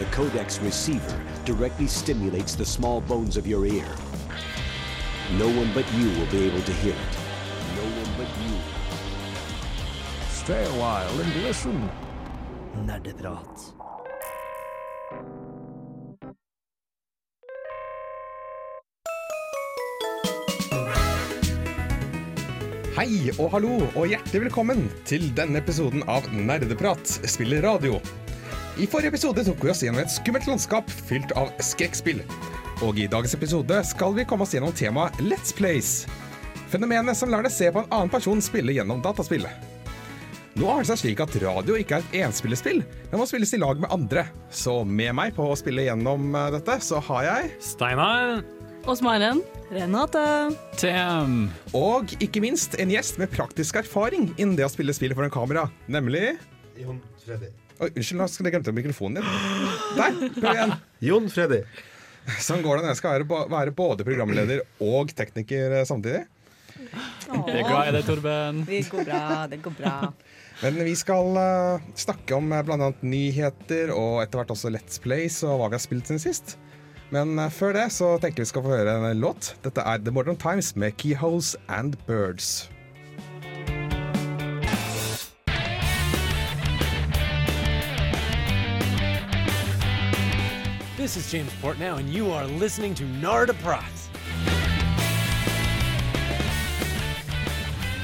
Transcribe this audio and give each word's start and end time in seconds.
The 0.00 0.06
codex 0.06 0.58
receiver 0.60 1.20
directly 1.44 1.86
stimulates 1.86 2.54
the 2.54 2.64
small 2.64 3.02
bones 3.02 3.36
of 3.36 3.46
your 3.46 3.66
ear. 3.66 3.84
No 5.36 5.46
one 5.46 5.70
but 5.74 5.84
you 5.92 6.08
will 6.16 6.30
be 6.32 6.46
able 6.46 6.62
to 6.62 6.72
hear 6.72 6.94
it. 6.94 7.16
No 7.76 7.82
one 8.00 8.12
but 8.16 8.30
you. 8.40 8.56
Stay 10.30 10.64
a 10.64 10.72
while 10.80 11.20
and 11.20 11.42
listen. 11.42 11.90
Nerdeprat. 12.86 13.74
Hei 22.96 23.28
og 23.36 23.52
hallo 23.52 23.76
og 23.84 24.08
hjertelig 24.08 24.46
velkommen 24.46 24.88
til 25.04 25.28
denne 25.36 25.60
episoden 25.60 26.08
av 26.08 26.24
Nerdeprat 26.32 27.20
spiller 27.28 27.68
radio. 27.68 28.00
I 28.80 28.86
forrige 28.88 29.10
episode 29.12 29.42
tok 29.44 29.60
vi 29.60 29.68
oss 29.68 29.82
gjennom 29.84 30.00
et 30.00 30.12
skummelt 30.12 30.46
landskap 30.48 30.86
fylt 30.88 31.34
av 31.36 31.50
skrekkspill. 31.60 32.22
Og 32.86 32.96
i 32.96 33.04
dagens 33.12 33.34
episode 33.36 33.76
skal 33.84 34.14
vi 34.16 34.24
komme 34.24 34.46
oss 34.46 34.54
gjennom 34.56 34.72
temaet 34.72 35.18
Let's 35.20 35.52
Plays. 35.52 36.06
Fenomenet 36.72 37.18
som 37.18 37.28
lar 37.28 37.44
deg 37.44 37.52
se 37.52 37.68
på 37.68 37.82
en 37.82 37.92
annen 37.92 38.08
person 38.08 38.40
spille 38.40 38.72
gjennom 38.72 39.02
dataspillet. 39.04 39.68
Nå 40.56 40.64
har 40.64 40.80
det 40.80 40.88
seg 40.94 41.02
slik 41.02 41.20
at 41.20 41.36
radio 41.44 41.76
ikke 41.76 41.98
er 41.98 42.06
et 42.06 42.16
enspillespill, 42.24 42.80
men 43.10 43.20
må 43.20 43.28
spilles 43.28 43.52
i 43.52 43.60
lag 43.60 43.84
med 43.84 43.92
andre. 43.92 44.24
Så 44.48 44.80
med 44.88 45.12
meg 45.18 45.36
på 45.36 45.44
å 45.44 45.60
spille 45.60 45.84
gjennom 45.84 46.32
eh, 46.32 46.48
dette, 46.56 46.80
så 46.80 47.04
har 47.10 47.28
jeg 47.28 47.54
Steinar. 47.60 48.40
Åsmaren. 48.88 49.42
Maren. 49.44 49.72
Renate. 49.76 50.22
TM. 50.80 51.50
Og 51.76 52.16
ikke 52.16 52.40
minst 52.48 52.80
en 52.80 52.96
gjest 52.96 53.20
med 53.20 53.28
praktisk 53.36 53.84
erfaring 53.84 54.30
innen 54.38 54.56
det 54.56 54.64
å 54.64 54.72
spille 54.72 54.96
spill 54.96 55.12
foran 55.12 55.36
kamera, 55.36 55.68
nemlig 55.84 56.30
Jon 56.80 57.04
Freddy. 57.20 57.52
Oi, 57.80 57.88
unnskyld, 57.96 58.44
jeg 58.44 58.52
glemte 58.52 58.74
mikrofonen 58.76 59.22
din. 59.22 59.28
Der, 59.96 60.18
prøv 60.36 60.50
igjen. 60.50 60.74
Jon 61.08 61.30
Freddy. 61.32 61.62
Sånn 62.44 62.60
går 62.60 62.76
det 62.76 62.84
når 62.84 62.92
jeg 62.92 62.98
skal 63.00 63.14
være, 63.16 63.46
være 63.48 63.72
både 63.72 64.04
programleder 64.04 64.60
og 64.84 65.14
tekniker 65.16 65.78
eh, 65.78 65.86
samtidig. 65.88 66.26
Vi 66.76 67.54
er 67.54 67.64
glad 67.64 67.88
i 67.88 67.94
deg, 67.96 68.04
Torben. 68.04 68.60
Det 68.68 68.82
går 68.90 69.06
bra, 69.08 69.22
det 69.48 69.60
går 69.64 69.74
bra. 69.78 69.94
Men 70.60 70.80
vi 70.84 70.92
skal 70.98 71.38
eh, 71.40 71.86
snakke 72.02 72.36
om 72.36 72.52
uh, 72.52 72.60
bl.a. 72.66 72.90
nyheter 73.00 73.94
og 73.94 74.20
etter 74.26 74.42
hvert 74.42 74.52
også 74.52 74.72
Let's 74.74 75.00
Plays 75.00 75.40
og 75.46 75.62
hva 75.62 75.70
vi 75.70 75.78
har 75.78 75.84
spilt 75.86 76.10
siden 76.10 76.20
sist. 76.20 76.58
Men 77.14 77.32
eh, 77.40 77.48
før 77.54 77.78
det 77.78 77.86
så 77.96 78.12
tenker 78.20 78.44
vi 78.44 78.50
skal 78.52 78.66
få 78.66 78.74
høre 78.74 78.98
en 79.08 79.24
låt. 79.24 79.54
Dette 79.64 79.84
er 79.88 80.04
The 80.04 80.12
Modern 80.14 80.36
Times 80.40 80.74
med 80.76 81.00
Keyholes 81.00 81.54
and 81.72 81.96
Birds. 82.04 82.68
This 91.00 91.16
is 91.16 91.32
James 91.32 91.52
Portnow, 91.62 91.96
and 91.96 92.10
you 92.10 92.30
are 92.30 92.46
listening 92.60 92.94
to 92.96 93.04
Narda 93.04 93.54
Prize. 93.64 94.10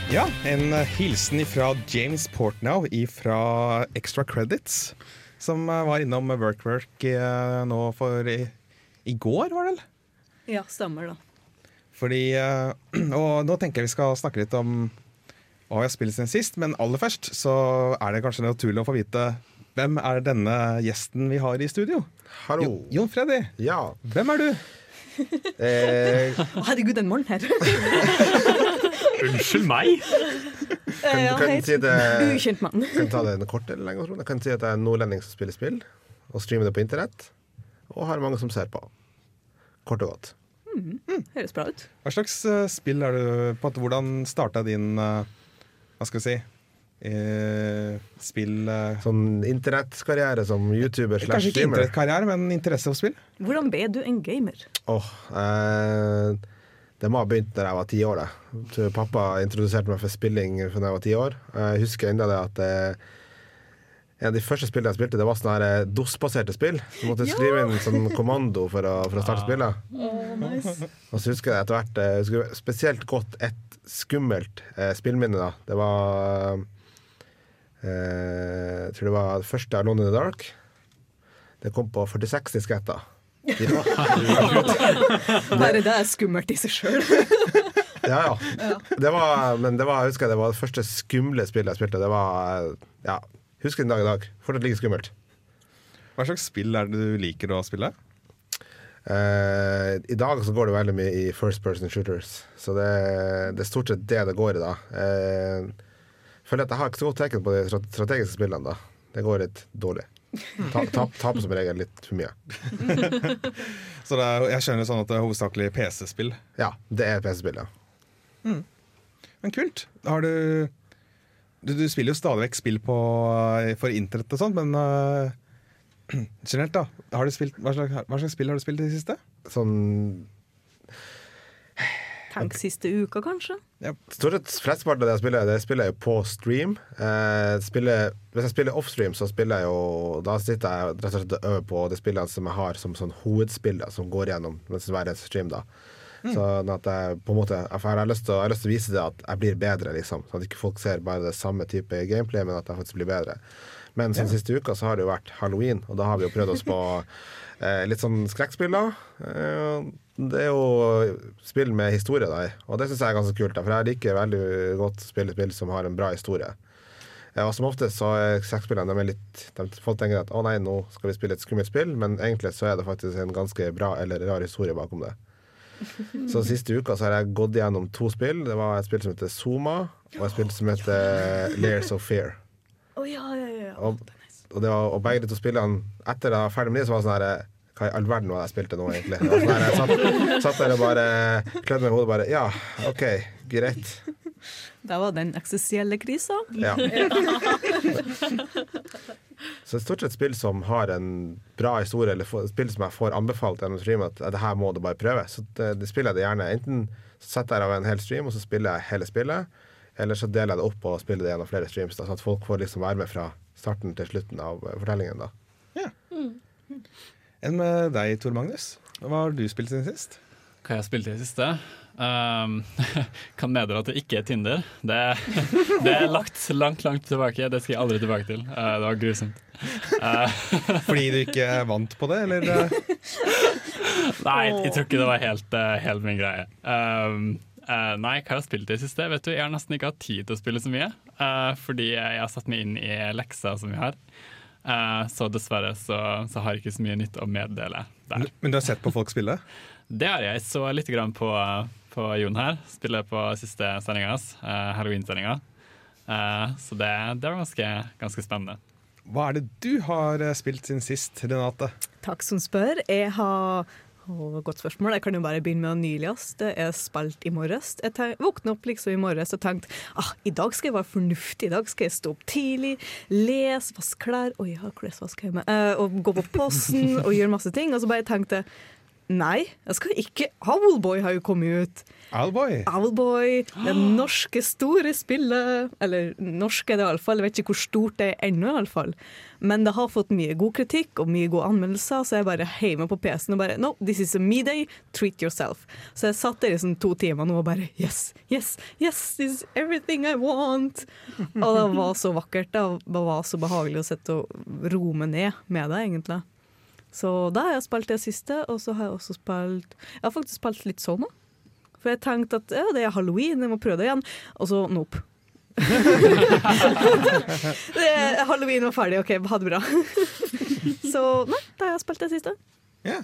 Ja, 0.08 0.24
en 0.44 0.72
eh, 0.72 0.86
hilsen 0.96 1.44
fra 1.46 1.74
James 1.88 2.24
Portnow 2.28 2.86
fra 3.12 3.84
Extra 3.94 4.24
Credits, 4.24 4.94
som 5.38 5.68
eh, 5.68 5.84
var 5.84 6.00
innom 6.00 6.28
WorkWork 6.28 7.04
eh, 7.04 7.66
nå 7.68 7.92
for 7.92 8.28
i, 8.32 8.48
i 9.04 9.12
går, 9.12 9.52
var 9.52 9.68
det 9.68 9.74
vel? 9.74 9.82
Ja, 10.54 10.62
stemmer 10.64 11.10
da. 11.12 11.16
Fordi, 11.92 12.32
og 13.20 13.44
nå 13.44 13.58
tenker 13.60 13.84
jeg 13.84 13.90
vi 13.90 13.92
skal 13.92 14.16
snakke 14.16 14.40
litt 14.40 14.56
om 14.56 14.88
hva 15.68 15.82
vi 15.82 15.84
har 15.84 15.92
spilt 15.92 16.16
siden 16.16 16.32
sist, 16.32 16.56
men 16.56 16.72
aller 16.80 17.02
først 17.02 17.28
så 17.36 17.58
er 18.00 18.16
det 18.16 18.24
kanskje 18.24 18.48
naturlig 18.48 18.80
å 18.80 18.88
få 18.88 18.96
vite 18.96 19.34
hvem 19.76 19.98
er 20.00 20.22
denne 20.24 20.56
gjesten 20.84 21.28
vi 21.28 21.38
har 21.42 21.60
i 21.60 21.68
studio? 21.68 22.00
Hallo. 22.46 22.64
Jo, 22.64 22.74
Jon 23.02 23.10
Freddy, 23.12 23.42
Ja. 23.60 23.92
hvem 24.14 24.32
er 24.32 24.40
du? 24.42 24.48
Eh, 25.56 26.36
Å, 26.36 26.62
herregud, 26.68 26.98
en 27.00 27.08
morgen 27.08 27.24
her. 27.28 27.40
Unnskyld 29.24 29.64
meg? 29.68 30.02
kan, 31.00 31.20
Ja, 31.24 31.36
kan, 31.40 31.54
si 31.64 31.78
det, 31.80 31.94
Ukjent 32.34 32.60
mann. 32.64 32.84
kan 32.92 33.08
ta 33.12 33.22
det 33.24 33.48
kort 33.48 33.70
eller 33.72 33.84
lenge. 33.88 34.08
Jeg 34.18 34.28
kan 34.28 34.42
si 34.44 34.52
at 34.52 34.60
jeg 34.60 34.68
er 34.74 34.76
en 34.76 34.84
nordlending 34.84 35.22
som 35.24 35.32
spiller 35.32 35.56
spill, 35.56 35.78
og 36.32 36.44
streamer 36.44 36.68
det 36.68 36.74
på 36.76 36.84
internett. 36.84 37.30
Og 37.96 38.08
har 38.10 38.20
mange 38.20 38.40
som 38.40 38.52
ser 38.52 38.68
på. 38.72 38.82
Kort 39.88 40.04
og 40.04 40.12
godt. 40.16 40.34
Høres 41.36 41.54
bra 41.56 41.68
ut. 41.70 41.86
Hva 42.04 42.12
slags 42.12 42.34
uh, 42.44 42.66
spill 42.68 43.00
er 43.06 43.16
du 43.16 43.24
på? 43.62 43.70
en 43.72 43.80
Hvordan 43.80 44.10
starta 44.28 44.60
din 44.66 44.98
uh, 45.00 45.24
Hva 45.96 46.08
skal 46.08 46.20
vi 46.20 46.24
si 46.26 46.36
eh, 47.00 47.96
spill 48.22 48.68
eh, 48.72 48.98
Sånn 49.04 49.44
internettkarriere 49.46 50.44
som 50.48 50.68
YouTuber 50.74 51.22
slash 51.22 51.36
Kanskje 51.36 51.52
ikke 51.52 51.66
internettkarriere, 51.68 52.28
men 52.30 52.52
interesse 52.54 52.90
for 52.90 52.98
spill? 52.98 53.16
Hvordan 53.42 53.72
ble 53.72 53.86
du 53.92 54.00
en 54.04 54.22
gamer? 54.24 54.66
Åh, 54.92 55.10
eh, 55.42 56.38
det 57.02 57.12
må 57.12 57.20
ha 57.20 57.28
begynt 57.28 57.52
da 57.56 57.68
jeg 57.68 57.76
var 57.76 57.90
ti 57.90 58.00
år. 58.08 58.22
Da. 58.22 58.88
Pappa 58.96 59.26
introduserte 59.44 59.92
meg 59.92 60.00
for 60.00 60.12
spilling 60.12 60.62
da 60.64 60.72
jeg 60.72 60.96
var 60.96 61.04
ti 61.04 61.14
år. 61.18 61.36
Jeg 61.52 61.84
husker 61.84 62.12
enda 62.12 62.28
det 62.30 62.38
at 62.40 62.62
eh, 62.64 63.12
en 64.16 64.30
av 64.30 64.32
de 64.32 64.40
første 64.40 64.64
spillene 64.64 64.94
jeg 64.94 64.96
spilte, 64.96 65.18
det 65.20 65.26
var 65.28 65.36
sånne 65.36 65.66
eh, 65.82 65.82
DOS-baserte 65.92 66.54
spill. 66.56 66.78
Du 67.02 67.02
måtte 67.10 67.26
skrive 67.28 67.66
inn 67.66 67.74
sånn 67.84 68.06
kommando 68.16 68.64
for 68.72 68.88
å, 68.88 68.94
for 69.10 69.20
å 69.20 69.24
starte 69.26 69.44
spillet. 69.44 69.76
Og 71.12 71.20
så 71.20 71.34
husker 71.34 71.52
jeg 71.52 71.66
etter 71.66 71.76
hvert 71.76 72.00
eh, 72.00 72.14
jeg 72.14 72.24
husker 72.24 72.56
spesielt 72.56 73.04
godt 73.10 73.36
et 73.44 73.76
skummelt 73.86 74.64
eh, 74.78 74.94
spillminne. 74.96 75.36
da 75.36 75.50
Det 75.68 75.76
var 75.76 76.08
eh, 76.54 76.64
Jeg 77.86 78.94
tror 78.96 79.08
det 79.10 79.14
var 79.16 79.42
det 79.42 79.48
første 79.48 79.78
Alone 79.78 80.02
in 80.02 80.08
the 80.10 80.14
Dark. 80.14 80.48
Det 81.62 81.72
kom 81.74 81.88
på 81.92 82.06
46 82.06 82.52
disketter. 82.58 83.04
Bare 85.60 85.80
det 85.84 85.92
er 85.92 86.06
skummelt 86.08 86.50
i 86.50 86.58
seg 86.58 86.72
sjøl. 86.80 87.02
Ja, 88.06 88.20
ja. 88.22 88.74
Det 89.02 89.10
var, 89.10 89.56
men 89.58 89.74
det 89.80 89.82
var, 89.82 90.04
jeg 90.04 90.12
husker 90.12 90.30
det 90.30 90.36
var 90.38 90.52
det 90.52 90.60
første 90.60 90.84
skumle 90.86 91.42
spillet 91.48 91.72
jeg 91.72 91.80
spilte. 91.80 91.98
Det 91.98 92.06
var 92.12 92.68
Ja, 93.02 93.16
husker 93.64 93.82
den 93.82 93.90
dag 93.90 94.02
i 94.04 94.06
dag. 94.06 94.26
Fortsatt 94.46 94.62
like 94.62 94.78
skummelt. 94.78 95.08
Hva 96.14 96.26
slags 96.28 96.44
spill 96.46 96.78
er 96.78 96.86
det 96.86 97.00
du 97.00 97.16
liker 97.18 97.50
å 97.50 97.64
spille? 97.66 97.90
Uh, 99.10 99.98
I 100.06 100.16
dag 100.18 100.38
så 100.46 100.54
går 100.54 100.70
det 100.70 100.76
veldig 100.76 100.94
mye 100.98 101.16
i 101.24 101.26
first 101.34 101.62
person 101.66 101.90
shooters, 101.90 102.40
så 102.58 102.74
det, 102.78 102.86
det 103.58 103.62
er 103.62 103.68
stort 103.68 103.90
sett 103.90 104.06
det 104.06 104.22
det 104.30 104.34
går 104.38 104.58
i 104.58 104.62
da. 104.62 104.72
Eh, 105.02 105.68
føler 106.46 106.66
at 106.66 106.74
jeg 106.74 106.80
har 106.80 106.92
ikke 106.92 107.02
så 107.02 107.08
godt 107.10 107.22
teken 107.24 107.42
på 107.46 107.54
de 107.54 107.64
strategiske 107.70 108.36
spillene 108.36 108.72
da. 108.72 108.76
Det 109.16 109.24
går 109.24 109.42
litt 109.44 109.64
dårlig. 109.72 110.04
Ta, 110.72 110.82
tap, 110.92 111.14
taper 111.16 111.40
som 111.40 111.54
regel 111.56 111.78
litt 111.80 112.02
for 112.04 112.18
mye. 112.18 112.32
Så 114.06 114.18
er, 114.20 114.44
jeg 114.52 114.64
skjønner 114.66 114.88
sånn 114.88 115.02
at 115.02 115.08
det 115.10 115.16
er 115.16 115.24
hovedsakelig 115.24 115.70
PC-spill. 115.74 116.34
Ja, 116.60 116.74
det 116.92 117.08
er 117.08 117.22
PC-spill, 117.24 117.62
ja. 117.62 117.66
Men 118.46 119.54
kult. 119.54 119.86
Har 120.06 120.22
du, 120.22 120.68
du 121.64 121.72
Du 121.74 121.86
spiller 121.90 122.12
jo 122.12 122.18
stadig 122.18 122.46
vekk 122.46 122.60
spill 122.60 122.78
på, 122.84 122.96
for 123.80 123.94
internett 123.94 124.36
og 124.36 124.42
sånn, 124.42 124.54
men 124.56 124.76
uh, 124.76 125.32
generelt, 126.50 126.76
da. 126.76 126.86
Har 127.16 127.26
du 127.26 127.34
spilt, 127.34 127.58
hva, 127.58 127.74
slags, 127.76 128.04
hva 128.06 128.20
slags 128.20 128.36
spill 128.36 128.52
har 128.52 128.58
du 128.58 128.64
spilt 128.64 128.82
i 128.82 128.86
det 128.86 128.94
siste? 128.94 129.18
Sånn 129.50 129.74
Tenk 132.36 132.54
siste 132.60 132.90
uka, 132.92 133.22
kanskje? 133.24 133.56
Stort 134.12 134.32
sett 134.36 134.52
flesteparten 134.64 135.02
av 135.02 135.08
det 135.08 135.14
jeg 135.16 135.22
spiller, 135.24 135.46
det 135.48 135.56
spiller 135.62 135.84
jeg 135.88 135.94
jo 135.94 135.98
på 136.06 136.14
stream. 136.28 136.76
Eh, 136.98 137.56
spiller, 137.64 138.12
hvis 138.32 138.46
jeg 138.48 138.54
spiller 138.54 138.76
offstream, 138.76 139.14
så 139.16 139.28
spiller 139.28 139.62
jeg 139.64 139.68
jo 139.70 140.20
Da 140.24 140.38
sitter 140.38 140.68
jeg 140.68 140.96
rett 140.96 141.04
og 141.10 141.16
slett 141.16 141.36
og 141.38 141.50
øver 141.50 141.66
på 141.72 141.82
de 141.92 141.96
spillene 142.00 142.28
som 142.32 142.48
jeg 142.50 142.58
har 142.60 142.74
som 142.80 142.94
sånn 142.98 143.12
hovedspill, 143.24 143.78
da, 143.84 143.90
som 143.90 144.08
går 144.12 144.32
gjennom 144.34 144.60
mens 144.68 144.88
hver 144.92 145.04
eneste 145.08 145.28
stream. 145.32 145.48
da 145.52 145.62
Sånn 146.26 146.68
at 146.74 146.82
jeg 146.90 147.18
på 147.22 147.30
en 147.30 147.36
måte 147.38 147.56
Jeg 147.70 147.80
har 147.84 148.06
lyst 148.08 148.24
til, 148.26 148.34
å- 148.34 148.38
jeg 148.40 148.48
har 148.48 148.50
lyst 148.50 148.62
til 148.64 148.70
å 148.70 148.74
vise 148.74 148.92
det 148.92 149.02
at 149.02 149.22
jeg 149.28 149.38
blir 149.38 149.54
bedre, 149.54 149.92
liksom. 149.94 150.24
Sånn 150.26 150.40
at 150.42 150.46
ikke 150.48 150.58
folk 150.58 150.78
ser 150.82 150.98
bare 151.00 151.22
det 151.22 151.34
samme 151.38 151.64
type 151.68 152.00
gameplay, 152.08 152.42
men 152.44 152.56
at 152.56 152.66
jeg 152.66 152.76
faktisk 152.80 152.94
blir 152.98 153.06
bedre. 153.06 153.36
Men 153.94 154.12
sånn 154.12 154.28
siste 154.28 154.56
uka 154.56 154.74
så 154.74 154.88
har 154.88 154.96
det 154.96 155.04
jo 155.04 155.12
vært 155.12 155.30
halloween, 155.38 155.84
og 155.88 155.96
da 155.96 156.04
har 156.04 156.18
vi 156.18 156.24
jo 156.26 156.30
prøvd 156.34 156.50
oss 156.56 156.62
på 156.66 157.04
eh, 157.60 157.86
litt 157.86 158.00
sånn 158.02 158.26
skrekkspill, 158.28 158.72
da. 158.72 158.90
Eh, 159.24 159.82
det 160.16 160.46
er 160.46 160.48
jo 160.48 161.16
spill 161.44 161.74
med 161.76 161.92
historie 161.92 162.28
der, 162.30 162.54
og 162.66 162.78
det 162.80 162.88
syns 162.88 163.02
jeg 163.02 163.12
er 163.12 163.18
ganske 163.18 163.36
kult. 163.36 163.58
For 163.60 163.74
jeg 163.74 163.88
liker 163.90 164.16
veldig 164.16 164.46
godt 164.80 165.02
å 165.02 165.08
spille 165.10 165.34
spill 165.36 165.52
som 165.52 165.72
har 165.74 165.88
en 165.88 165.98
bra 165.98 166.08
historie. 166.14 166.54
Og 167.36 167.52
som 167.52 167.66
oftest 167.68 168.00
så 168.00 168.14
er 168.16 168.44
sexspillene 168.48 168.88
de 168.88 169.02
er 169.02 169.08
litt 169.10 169.40
de, 169.58 169.66
Folk 169.84 169.98
tenker 170.00 170.22
at 170.22 170.32
å 170.32 170.40
nei, 170.46 170.54
nå 170.62 170.78
skal 170.94 171.10
vi 171.10 171.16
spille 171.18 171.36
et 171.36 171.44
skummelt 171.44 171.68
spill, 171.68 171.92
men 172.00 172.16
egentlig 172.16 172.54
så 172.56 172.70
er 172.70 172.78
det 172.78 172.86
faktisk 172.86 173.18
en 173.20 173.34
ganske 173.36 173.68
bra 173.76 173.92
eller 174.00 174.24
rar 174.24 174.44
historie 174.44 174.76
bakom 174.76 175.04
det. 175.04 175.12
Så 176.32 176.40
siste 176.48 176.72
uka 176.72 176.94
så 176.96 177.04
har 177.04 177.18
jeg 177.18 177.34
gått 177.36 177.58
gjennom 177.58 177.90
to 177.92 178.08
spill. 178.08 178.38
Det 178.46 178.54
var 178.56 178.78
et 178.78 178.86
spill 178.86 179.02
som 179.04 179.12
heter 179.12 179.28
Zoma, 179.28 179.74
og 180.16 180.22
et 180.24 180.32
spill 180.32 180.48
som 180.54 180.70
heter 180.72 181.58
Layers 181.60 181.92
of 181.92 182.00
Fear. 182.00 182.32
Å 182.96 183.04
ja, 183.04 183.26
ja, 183.36 183.50
ja. 183.50 183.66
ja. 183.66 183.74
Og, 183.84 184.00
og, 184.54 184.56
det 184.64 184.70
var, 184.72 184.88
og 184.96 185.02
begge 185.04 185.26
de 185.26 185.28
to 185.28 185.36
spillene 185.36 185.82
Etter 186.08 186.32
jeg 186.32 186.46
var 186.46 186.54
ferdig 186.54 186.72
med 186.72 186.80
de, 186.80 186.88
så 186.88 186.94
var 186.94 187.02
det 187.02 187.08
sånn 187.10 187.16
her 187.18 187.44
Hva 187.76 187.90
i 187.90 187.94
all 187.98 188.06
verden 188.08 188.30
var 188.32 188.40
det 188.40 188.46
jeg 188.48 188.54
spilte 188.54 188.78
nå, 188.80 188.86
egentlig? 188.94 189.18
Sånn 189.20 189.50
jeg 189.52 189.74
satt, 189.76 189.90
satt 190.46 190.60
der 190.62 190.72
og 190.76 190.80
bare 190.80 191.06
klødde 191.66 191.82
meg 191.82 191.90
i 191.90 191.94
hodet 191.94 192.06
og 192.06 192.12
bare 192.14 192.28
Ja, 192.30 192.46
OK, 192.88 193.02
greit. 193.52 193.90
Det 194.86 194.96
var 195.02 195.12
den 195.16 195.34
eksistensielle 195.36 195.98
krisa. 196.00 196.36
Ja. 196.56 196.76
Så 199.64 199.76
det 199.76 199.80
er 199.80 199.84
stort 199.84 200.00
sett 200.04 200.14
spill 200.14 200.34
som 200.38 200.62
har 200.68 200.88
en 200.94 201.08
bra 201.58 201.74
historie, 201.82 202.14
eller 202.14 202.28
spill 202.48 202.70
som 202.72 202.86
jeg 202.86 202.94
får 202.96 203.16
anbefalt 203.16 203.60
gjennom 203.62 203.80
stream, 203.82 204.04
at 204.06 204.20
det 204.20 204.40
her 204.40 204.54
må 204.58 204.70
du 204.72 204.80
bare 204.84 204.98
prøve. 204.98 205.26
Så 205.28 205.44
det, 205.58 205.74
det 205.82 205.88
spiller 205.90 206.14
jeg 206.14 206.20
det 206.20 206.24
gjerne. 206.26 206.46
Enten 206.56 206.84
setter 207.20 207.60
jeg 207.60 207.68
av 207.68 207.74
en 207.76 207.88
hel 207.90 208.00
stream, 208.02 208.30
og 208.30 208.36
så 208.36 208.40
spiller 208.42 208.78
jeg 208.78 208.88
hele 208.92 209.08
spillet, 209.08 209.58
eller 210.00 210.18
så 210.18 210.28
deler 210.30 210.54
jeg 210.54 210.62
det 210.62 210.68
opp 210.70 210.88
og 210.88 211.02
spiller 211.02 211.26
det 211.26 211.34
gjennom 211.34 211.50
flere 211.50 211.68
streams, 211.72 211.98
da, 211.98 212.06
så 212.08 212.16
at 212.16 212.24
folk 212.24 212.46
får 212.48 212.62
liksom 212.64 212.84
være 212.86 213.00
med 213.02 213.10
fra 213.12 213.30
starten 213.56 213.94
til 213.98 214.08
slutten 214.10 214.40
av 214.44 214.64
eh, 214.64 214.78
fortellingen. 214.80 215.26
da. 215.26 215.28
Enn 217.44 217.58
med 217.60 217.92
deg, 217.96 218.16
Tor 218.22 218.34
Magnus? 218.36 218.76
Hva 219.02 219.26
har 219.26 219.34
du 219.36 219.44
spilt 219.50 219.72
siden 219.72 219.84
sist? 219.86 220.16
Hva 220.64 220.74
har 220.76 220.80
jeg 220.80 220.88
spilt 220.88 221.08
i 221.08 221.12
det 221.14 221.20
siste? 221.22 221.50
Um, 221.96 222.58
kan 223.40 223.52
meddele 223.54 223.80
at 223.80 223.88
det 223.88 223.96
ikke 224.00 224.18
er 224.20 224.24
Tinder. 224.28 224.64
Det, 224.84 224.98
det 225.84 225.92
er 225.92 226.06
lagt 226.12 226.40
langt, 226.52 226.84
langt 226.84 227.06
tilbake. 227.08 227.48
Det 227.52 227.60
skal 227.62 227.76
jeg 227.76 227.82
aldri 227.82 228.00
tilbake 228.02 228.26
til. 228.28 228.42
Uh, 228.48 228.72
det 228.80 228.86
var 228.88 229.00
grusomt. 229.04 229.42
Uh, 230.00 230.40
Fordi 230.88 231.06
du 231.14 231.18
ikke 231.22 231.48
vant 231.68 231.96
på 232.00 232.08
det, 232.10 232.22
eller? 232.26 232.48
eh? 232.52 233.00
nei, 234.26 234.42
jeg 234.66 234.72
tror 234.74 234.84
ikke 234.86 235.00
det 235.00 235.10
var 235.12 235.22
helt, 235.22 235.56
uh, 235.56 235.74
helt 235.86 236.04
min 236.08 236.20
greie. 236.20 236.46
Um, 236.64 237.28
uh, 237.68 237.94
nei, 238.00 238.18
hva 238.20 238.34
har 238.34 238.40
jeg 238.42 238.48
spilt 238.50 238.68
i 238.68 238.74
det 238.74 238.80
siste? 238.84 239.08
Vet 239.12 239.28
du, 239.28 239.32
Jeg 239.36 239.44
har 239.46 239.52
nesten 239.54 239.76
ikke 239.78 239.92
hatt 239.92 240.02
tid 240.04 240.24
til 240.26 240.36
å 240.36 240.40
spille 240.40 240.62
så 240.64 240.72
mye. 240.72 240.90
uh, 241.20 241.52
fordi 241.64 241.92
jeg 241.94 242.20
har 242.24 242.32
satt 242.32 242.48
meg 242.52 242.64
inn 242.66 242.76
i 242.80 242.96
lekser 243.16 243.56
som 243.60 243.72
vi 243.72 243.80
har. 243.80 243.96
Uh, 244.66 245.06
så 245.12 245.28
dessverre 245.30 245.74
så, 245.78 245.98
så 246.30 246.42
har 246.42 246.56
jeg 246.56 246.64
ikke 246.64 246.76
så 246.76 246.86
mye 246.86 246.98
nytt 246.98 247.18
å 247.22 247.28
meddele 247.30 247.84
der. 248.10 248.28
Men 248.42 248.52
du 248.52 248.58
har 248.58 248.66
sett 248.66 248.82
på 248.82 248.90
folk 248.94 249.12
spille? 249.12 249.38
Det 249.86 250.08
har 250.10 250.24
jeg. 250.24 250.42
Så 250.42 250.64
litt 250.74 250.88
grann 250.90 251.14
på, 251.14 251.28
på 251.94 252.08
Jon 252.18 252.38
her. 252.38 252.58
Spiller 252.70 253.06
på 253.06 253.28
siste 253.38 253.76
sendinga 253.84 254.16
hans, 254.16 254.32
uh, 254.42 254.72
halloween-sendinga. 254.78 255.38
Eh, 256.06 256.56
så 256.58 256.74
det, 256.74 257.14
det 257.14 257.28
var 257.28 257.36
ganske, 257.36 257.68
ganske 257.98 258.22
spennende. 258.22 258.58
Hva 259.06 259.28
er 259.28 259.38
det 259.38 259.46
du 259.62 259.80
har 259.86 260.22
eh, 260.22 260.34
spilt 260.38 260.66
siden 260.66 260.82
sist, 260.84 261.18
Renate? 261.26 261.70
Takk 262.06 262.22
som 262.26 262.40
spør. 262.42 262.80
Jeg 262.86 263.10
har 263.16 263.66
Å, 264.06 264.40
Godt 264.46 264.60
spørsmål. 264.62 264.94
Jeg 264.96 265.02
kan 265.02 265.16
jo 265.16 265.22
bare 265.24 265.42
begynne 265.42 265.72
med. 265.74 266.06
Det 266.38 266.52
er 266.54 266.70
spilt 266.76 267.24
i 267.26 267.32
morges. 267.34 267.74
Jeg 267.82 268.18
våkna 268.22 268.54
opp 268.54 268.68
liksom 268.68 268.92
i 268.94 269.00
morges 269.02 269.34
og 269.34 269.42
tenkte 269.42 269.70
ah, 269.98 270.12
i 270.22 270.30
dag 270.30 270.54
skal 270.54 270.70
jeg 270.70 270.76
være 270.76 270.90
fornuftig. 270.92 271.48
I 271.48 271.54
dag 271.56 271.70
skal 271.70 271.88
jeg 271.88 271.96
stå 271.96 272.12
opp 272.14 272.22
tidlig, 272.30 272.76
lese, 273.10 273.74
vaske 273.76 273.98
klær 274.06 274.36
Oi, 274.38 274.52
jeg 274.52 274.62
har 274.62 274.74
klesvask 274.78 275.26
hjemme. 275.26 275.42
Eh, 275.50 275.74
og 275.82 275.98
gå 276.06 276.14
på 276.20 276.26
posten 276.36 277.00
og 277.02 277.10
gjøre 277.16 277.32
masse 277.34 277.50
ting. 277.56 277.74
Og 277.74 277.82
så 277.82 277.90
bare 277.90 278.06
tenkte 278.06 278.42
jeg 278.42 278.48
nei, 279.12 279.46
jeg 279.66 279.76
skal 279.78 279.98
ikke 280.00 280.26
Owlboy 280.46 281.02
har 281.04 281.14
jo 281.16 281.22
kommet 281.24 281.66
ut. 281.66 281.82
Owlboy. 282.16 282.60
Owlboy, 282.70 283.44
det 283.66 283.74
norske 283.76 284.42
store 284.44 284.92
spillet. 284.96 285.72
Eller 285.82 286.12
norsk 286.18 286.70
er 286.70 286.80
det 286.80 286.86
iallfall. 286.86 287.20
Jeg 287.20 287.26
vet 287.26 287.40
ikke 287.42 287.52
hvor 287.52 287.60
stort 287.60 287.96
det 288.00 288.12
er 288.12 288.28
ennå, 288.28 288.52
iallfall. 288.54 288.94
Men 289.38 289.66
det 289.66 289.74
har 289.76 289.90
fått 289.92 290.14
mye 290.16 290.36
god 290.38 290.54
kritikk 290.58 291.02
og 291.02 291.10
mye 291.12 291.30
gode 291.32 291.48
anmeldelser, 291.50 292.06
så 292.08 292.20
jeg 292.20 292.28
bare 292.28 292.46
heiv 292.56 292.80
meg 292.80 292.90
på 292.92 292.98
PC-en 293.04 293.36
og 293.36 293.42
bare 293.42 293.58
No, 293.60 293.74
this 293.80 294.00
is 294.02 294.14
a 294.16 294.22
me 294.22 294.40
day, 294.46 294.64
treat 294.96 295.22
yourself. 295.22 295.66
Så 295.94 296.10
jeg 296.10 296.18
satt 296.18 296.40
der 296.44 296.56
i 296.56 296.60
sånn 296.62 296.78
to 296.80 296.94
timer 296.98 297.28
nå 297.28 297.40
og 297.42 297.48
bare 297.48 297.68
Yes, 297.76 298.14
yes, 298.32 298.54
yes, 298.80 299.02
this 299.18 299.40
is 299.40 299.44
everything 299.58 300.06
I 300.08 300.14
want. 300.20 300.86
Og 301.18 301.50
det 301.58 301.66
var 301.76 301.98
så 301.98 302.14
vakkert. 302.16 302.54
Det 302.54 303.04
var 303.10 303.26
så 303.28 303.40
behagelig 303.42 303.82
å 303.82 303.90
sitte 303.90 304.20
og 304.22 304.72
roe 304.72 304.96
meg 304.96 305.12
ned 305.12 305.44
med 305.52 305.70
det, 305.72 305.82
egentlig. 305.84 306.22
Så 306.94 307.10
da 307.34 307.40
har 307.48 307.52
jeg 307.58 307.66
spilt 307.66 307.88
det 307.90 308.00
siste, 308.00 308.38
og 308.48 308.60
så 308.62 308.72
har 308.76 308.84
jeg 308.88 308.94
også 308.96 309.16
spilt 309.18 309.74
Jeg 309.78 310.04
har 310.06 310.14
faktisk 310.14 310.38
spilt 310.40 310.64
litt 310.68 310.80
Soma. 310.80 311.06
For 311.82 311.92
jeg 311.92 312.00
tenkte 312.02 312.40
at 312.40 312.50
ja, 312.56 312.64
det 312.74 312.82
er 312.86 312.94
halloween, 312.94 313.42
jeg 313.44 313.50
må 313.52 313.58
prøve 313.62 313.76
det 313.82 313.86
igjen. 313.90 314.02
Og 314.40 314.48
så 314.50 314.64
nope. 314.72 315.02
det 317.74 318.24
halloween 318.28 318.64
var 318.68 318.74
ferdig, 318.76 318.98
OK, 319.00 319.12
ha 319.28 319.38
det 319.40 319.48
bra. 319.50 319.60
så 320.92 321.02
nei, 321.30 321.42
da 321.58 321.68
har 321.68 321.72
jeg 321.76 321.84
spilt 321.84 322.02
det 322.04 322.10
siste. 322.16 322.34
Ja. 322.86 323.00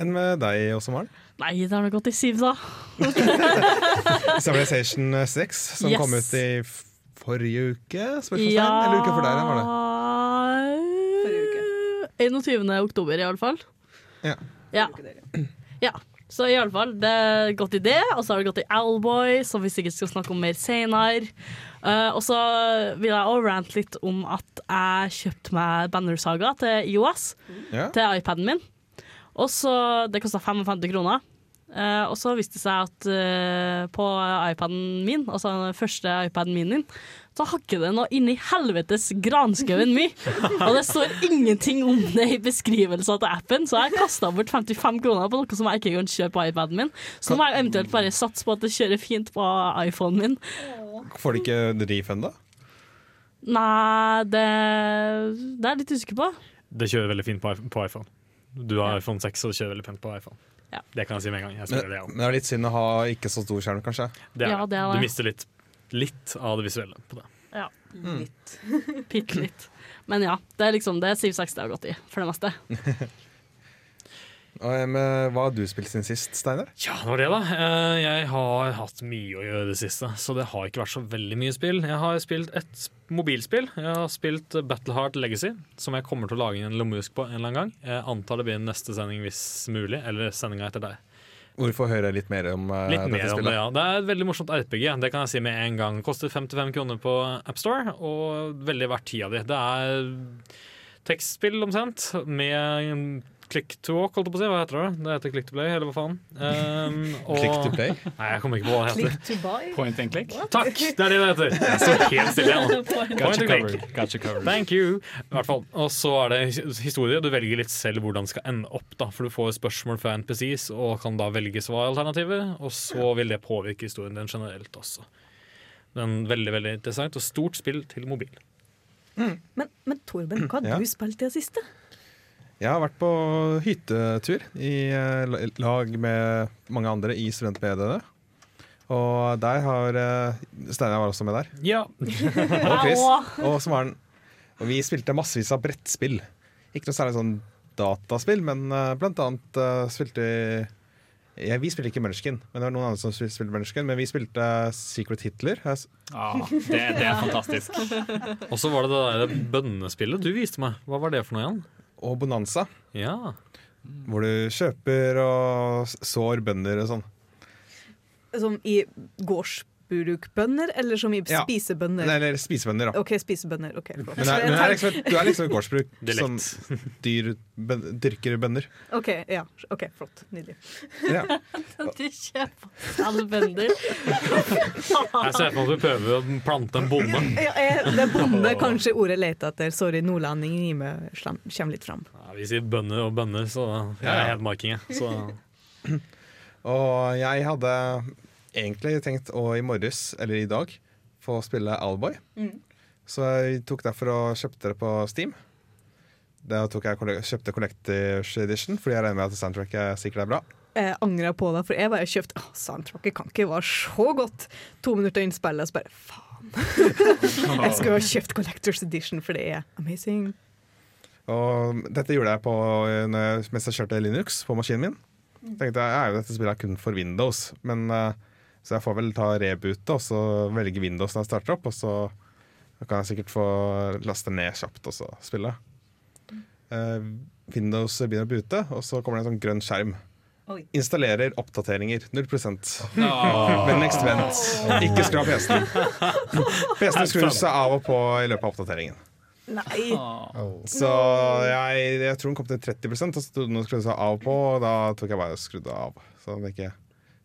Enn 0.00 0.12
med 0.14 0.38
deg 0.40 0.70
også, 0.76 0.92
Maren? 0.94 1.10
Nei, 1.40 1.54
det 1.64 1.72
har 1.74 1.82
nå 1.84 1.90
gått 1.92 2.08
i 2.08 2.14
syv, 2.14 2.38
da. 2.40 2.54
Civilization 4.44 5.12
6, 5.26 5.64
som 5.80 5.90
Yes. 5.90 6.00
kom 6.00 6.14
ut 6.14 6.30
i 6.38 6.46
forrige 7.20 7.60
uke? 7.74 8.06
Spørsmålstegn? 8.24 8.80
Eller 8.86 9.00
uka 9.02 9.10
før 9.16 9.24
der, 9.26 9.42
var 9.50 9.56
det? 9.58 9.64
Forrige 12.20 12.42
21. 12.60 12.68
oktober, 12.84 13.16
i 13.18 13.24
alle 13.24 13.40
fall. 13.40 13.58
Ja. 14.26 14.34
Ja. 14.76 14.88
ja. 15.80 15.92
Så 16.30 16.46
i 16.46 16.54
alle 16.54 16.70
fall, 16.70 16.92
det 17.02 17.10
har 17.10 17.52
gått 17.58 17.72
i 17.74 17.80
det, 17.82 17.98
og 18.14 18.20
så 18.22 18.34
har 18.36 18.42
det 18.44 18.50
gått 18.52 18.60
i 18.62 18.66
Owlboy, 18.76 19.40
som 19.48 19.64
vi 19.64 19.70
sikkert 19.72 19.96
skal 19.96 20.10
snakke 20.12 20.30
om 20.30 20.38
mer 20.38 20.54
senere. 20.54 21.26
Uh, 21.82 22.12
og 22.14 22.20
så 22.22 22.36
vil 23.00 23.08
jeg 23.10 23.18
også 23.18 23.46
rante 23.48 23.74
litt 23.80 23.96
om 24.06 24.20
at 24.30 24.62
jeg 24.62 25.16
kjøpte 25.16 25.56
meg 25.56 25.90
Bannersaga 25.90 26.52
til 26.60 26.92
IOS, 26.92 27.32
Mm. 27.72 27.90
til 27.96 28.14
iPaden 28.20 28.46
min. 28.46 28.60
Og 29.34 29.48
så, 29.50 30.06
Det 30.12 30.22
kosta 30.22 30.38
55 30.38 30.86
kroner. 30.92 31.18
Eh, 31.70 32.04
og 32.10 32.16
så 32.18 32.32
viste 32.34 32.58
det 32.58 32.64
seg 32.64 32.88
at 32.88 33.06
eh, 33.06 33.84
på 33.94 34.04
iPaden 34.50 35.04
min, 35.06 35.22
altså 35.30 35.52
den 35.68 35.76
første 35.78 36.14
iPaden 36.26 36.56
min, 36.56 36.82
så 37.38 37.46
hakker 37.46 37.84
det 37.84 37.92
noe 37.94 38.10
inni 38.14 38.34
helvetes 38.50 39.06
granskauen 39.22 39.94
min. 39.94 40.10
Og 40.66 40.74
det 40.74 40.82
står 40.88 41.14
ingenting 41.28 41.84
om 41.86 42.00
det 42.16 42.26
i 42.34 42.40
beskrivelsen 42.42 43.22
til 43.22 43.30
appen, 43.30 43.68
så 43.70 43.84
jeg 43.84 43.94
kasta 44.00 44.32
bort 44.34 44.50
55 44.50 44.98
kroner 45.04 45.30
på 45.30 45.40
noe 45.44 45.60
som 45.60 45.70
jeg 45.70 45.82
ikke 45.82 45.94
kan 46.00 46.10
kjøre 46.10 46.34
på 46.34 46.46
iPaden 46.50 46.82
min. 46.82 46.92
Så 47.22 47.32
nå 47.32 47.40
må 47.40 47.48
jeg 47.48 47.60
eventuelt 47.62 47.94
bare 47.94 48.12
satse 48.14 48.46
på 48.46 48.58
at 48.58 48.66
det 48.66 48.74
kjører 48.74 49.02
fint 49.02 49.30
på 49.36 49.48
iPhonen 49.86 50.24
min. 50.26 50.38
Får 51.22 51.36
du 51.36 51.42
ikke 51.44 51.60
refund, 51.86 52.26
da? 52.26 52.34
Nei, 53.40 54.26
det, 54.28 54.46
det 55.56 55.64
er 55.64 55.76
jeg 55.76 55.84
litt 55.84 55.94
usikker 55.94 56.18
på. 56.18 56.32
Det 56.82 56.90
kjører 56.90 57.14
veldig 57.14 57.30
fint 57.30 57.42
på, 57.42 57.54
på 57.72 57.86
iPhone. 57.86 58.10
Du 58.58 58.80
har 58.82 58.98
iPhone 58.98 59.22
6, 59.22 59.46
og 59.46 59.52
det 59.52 59.60
kjører 59.62 59.76
veldig 59.76 59.86
pent 59.86 60.02
på 60.02 60.12
iPhone. 60.18 60.49
Ja. 60.70 60.82
Det 60.94 61.06
kan 61.08 61.18
jeg 61.18 61.26
si 61.26 61.32
med 61.34 61.42
en 61.42 61.48
gang. 61.48 61.56
Jeg 61.58 61.70
Men, 61.70 61.78
det, 61.80 61.88
det, 61.90 62.00
men 62.08 62.20
det 62.22 62.28
er 62.28 62.36
litt 62.38 62.48
synd 62.48 62.68
å 62.68 62.72
ha 62.74 62.84
ikke 63.10 63.30
så 63.32 63.42
stor 63.46 63.64
skjerm, 63.64 63.82
kanskje. 63.86 64.10
det 64.38 64.46
er 64.46 64.54
Ja, 64.54 64.66
det 64.70 64.78
er 64.78 64.92
Du 64.94 65.02
mister 65.02 65.26
litt, 65.26 65.46
litt 65.90 66.36
av 66.38 66.60
det 66.60 66.68
visuelle 66.68 67.00
på 67.10 67.18
det. 67.18 67.26
Ja, 67.58 67.66
Litt. 67.92 68.60
Bitte 69.10 69.40
litt. 69.40 69.64
Men 70.06 70.22
ja, 70.22 70.36
det 70.56 70.68
er 70.68 70.76
liksom 70.76 71.00
det 71.02 71.16
Siv 71.18 71.34
6 71.34 71.56
det 71.56 71.64
har 71.64 71.72
gått 71.72 71.88
i, 71.90 71.96
for 72.10 72.22
det 72.22 72.30
meste. 72.30 72.52
Og, 74.60 74.72
em, 74.76 74.92
hva 75.32 75.46
har 75.46 75.54
du 75.56 75.62
spilt 75.64 75.88
siden 75.88 76.04
sist, 76.04 76.34
Steinar? 76.36 76.68
Ja, 76.84 76.98
det 77.00 77.08
var 77.08 77.20
det, 77.22 77.28
da. 77.32 77.38
Eh, 77.56 77.98
Jeg 78.02 78.26
har 78.28 78.72
hatt 78.76 79.00
mye 79.00 79.38
å 79.40 79.44
gjøre 79.46 79.62
i 79.64 79.70
det 79.70 79.78
siste, 79.80 80.10
så 80.20 80.34
det 80.36 80.50
har 80.52 80.68
ikke 80.68 80.82
vært 80.82 80.92
så 80.92 81.02
veldig 81.14 81.38
mye 81.40 81.54
spill. 81.56 81.80
Jeg 81.80 82.00
har 82.02 82.18
spilt 82.20 82.52
et 82.60 82.82
mobilspill. 83.08 83.70
Jeg 83.72 83.88
har 83.88 84.10
spilt 84.12 84.58
Battleheart 84.68 85.16
Legacy, 85.16 85.54
som 85.80 85.96
jeg 85.96 86.04
kommer 86.04 86.28
til 86.28 86.36
å 86.36 86.42
lage 86.44 86.66
en 86.66 86.76
lommehusk 86.76 87.16
på 87.16 87.24
en 87.24 87.38
eller 87.38 87.48
annen 87.48 87.60
gang. 87.60 87.72
Jeg 87.88 88.04
antar 88.12 88.42
det 88.42 88.48
blir 88.50 88.60
neste 88.60 88.96
sending 88.96 89.24
hvis 89.24 89.40
mulig, 89.72 90.02
eller 90.04 90.30
sendinga 90.36 90.68
etter 90.68 90.84
deg. 90.84 91.00
Hvorfor 91.60 91.90
høre 91.90 92.12
litt 92.14 92.28
mer 92.32 92.52
om 92.52 92.70
uh, 92.70 92.86
Litt 92.88 93.08
mer 93.10 93.32
om 93.34 93.42
det, 93.44 93.52
ja. 93.56 93.64
Det 93.74 93.82
er 93.82 93.98
et 93.98 94.06
veldig 94.08 94.28
morsomt 94.28 94.52
RPG, 94.54 94.84
det 95.02 95.10
kan 95.12 95.24
jeg 95.26 95.32
si 95.34 95.42
med 95.44 95.56
en 95.56 95.80
gang. 95.80 95.98
Koster 96.04 96.30
55 96.32 96.72
kroner 96.76 97.00
på 97.00 97.16
AppStore, 97.48 97.96
og 97.96 98.60
veldig 98.68 98.92
verdt 98.92 99.08
tida 99.10 99.32
di. 99.32 99.42
Det 99.48 99.58
er 99.58 100.00
tekstspill 101.10 101.58
omtrent, 101.64 102.10
med 102.28 103.24
click 103.50 103.74
to 103.86 103.94
walk, 103.96 104.14
holdt 104.16 104.28
jeg 104.28 104.32
på 104.34 104.38
å 104.38 104.40
si. 104.40 104.48
Hva 104.50 104.58
heter 104.62 104.76
det? 104.78 104.90
Det 105.04 105.10
heter 105.16 105.32
click 105.34 105.46
to 105.48 105.54
play, 105.56 105.68
eller 105.74 105.88
hva 105.88 105.94
faen. 105.96 106.14
Um, 106.38 106.98
og, 107.26 107.38
Click 107.40 107.56
to 107.64 107.70
play? 107.74 107.90
Nei, 108.18 108.28
jeg 108.30 108.42
kommer 108.44 108.60
ikke 108.60 108.68
på 108.70 108.76
hva 108.76 108.82
det 108.86 108.92
heter. 108.94 109.10
Click 109.10 109.24
to 109.28 109.36
buy. 109.42 109.64
Point 109.76 110.00
and 110.04 110.12
click. 110.14 110.34
Takk! 110.54 110.80
Det 110.98 111.04
er 111.06 111.14
det 111.14 111.18
det 111.20 111.28
heter. 111.30 111.56
Jeg 111.70 111.80
står 111.82 112.04
helt 112.14 112.32
stille 112.36 112.52
igjen. 112.54 112.68
nå. 112.70 112.78
Got 112.80 112.92
Point 112.94 113.14
and 113.20 113.50
covered. 113.50 113.70
click. 113.74 113.94
Got 113.98 114.16
covered. 114.24 114.44
Thank 114.50 114.74
you. 114.76 115.00
I 115.24 115.34
hvert 115.36 115.50
fall. 115.50 115.64
Og 115.84 115.90
så 115.94 116.12
er 116.24 116.34
det 116.34 116.40
his- 116.52 116.82
historie. 116.86 117.20
Du 117.24 117.30
velger 117.34 117.60
litt 117.62 117.72
selv 117.74 118.04
hvordan 118.06 118.28
det 118.28 118.34
skal 118.36 118.46
ende 118.52 118.70
opp. 118.80 118.94
da 119.02 119.10
For 119.10 119.26
du 119.26 119.34
får 119.34 119.56
spørsmål 119.58 119.98
fra 120.02 120.14
NPCs 120.22 120.68
og 120.76 121.00
kan 121.02 121.18
da 121.20 121.26
velge 121.34 121.62
svaralternativer. 121.66 122.54
Og 122.60 122.70
så 122.76 123.10
vil 123.18 123.34
det 123.34 123.40
påvirke 123.44 123.88
historien 123.90 124.14
din 124.18 124.30
generelt 124.30 124.72
også. 124.78 125.02
Men 125.98 126.20
veldig 126.30 126.52
veldig 126.54 126.76
interessant 126.78 127.16
og 127.18 127.22
stort 127.26 127.56
spill 127.58 127.82
til 127.90 128.06
mobil. 128.06 128.30
Men, 129.20 129.68
men 129.84 129.98
Torben, 130.06 130.46
hva 130.48 130.60
har 130.62 130.68
Ja. 130.70 130.78
du 130.78 130.86
spilt 130.86 131.18
i 131.20 131.26
det 131.26 131.32
siste? 131.34 131.60
Jeg 132.60 132.68
har 132.68 132.80
vært 132.82 132.96
på 133.00 133.08
hyttetur 133.64 134.42
i 134.60 134.70
eh, 134.92 135.36
lag 135.62 135.92
med 135.96 136.50
mange 136.68 136.90
andre 136.92 137.14
i 137.16 137.30
studentmediene. 137.32 138.02
Og 138.92 139.38
der 139.40 139.62
har 139.64 139.96
eh, 139.96 140.42
Steinar 140.68 141.00
var 141.00 141.08
også 141.14 141.24
med 141.24 141.38
der. 141.38 141.48
Ja. 141.64 141.86
Og 141.88 142.82
Chris. 142.82 143.00
Og 143.40 143.56
han 143.72 143.94
Og 144.60 144.66
vi 144.68 144.82
spilte 144.84 145.16
massevis 145.16 145.54
av 145.56 145.62
brettspill. 145.64 146.18
Ikke 146.76 146.90
noe 146.90 146.98
særlig 146.98 147.16
sånn 147.16 147.32
dataspill, 147.80 148.44
men 148.44 148.66
eh, 148.68 148.92
blant 149.00 149.24
annet 149.24 149.62
spilte 149.94 150.20
vi 150.20 150.68
ja, 151.48 151.56
Vi 151.62 151.70
spilte 151.72 151.88
ikke 151.88 152.02
Munchkin, 152.04 152.36
men 152.50 152.58
det 152.60 152.66
var 152.66 152.72
noen 152.74 152.90
andre 152.90 153.00
som 153.00 153.14
spilte 153.16 153.48
Munchkin. 153.54 153.86
Men 153.88 153.96
vi 153.96 154.04
spilte 154.10 154.44
Secret 154.76 155.24
Hitler. 155.24 155.64
Ja, 155.64 155.78
Ah, 156.12 156.40
det, 156.50 156.68
det 156.98 157.04
er 157.06 157.20
fantastisk. 157.22 157.72
Og 158.50 158.56
så 158.60 158.68
var 158.68 158.84
det 158.84 158.90
det 158.92 159.04
der 159.30 159.44
bønnespillet 159.54 160.20
du 160.20 160.32
viste 160.36 160.60
meg. 160.60 160.76
Hva 160.90 160.98
var 161.00 161.14
det 161.14 161.22
for 161.24 161.38
noe 161.38 161.46
igjen? 161.46 161.60
Og 162.02 162.18
Bonanza, 162.22 162.66
Ja. 162.96 163.34
hvor 164.06 164.20
du 164.24 164.48
kjøper 164.52 165.18
og 165.22 165.88
sår 166.04 166.42
bønder 166.44 166.82
og 166.82 166.88
sånn. 166.94 167.04
Som 168.38 168.60
i 168.64 168.84
gårds... 169.26 169.64
gårdsbrukbønder, 169.90 170.70
eller 170.78 170.96
som 170.96 171.12
i 171.14 171.22
Ja. 171.26 171.42
spisebønder? 171.44 172.04
Eller 172.08 172.36
spisebønder, 172.36 172.92
da. 172.92 172.98
OK, 173.00 173.08
spisebønder. 173.18 173.76
ok. 173.76 173.90
Men, 173.96 174.06
det 174.06 174.28
er, 174.28 174.44
men 174.44 174.52
det 174.52 174.60
er 174.60 174.70
liksom, 174.70 174.92
du 175.10 175.16
er 175.16 175.24
liksom 175.24 175.44
et 175.44 175.50
gårdsbruk 175.50 175.88
sånn 176.20 176.38
som 176.38 176.80
dyr, 177.04 177.34
ben, 177.56 177.82
dyrker 178.00 178.36
bønder. 178.38 178.66
OK, 178.92 179.08
ja. 179.28 179.44
ok, 179.70 179.84
flott. 179.96 180.24
Nydelig. 180.30 180.56
Ja. 181.10 181.24
Du 181.96 182.04
kjøper 182.08 183.04
alle 183.04 183.24
bønder. 183.30 183.70
Jeg 183.70 185.34
ser 185.34 185.50
for 185.50 185.58
meg 185.58 185.64
at 185.64 185.70
du 185.70 185.76
prøver 185.82 186.16
å 186.18 186.22
plante 186.44 186.78
en 186.78 186.88
bonde. 186.90 187.24
Ja, 187.40 187.82
det 187.90 188.02
er 188.04 188.12
bonde 188.12 188.50
kanskje 188.60 188.92
ordet 188.94 189.18
leter 189.18 189.50
etter. 189.50 189.70
Sorry, 189.74 190.00
nordlendingen 190.04 190.64
i 190.64 190.72
meg 190.76 191.10
kommer 191.20 191.72
litt 191.74 191.84
fram. 191.86 192.04
Ja, 192.14 192.32
vi 192.36 192.46
sier 192.48 192.62
bønder 192.62 193.06
og 193.06 193.14
bønder, 193.16 193.46
så 193.50 193.66
jeg 194.00 194.10
er 194.10 194.32
hedmarking, 194.34 194.76
jeg. 194.76 195.00
Så 195.00 195.10
Og 196.70 197.16
jeg 197.16 197.44
hadde 197.46 197.70
egentlig 198.54 198.96
tenkt 199.04 199.30
å 199.36 199.50
i 199.56 199.64
morges, 199.64 200.14
eller 200.18 200.42
i 200.42 200.48
dag, 200.50 200.72
få 201.20 201.40
spille 201.44 201.76
Alboy. 201.76 202.16
Så 203.10 203.26
jeg 203.26 203.64
tok 203.68 203.84
derfor 203.86 204.12
og 204.12 204.38
kjøpte 204.38 204.72
det 204.72 204.78
på 204.80 204.90
Steam. 205.10 205.34
Da 206.46 206.64
tok 206.70 206.86
jeg 206.88 207.20
kjøpte 207.26 207.52
Collectors 207.52 208.32
Edition, 208.40 208.78
fordi 208.80 208.96
jeg 208.96 209.04
regner 209.04 209.18
med 209.18 209.28
at 209.28 209.38
soundtracket 209.38 210.00
sikkert 210.00 210.24
er 210.24 210.30
bra. 210.30 210.40
Jeg 210.78 210.94
angrer 211.02 211.34
på 211.34 211.48
det, 211.54 211.64
for 211.66 211.74
jeg 211.74 211.90
bare 211.90 212.06
kjøpte 212.06 212.36
Åh, 212.38 212.50
Soundtracket 212.54 213.14
kan 213.18 213.30
ikke 213.32 213.48
være 213.50 213.66
så 213.66 214.12
godt. 214.14 214.46
To 214.86 214.94
minutter 214.98 215.24
inn 215.26 215.34
spillet, 215.34 215.66
så 215.66 215.76
bare 215.80 215.90
faen. 215.90 216.28
jeg 217.66 217.74
skulle 217.76 217.96
ha 217.96 218.04
kjøpt 218.06 218.36
Collectors 218.38 218.82
Edition, 218.86 219.22
for 219.24 219.36
det 219.36 219.48
er 219.50 219.66
amazing. 219.82 220.30
Og 221.30 221.82
dette 221.90 222.14
gjorde 222.14 222.36
jeg 222.36 222.42
på, 222.46 222.54
jeg, 222.90 223.10
mens 223.10 223.68
jeg 223.68 223.76
kjørte 223.76 224.00
Linux 224.02 224.40
på 224.46 224.56
maskinen 224.58 224.86
min. 224.86 224.96
Tenkte 225.58 225.82
jeg, 225.82 225.92
ja, 225.96 226.00
jo, 226.06 226.18
Dette 226.20 226.36
spillet 226.36 226.54
er 226.54 226.60
kun 226.62 226.78
for 226.80 226.96
Windows, 226.96 227.50
men, 227.66 227.86
eh, 227.94 228.29
så 228.62 228.76
jeg 228.76 228.84
får 228.84 228.96
vel 228.98 229.10
ta 229.16 229.32
reboote 229.40 229.96
og 229.96 230.02
så 230.04 230.20
velge 230.54 230.82
Windows 230.82 231.14
når 231.14 231.24
jeg 231.24 231.30
starter 231.30 231.56
opp. 231.56 231.68
Og 231.70 231.74
så 231.74 231.94
kan 232.86 233.00
jeg 233.00 233.12
sikkert 233.12 233.32
få 233.32 233.46
laste 234.06 234.32
ned 234.34 234.56
kjapt 234.60 234.90
og 234.90 234.96
så 234.96 235.08
spille. 235.24 235.54
Eh, 236.70 237.00
Windows 237.50 237.96
begynner 238.04 238.28
å 238.28 238.30
boote, 238.30 238.62
og 238.70 238.84
så 238.86 239.00
kommer 239.02 239.18
det 239.18 239.24
en 239.24 239.32
sånn 239.32 239.42
grønn 239.42 239.62
skjerm. 239.64 239.96
Oi. 240.50 240.64
Installerer 240.74 241.34
oppdateringer. 241.38 242.08
0% 242.10 242.70
Men 242.98 243.76
next 243.78 244.02
vent. 244.02 244.40
Ikke 244.82 245.04
skrap 245.06 245.28
PC-en. 245.28 245.66
PC-en 246.80 247.10
skrur 247.10 247.30
seg 247.34 247.50
av 247.50 247.76
og 247.76 247.84
på 247.86 247.98
i 248.18 248.26
løpet 248.30 248.46
av 248.48 248.50
oppdateringen. 248.50 248.98
Nei. 249.50 249.86
Så 250.70 250.90
jeg, 251.46 251.86
jeg 252.02 252.18
tror 252.18 252.30
den 252.30 252.38
kom 252.38 252.48
til 252.50 252.60
30% 252.62 253.18
og 253.18 253.22
så 253.22 253.26
skrudde 253.26 253.64
den 253.70 253.84
seg 253.86 253.94
av 253.94 254.18
og 254.18 254.24
på, 254.26 254.34
og 254.54 254.60
da 254.62 254.74
tok 254.98 255.14
jeg 255.14 255.20
bare 255.22 255.38
og 255.38 255.42
skrudde 255.42 255.74
av. 255.74 256.02
Så, 256.22 256.36
det 256.42 256.52
ikke, 256.54 256.70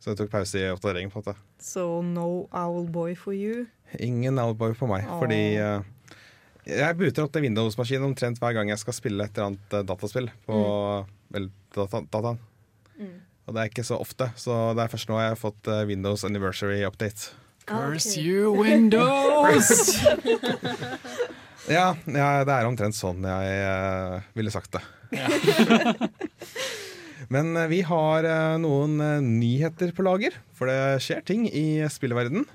så 0.05 0.11
jeg 0.13 0.19
tok 0.19 0.29
pause 0.35 0.59
i 0.61 0.67
oppdatering. 0.69 1.09
på 1.09 1.17
en 1.17 1.23
måte. 1.25 1.33
So 1.65 2.03
no 2.05 2.45
Owlboy 2.53 3.15
for 3.17 3.33
you. 3.33 3.65
Ingen 3.97 4.37
Owlboy 4.37 4.75
for 4.77 4.85
meg, 4.91 5.07
Oh. 5.09 5.17
fordi 5.23 5.57
uh, 5.57 5.81
jeg 6.69 6.97
booter 6.99 7.25
opp 7.25 7.33
til 7.33 7.41
Windows-maskinen 7.47 8.05
omtrent 8.11 8.37
hver 8.41 8.53
gang 8.53 8.69
jeg 8.69 8.77
skal 8.83 8.93
spille 8.93 9.25
et 9.25 9.33
eller 9.33 9.51
annet 9.51 9.73
eh, 9.73 9.83
dataspill 9.89 10.29
på 10.45 10.59
vel, 11.33 11.49
data, 11.75 12.01
dataen. 12.13 12.37
Og 13.45 13.53
det 13.53 13.61
er 13.61 13.69
ikke 13.69 13.85
så 13.85 13.97
ofte, 14.01 14.29
så 14.41 14.73
det 14.77 14.85
er 14.85 14.93
først 14.93 15.09
nå 15.09 15.17
jeg 15.21 15.33
har 15.33 15.41
fått 15.41 15.67
eh, 15.69 15.83
Windows 15.89 16.23
Anniversary 16.25 16.79
Update. 16.85 17.33
Curse 17.65 18.21
you, 18.21 18.53
Windows! 18.61 19.97
Ja, 21.65 21.95
ja, 22.05 22.43
det 22.45 22.53
er 22.53 22.67
omtrent 22.69 22.93
sånn 22.93 23.23
jeg 23.25 23.53
uh, 23.65 24.19
ville 24.37 24.51
sagt 24.53 24.75
det. 24.77 24.83
Men 27.33 27.55
eh, 27.57 27.69
vi 27.71 27.81
har 27.85 28.27
eh, 28.27 28.57
noen 28.61 28.99
eh, 29.01 29.23
nyheter 29.23 29.93
på 29.95 30.05
lager, 30.05 30.35
for 30.55 30.69
det 30.69 31.01
skjer 31.03 31.23
ting 31.25 31.47
i 31.49 31.83
spillverden. 31.91 32.45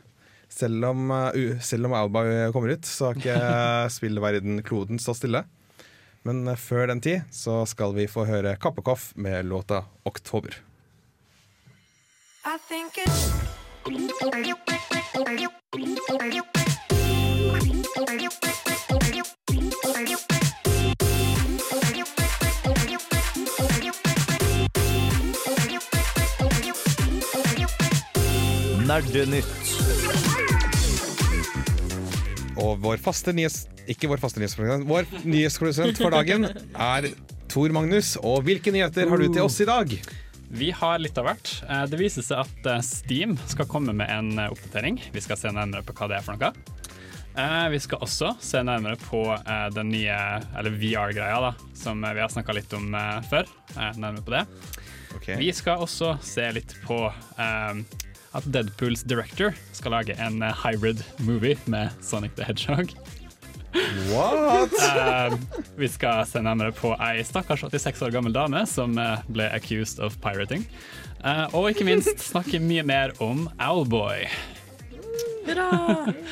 Selv 0.50 0.90
om, 0.90 1.10
eh, 1.10 1.58
selv 1.62 1.88
om 1.88 1.96
Alba 1.96 2.24
kommer 2.54 2.76
ut, 2.76 2.86
så 2.86 3.10
har 3.10 3.20
ikke 3.20 3.90
spillverden 3.98 4.62
kloden 4.66 5.02
stått 5.02 5.22
stille. 5.22 5.44
Men 6.26 6.44
før 6.60 6.90
den 6.90 7.00
tid 7.00 7.24
så 7.32 7.62
skal 7.68 7.94
vi 7.96 8.04
få 8.10 8.26
høre 8.28 8.58
Kappekoff 8.60 9.12
med 9.16 9.46
låta 9.48 9.86
'Oktober'. 10.04 10.60
Nerdenytt. 28.90 29.46
Og 32.58 32.80
vår 32.82 32.98
faste 33.02 33.30
nyhets... 33.36 33.68
Ikke 33.90 34.08
vår 34.10 34.20
faste 34.22 34.38
nyhetsprodusent, 34.42 34.84
vår 34.86 35.06
nyhetsprodusent 35.26 35.98
for 35.98 36.12
dagen 36.14 36.44
er 36.50 37.06
Tor 37.50 37.72
Magnus. 37.74 38.12
Og 38.22 38.42
hvilke 38.46 38.70
nyheter 38.74 39.08
har 39.10 39.22
du 39.22 39.28
til 39.30 39.42
oss 39.46 39.56
i 39.62 39.66
dag? 39.68 39.94
Vi 40.50 40.72
har 40.74 40.98
litt 41.02 41.18
av 41.22 41.28
hvert. 41.28 41.52
Eh, 41.70 41.84
Det 41.90 41.98
viser 42.00 42.26
seg 42.26 42.42
at 42.42 42.68
eh, 42.70 42.82
Steam 42.86 43.36
skal 43.50 43.68
komme 43.70 43.94
med 43.96 44.10
en 44.10 44.32
eh, 44.42 44.50
oppdatering. 44.50 44.98
Vi 45.14 45.22
skal 45.22 45.38
se 45.38 45.52
nærmere 45.54 45.86
på 45.86 45.94
hva 45.98 46.10
det 46.10 46.18
er 46.18 46.26
for 46.26 46.38
noe. 46.38 46.50
Eh, 47.38 47.66
Vi 47.74 47.80
skal 47.86 48.02
også 48.06 48.32
se 48.42 48.62
nærmere 48.66 48.98
på 49.06 49.22
den 49.74 49.90
nye, 49.94 50.18
eller 50.58 50.74
VR-greia, 50.82 51.38
da, 51.46 51.54
som 51.78 52.02
vi 52.02 52.18
har 52.22 52.30
snakka 52.34 52.58
litt 52.58 52.74
om 52.78 52.90
før. 53.30 53.46
Eh, 53.76 53.90
Nærmere 54.02 54.26
på 54.26 54.34
det. 54.34 54.44
Okay. 55.20 55.38
Vi 55.42 55.50
skal 55.54 55.82
også 55.86 56.16
se 56.22 56.46
litt 56.58 56.74
på 56.86 57.04
eh, 57.38 57.82
at 58.36 58.46
Deadpools 58.52 59.02
director 59.02 59.54
skal 59.72 59.96
lage 59.96 60.14
en 60.18 60.42
eh, 60.42 60.54
hybrid 60.64 61.02
movie 61.26 61.58
med 61.70 61.90
Sonic 62.00 62.36
the 62.36 62.44
Hedgehog. 62.44 62.94
What? 64.10 64.72
uh, 64.72 65.38
vi 65.80 65.88
skal 65.88 66.26
se 66.26 66.42
nærmere 66.42 66.74
på 66.74 66.92
ei 66.98 67.22
stakkars 67.26 67.62
86 67.68 68.02
år 68.06 68.14
gammel 68.14 68.34
dame 68.34 68.64
som 68.66 68.96
eh, 68.98 69.26
ble 69.30 69.46
accused 69.54 70.02
of 70.02 70.18
pirating. 70.22 70.66
Uh, 71.22 71.46
og 71.54 71.70
ikke 71.70 71.86
minst 71.86 72.22
snakke 72.32 72.62
mye 72.62 72.86
mer 72.86 73.14
om 73.22 73.48
Owlboy. 73.58 74.26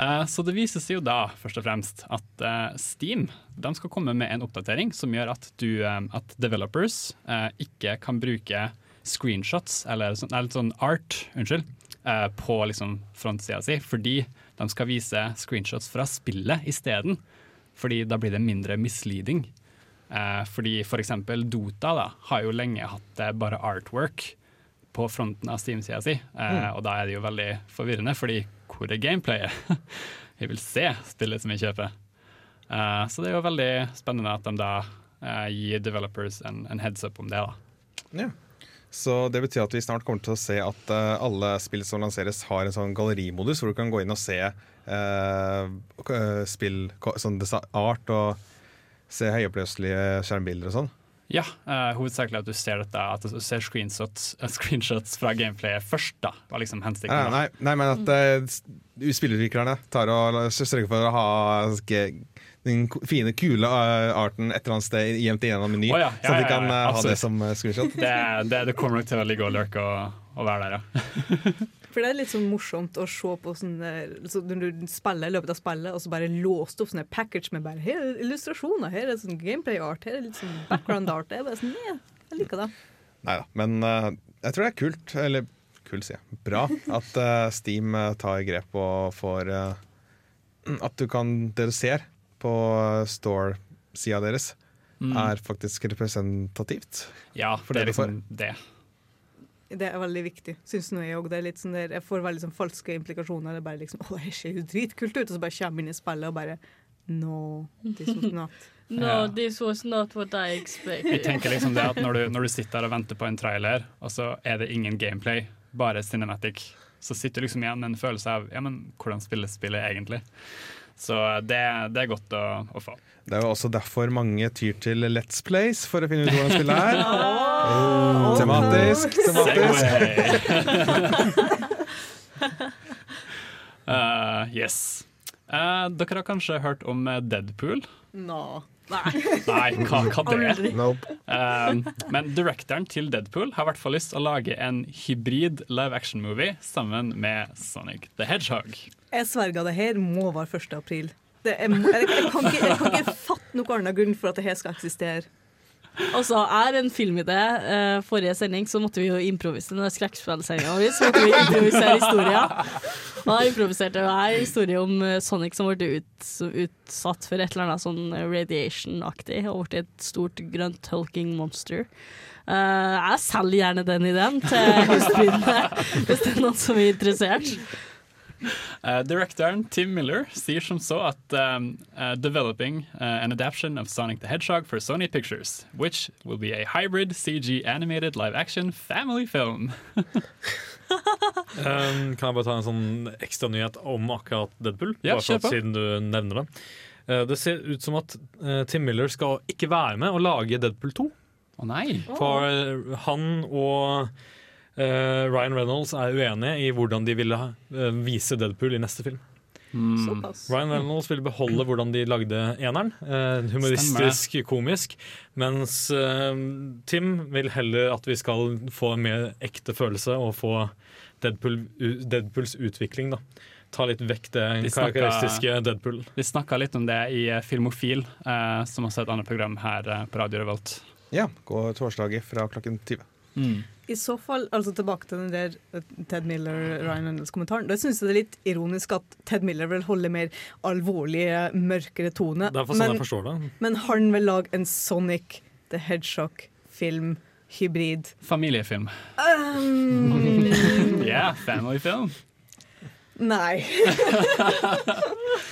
Eh, 0.00 0.22
så 0.30 0.42
det 0.46 0.54
vises 0.54 0.84
jo 0.88 1.00
da 1.02 1.26
først 1.42 1.58
og 1.58 1.64
fremst 1.66 2.04
at 2.14 2.44
Steam 2.80 3.26
de 3.58 3.72
skal 3.76 3.90
komme 3.92 4.14
med 4.16 4.30
en 4.32 4.44
oppdatering 4.46 4.94
som 4.96 5.12
gjør 5.12 5.32
at, 5.34 5.48
du, 5.60 5.82
at 5.84 6.36
developers 6.40 7.10
eh, 7.28 7.48
ikke 7.66 7.96
kan 8.00 8.20
bruke 8.22 8.62
screenshots, 9.06 9.84
eller 9.90 10.16
sånn, 10.18 10.32
eller 10.32 10.50
sånn 10.52 10.72
art, 10.84 11.22
unnskyld, 11.34 11.64
eh, 12.04 12.26
på 12.40 12.58
liksom 12.70 12.98
frontsida 13.16 13.62
si, 13.64 13.78
fordi 13.80 14.18
de 14.60 14.68
skal 14.68 14.90
vise 14.90 15.24
screenshots 15.40 15.88
fra 15.92 16.06
spillet 16.08 16.66
isteden. 16.68 17.18
Fordi 17.80 18.02
da 18.04 18.18
blir 18.20 18.34
det 18.34 18.42
mindre 18.44 18.76
misleading. 18.76 19.46
Eh, 20.10 20.42
fordi 20.50 20.80
for 20.84 21.00
eksempel 21.00 21.46
Dota 21.48 21.94
da, 21.96 22.06
har 22.28 22.44
jo 22.44 22.52
lenge 22.52 22.88
hatt 22.92 23.22
eh, 23.22 23.32
bare 23.32 23.60
artwork 23.62 24.34
på 24.92 25.06
fronten 25.08 25.48
av 25.48 25.60
Steam-sida 25.62 26.00
si, 26.02 26.16
eh, 26.18 26.70
og 26.74 26.82
da 26.82 26.96
er 26.98 27.06
det 27.06 27.14
jo 27.14 27.22
veldig 27.24 27.50
forvirrende, 27.70 28.16
fordi 28.18 28.40
hvor 28.70 28.90
er 28.90 29.00
gameplayet? 29.02 29.54
Jeg 30.40 30.50
vil 30.50 30.60
se 30.60 30.86
spillet 31.04 31.42
som 31.42 31.50
jeg 31.52 31.60
kjøper. 31.60 31.90
Eh, 32.72 33.02
så 33.12 33.20
det 33.20 33.28
er 33.28 33.34
jo 33.34 33.42
veldig 33.44 33.72
spennende 33.98 34.32
at 34.32 34.46
de 34.46 34.54
da 34.56 34.70
eh, 35.20 35.48
gir 35.52 35.82
developers 35.84 36.38
en, 36.48 36.62
en 36.72 36.80
heads 36.80 37.04
up 37.04 37.20
om 37.20 37.28
det. 37.28 37.42
da. 37.44 38.22
Ja. 38.22 38.30
Så 38.90 39.28
det 39.30 39.42
betyr 39.44 39.62
at 39.64 39.74
vi 39.76 39.82
snart 39.84 40.02
kommer 40.06 40.22
til 40.26 40.34
å 40.34 40.40
se 40.40 40.56
at 40.58 40.90
eh, 40.90 41.16
alle 41.22 41.52
spill 41.62 41.84
som 41.86 42.02
lanseres, 42.02 42.42
har 42.48 42.66
en 42.66 42.74
sånn 42.74 42.94
gallerimodus 42.98 43.60
hvor 43.62 43.70
du 43.70 43.76
kan 43.78 43.90
gå 43.92 44.00
inn 44.02 44.10
og 44.10 44.18
se 44.18 44.40
eh, 44.42 45.66
spill, 46.50 46.88
ko- 46.98 47.14
sånn 47.20 47.38
art 47.72 48.10
og 48.10 48.40
se 49.10 49.30
høyoppløselige 49.34 50.24
skjermbilder 50.26 50.70
og 50.70 50.74
sånn. 50.80 50.90
Ja, 51.30 51.44
uh, 51.62 51.92
hovedsakelig 51.94 52.40
at 52.40 52.46
du 52.48 52.54
ser 52.58 52.80
dette, 52.82 52.98
at 52.98 53.22
du 53.22 53.36
ser 53.38 53.62
screenshots, 53.62 54.32
eh, 54.42 54.50
screenshots 54.56 55.14
fra 55.20 55.30
gameplayet 55.38 55.84
først. 55.86 56.16
da, 56.26 56.32
var 56.50 56.58
liksom 56.62 56.82
hensikten. 56.82 57.30
Nei, 57.30 57.44
nei, 57.62 57.74
men 57.78 57.92
at 57.92 58.10
uh, 58.10 58.42
s- 58.50 58.64
spillutviklerne 59.20 59.76
tar 59.94 60.10
og 60.10 60.40
sørger 60.50 60.88
for 60.90 61.06
å 61.06 61.12
ha 61.14 61.26
den 62.62 62.88
fine, 63.08 63.32
kule 63.32 63.66
eh, 63.66 64.10
arten 64.16 64.52
et 64.52 64.60
eller 64.60 64.76
annet 64.76 64.84
sted 64.84 65.20
gjemt 65.20 65.44
i 65.44 65.48
en 65.48 65.56
eller 65.56 65.64
annen 65.64 65.78
meny, 65.78 65.90
Å 65.96 66.00
ja, 66.02 66.08
ja, 66.20 66.28
så 66.28 66.32
de 66.36 66.48
kan 66.48 66.66
eh, 66.68 66.86
ha 66.92 67.02
det 67.06 67.16
som 67.16 67.42
eh, 67.42 67.54
screenshot. 67.56 67.94
Det, 67.96 68.16
det, 68.52 68.64
det 68.68 68.74
kommer 68.76 69.00
nok 69.00 69.08
til 69.08 69.22
å 69.22 69.26
ligge 69.26 69.46
og 69.46 69.54
lurke 69.54 69.84
og, 69.84 70.18
og 70.36 70.48
være 70.48 70.66
der, 70.66 70.76
ja. 70.76 71.54
For 71.90 72.04
det 72.04 72.10
er 72.12 72.18
litt 72.20 72.30
sånn 72.30 72.46
morsomt 72.46 72.98
å 73.02 73.06
se 73.10 73.32
på 73.42 73.52
sånne 73.58 73.88
så 74.30 74.44
Når 74.46 74.60
du 74.78 74.84
spiller 74.86 75.26
i 75.26 75.34
løpet 75.34 75.50
av 75.50 75.58
spillet, 75.58 75.96
og 75.96 76.02
så 76.04 76.12
bare 76.12 76.28
låst 76.30 76.82
opp 76.84 76.92
sånne 76.92 77.02
package 77.10 77.50
med 77.54 77.64
bare 77.64 77.82
Her 77.82 77.98
er 77.98 78.20
illustrasjoner, 78.22 78.92
her 78.94 79.10
er 79.10 79.18
sånn 79.18 79.40
gameplay 79.40 79.80
art, 79.82 80.06
her 80.06 80.20
er 80.20 80.28
litt 80.28 80.38
sånn 80.38 80.52
background 80.68 81.10
art. 81.10 81.30
Det 81.32 81.40
er 81.40 81.48
bare 81.48 81.58
sånn, 81.58 81.74
ja, 81.88 81.96
jeg 82.30 82.44
liker 82.44 82.62
det. 82.62 82.68
Nei 83.26 83.40
da, 83.40 83.48
men 83.58 83.80
uh, 83.82 84.12
jeg 84.44 84.54
tror 84.54 84.62
det 84.62 84.70
er 84.70 84.78
kult, 84.78 85.16
eller 85.24 85.50
kult 85.90 86.06
sier 86.06 86.20
jeg, 86.20 86.38
bra, 86.46 86.62
at 87.00 87.18
uh, 87.18 87.48
Steam 87.52 87.98
tar 88.22 88.46
grep 88.46 88.78
og 88.78 89.10
får 89.16 89.50
uh, 89.50 89.82
At 90.78 90.94
du 91.00 91.08
kan 91.10 91.50
Det 91.56 91.66
du 91.72 91.74
ser 91.74 92.06
på 92.42 92.52
store-sida 93.10 94.20
deres, 94.24 94.50
er 95.00 95.40
faktisk 95.40 95.86
representativt. 95.88 97.06
Ja, 97.38 97.54
For 97.56 97.72
det 97.74 97.86
det 97.86 97.86
er 97.86 97.92
liksom 97.94 98.18
det. 98.28 98.50
Det 99.70 99.86
er 99.86 100.00
veldig 100.02 100.22
viktig, 100.26 100.56
syns 100.66 100.88
nå 100.92 101.04
jeg 101.06 101.14
òg. 101.16 101.28
Sånn 101.56 101.76
der, 101.76 101.92
jeg 101.94 102.02
får 102.02 102.24
veldig 102.24 102.42
sånn 102.42 102.52
falske 102.56 102.96
implikasjoner. 102.98 103.54
Det 103.54 103.60
er 103.62 103.66
bare 103.68 103.80
liksom, 103.84 104.02
å, 104.02 104.18
det 104.18 104.32
ser 104.34 104.56
jo 104.58 104.64
dritkult 104.66 105.14
ut, 105.14 105.28
og 105.28 105.34
så 105.36 105.40
bare 105.40 105.54
kommer 105.54 105.80
jeg 105.84 105.86
inn 105.86 105.92
i 105.94 105.98
spillet 106.00 106.28
og 106.32 106.36
bare 106.40 106.58
No, 107.10 107.68
this 107.82 108.10
was 108.10 108.32
not. 108.32 108.50
No, 108.90 109.14
this 109.30 109.60
was 109.62 109.84
not 109.86 110.12
what 110.18 110.34
I 110.34 110.56
Jeg 110.56 110.60
expected. 110.62 111.22
tenker 111.24 111.50
liksom 111.54 111.74
det 111.74 111.82
at 111.92 111.98
når 112.02 112.12
du, 112.18 112.20
når 112.34 112.42
du 112.46 112.50
sitter 112.50 112.80
der 112.80 112.88
og 112.88 112.92
venter 112.96 113.18
på 113.18 113.26
en 113.26 113.38
trailer, 113.38 113.86
og 114.02 114.10
så 114.10 114.32
er 114.44 114.58
det 114.62 114.68
ingen 114.74 114.98
gameplay, 114.98 115.44
bare 115.72 116.02
cinematic, 116.02 116.64
så 117.00 117.16
sitter 117.16 117.40
du 117.40 117.48
liksom 117.48 117.64
igjen 117.64 117.80
med 117.80 117.92
en 117.92 118.00
følelse 118.00 118.36
av 118.36 118.50
ja, 118.52 118.60
men 118.64 118.82
hvordan 119.00 119.22
spilles 119.24 119.56
spillet 119.56 119.86
egentlig? 119.90 120.20
Så 121.00 121.16
det, 121.48 121.60
det 121.94 122.02
er 122.02 122.10
godt 122.10 122.34
å, 122.36 122.44
å 122.76 122.82
få. 122.84 122.92
Det 123.24 123.38
er 123.38 123.44
jo 123.44 123.52
også 123.54 123.70
derfor 123.72 124.10
mange 124.12 124.50
tyr 124.52 124.76
til 124.84 125.06
Let's 125.08 125.40
Plays 125.46 125.86
for 125.88 126.04
å 126.04 126.10
finne 126.10 126.26
ut 126.26 126.34
hvordan 126.34 126.52
spillet 126.58 126.76
er. 126.76 126.96
Oh, 127.60 128.38
tematisk. 128.38 129.12
tematisk. 129.20 129.84
Uh, 133.84 134.48
yes. 134.56 135.04
Uh, 135.44 135.92
dere 135.92 136.22
har 136.22 136.24
kanskje 136.24 136.56
hørt 136.64 136.80
om 136.88 137.04
Deadpool? 137.28 137.84
No. 138.16 138.64
Nei. 138.90 139.22
Nei, 139.46 139.70
hva, 139.86 140.02
hva 140.10 140.24
det? 140.30 140.72
Nope. 140.76 141.16
Um, 141.30 141.82
men 142.12 142.32
directoren 142.36 142.86
til 142.90 143.10
Deadpool 143.12 143.54
har 143.56 143.66
i 143.66 143.70
hvert 143.70 143.80
fall 143.80 143.94
lyst 143.96 144.12
til 144.12 144.20
å 144.20 144.24
lage 144.26 144.56
en 144.58 144.82
hybrid 145.04 145.64
live 145.70 145.96
action-movie 145.96 146.56
sammen 146.64 147.14
med 147.20 147.54
Sonic 147.58 148.10
the 148.20 148.28
Hedgehog. 148.28 148.74
Jeg 149.10 149.26
sverger 149.30 149.66
det 149.66 149.74
her 149.78 150.00
må 150.02 150.30
være 150.34 150.60
1. 150.60 150.78
april. 150.78 151.12
Det 151.46 151.54
er, 151.56 151.72
jeg, 151.72 152.08
jeg, 152.10 152.30
kan 152.34 152.46
ikke, 152.50 152.66
jeg 152.66 152.78
kan 152.78 152.96
ikke 152.98 153.14
fatte 153.16 153.56
noen 153.56 153.76
annen 153.78 153.96
grunn 153.96 154.16
for 154.18 154.30
at 154.30 154.40
det 154.40 154.44
her 154.44 154.58
skal 154.60 154.74
eksistere. 154.76 155.30
Altså, 156.16 156.40
er 156.44 156.78
en 156.80 156.90
filmidé 156.92 157.40
Uh, 157.60 158.00
forrige 158.06 158.34
sending, 158.34 158.66
så 158.68 158.80
måtte 158.82 159.02
vi 159.02 159.08
jo 159.08 159.18
improvisere 159.20 159.90
skrekkspillsendinga 159.92 160.76
vår. 160.76 160.94
Så 160.96 161.08
måtte 161.08 161.24
vi 161.24 161.32
improvisere 161.34 161.96
historier. 161.98 162.70
Og 163.20 163.28
da 163.30 163.36
improviserte 163.48 164.04
jeg 164.04 164.38
en 164.38 164.44
historie 164.44 164.80
om 164.80 165.02
eh, 165.04 165.18
Sonic 165.22 165.58
som 165.58 165.68
ble 165.68 166.00
ut, 166.00 166.30
utsatt 166.48 167.28
for 167.28 167.42
et 167.42 167.52
eller 167.52 167.66
annet 167.66 167.84
sånn 167.84 168.14
radiation-aktig 168.16 169.44
og 169.50 169.68
ble 169.68 169.84
et 169.84 169.92
stort 170.04 170.40
grønt 170.54 170.90
hulking 170.92 171.34
monster. 171.38 171.84
Uh, 172.48 172.96
jeg 172.96 173.20
selger 173.26 173.58
gjerne 173.60 173.86
den 173.86 174.08
ideen 174.10 174.40
til 174.42 174.88
husbydende 174.88 175.58
hvis 176.08 176.24
det 176.24 176.32
er 176.32 176.42
noen 176.42 176.58
som 176.58 176.80
er 176.80 176.94
interessert. 176.94 177.52
Uh, 178.82 179.02
directoren 179.10 179.64
Tim 179.70 179.94
Miller 179.94 180.26
sier 180.32 180.64
som 180.64 180.78
så 180.78 181.00
at 181.10 181.36
um, 181.36 181.78
uh, 181.96 182.14
developing 182.14 182.86
uh, 183.00 183.20
an 183.22 183.32
adaptation 183.32 183.78
of 183.78 183.88
Sonic 183.88 184.20
the 184.20 184.28
Hedgehog 184.28 184.66
for 184.66 184.78
Sony 184.78 185.10
Pictures, 185.10 185.64
which 185.76 186.10
will 186.24 186.38
be 186.38 186.52
a 186.52 186.64
hybrid 186.64 187.12
CG 187.12 187.66
animated 187.66 188.16
live 188.16 188.34
action 188.34 188.72
family 188.72 189.26
film. 189.26 189.72
Um, 190.90 192.16
kan 192.18 192.30
jeg 192.30 192.34
bare 192.34 192.46
ta 192.46 192.54
en 192.56 192.64
sånn 192.66 193.10
ekstra 193.22 193.46
nyhet 193.50 193.76
om 193.86 194.08
akkurat 194.10 194.50
Deadpool? 194.58 194.96
Ja, 195.06 195.20
Bare 195.20 195.22
for 195.22 195.38
at 195.38 195.52
Siden 195.52 195.70
du 195.74 195.82
nevner 196.02 196.40
det. 196.40 196.64
Det 197.30 197.36
ser 197.38 197.62
ut 197.62 197.82
som 197.82 197.94
at 198.00 198.16
Tim 198.70 198.88
Miller 198.88 199.10
skal 199.10 199.38
ikke 199.50 199.68
være 199.70 200.00
med 200.02 200.10
og 200.10 200.24
lage 200.24 200.58
Deadpool 200.62 200.94
2. 200.98 201.06
Å 201.62 201.68
nei! 201.68 202.00
For 202.08 202.46
oh. 202.48 202.98
han 203.06 203.26
og 203.46 204.10
Ryan 204.78 205.56
Reynolds 205.56 205.90
er 205.98 206.14
uenig 206.14 206.52
i 206.64 206.70
hvordan 206.72 207.04
de 207.04 207.14
ville 207.18 207.36
uh, 207.36 207.90
vise 208.06 208.36
Deadpool 208.38 208.76
i 208.76 208.80
neste 208.80 209.02
film. 209.04 209.18
Mm. 209.72 210.22
Ryan 210.50 210.72
Reynolds 210.72 211.10
ville 211.10 211.22
beholde 211.26 211.66
hvordan 211.66 211.92
de 211.94 212.04
lagde 212.08 212.38
eneren. 212.58 212.92
Uh, 213.02 213.44
humoristisk, 213.52 214.38
komisk. 214.48 214.96
Mens 215.38 215.74
uh, 215.94 216.32
Tim 216.90 217.12
vil 217.34 217.50
heller 217.54 217.92
at 217.94 218.08
vi 218.08 218.16
skal 218.18 218.56
få 218.72 218.94
en 218.96 219.04
mer 219.04 219.28
ekte 219.44 219.74
følelse 219.76 220.16
og 220.16 220.32
få 220.38 220.54
Deadpool, 221.20 221.64
Deadpools 222.08 222.56
utvikling. 222.56 223.12
da 223.12 223.20
Ta 223.70 223.86
litt 223.86 224.00
vekk 224.02 224.30
det 224.34 224.46
De 224.64 224.70
snakka- 224.72 224.96
karakteristiske 224.96 225.60
Deadpool. 225.62 226.00
Vi 226.16 226.22
snakka 226.26 226.58
litt 226.58 226.74
om 226.74 226.86
det 226.88 226.98
i 227.14 227.28
eh, 227.30 227.40
Filmofil, 227.46 228.02
eh, 228.26 228.64
som 228.66 228.88
også 228.88 229.02
er 229.02 229.06
et 229.06 229.12
annet 229.14 229.28
program 229.28 229.56
her 229.62 229.86
eh, 229.86 230.06
på 230.10 230.18
Radio 230.18 230.40
Revolt. 230.42 230.80
Ja, 231.14 231.28
gå 231.46 231.62
torsdager 231.78 232.22
fra 232.22 232.48
klokken 232.50 232.80
20. 232.82 233.04
I 233.90 233.96
så 233.98 234.14
fall, 234.22 234.44
altså 234.54 234.70
tilbake 234.76 235.08
til 235.10 235.18
den 235.24 235.32
der 235.34 235.54
eh, 235.74 235.82
Ted 236.10 236.28
Miller, 236.30 236.54
Ryan 236.86 237.08
Reynolds-kommentaren. 237.10 237.66
Da 237.70 237.74
syns 237.80 237.98
jeg 238.02 238.06
det 238.06 238.12
er 238.12 238.18
litt 238.20 238.36
ironisk 238.52 238.92
at 239.00 239.16
Ted 239.26 239.42
Miller 239.46 239.66
vil 239.72 239.82
holde 239.88 240.10
mer 240.14 240.28
alvorlige, 240.68 241.48
mørkere 241.58 242.12
tone. 242.14 242.52
Det 242.54 242.60
er 242.62 242.68
for 242.68 242.78
sånn 242.78 242.84
Men, 242.86 242.94
jeg 242.94 243.02
forstår 243.02 243.26
det. 243.26 243.34
men 243.66 243.78
han 243.88 244.12
vil 244.14 244.28
lage 244.30 244.54
en 244.54 244.66
Sonic 244.68 245.40
the 245.74 245.78
Hedgehog-film. 245.88 247.16
Hybrid. 247.50 248.12
Familiefilm. 248.22 248.84
Um, 249.18 250.52
Yeah, 251.02 251.34
family 251.34 251.78
film. 251.82 252.12
nei. 253.18 253.64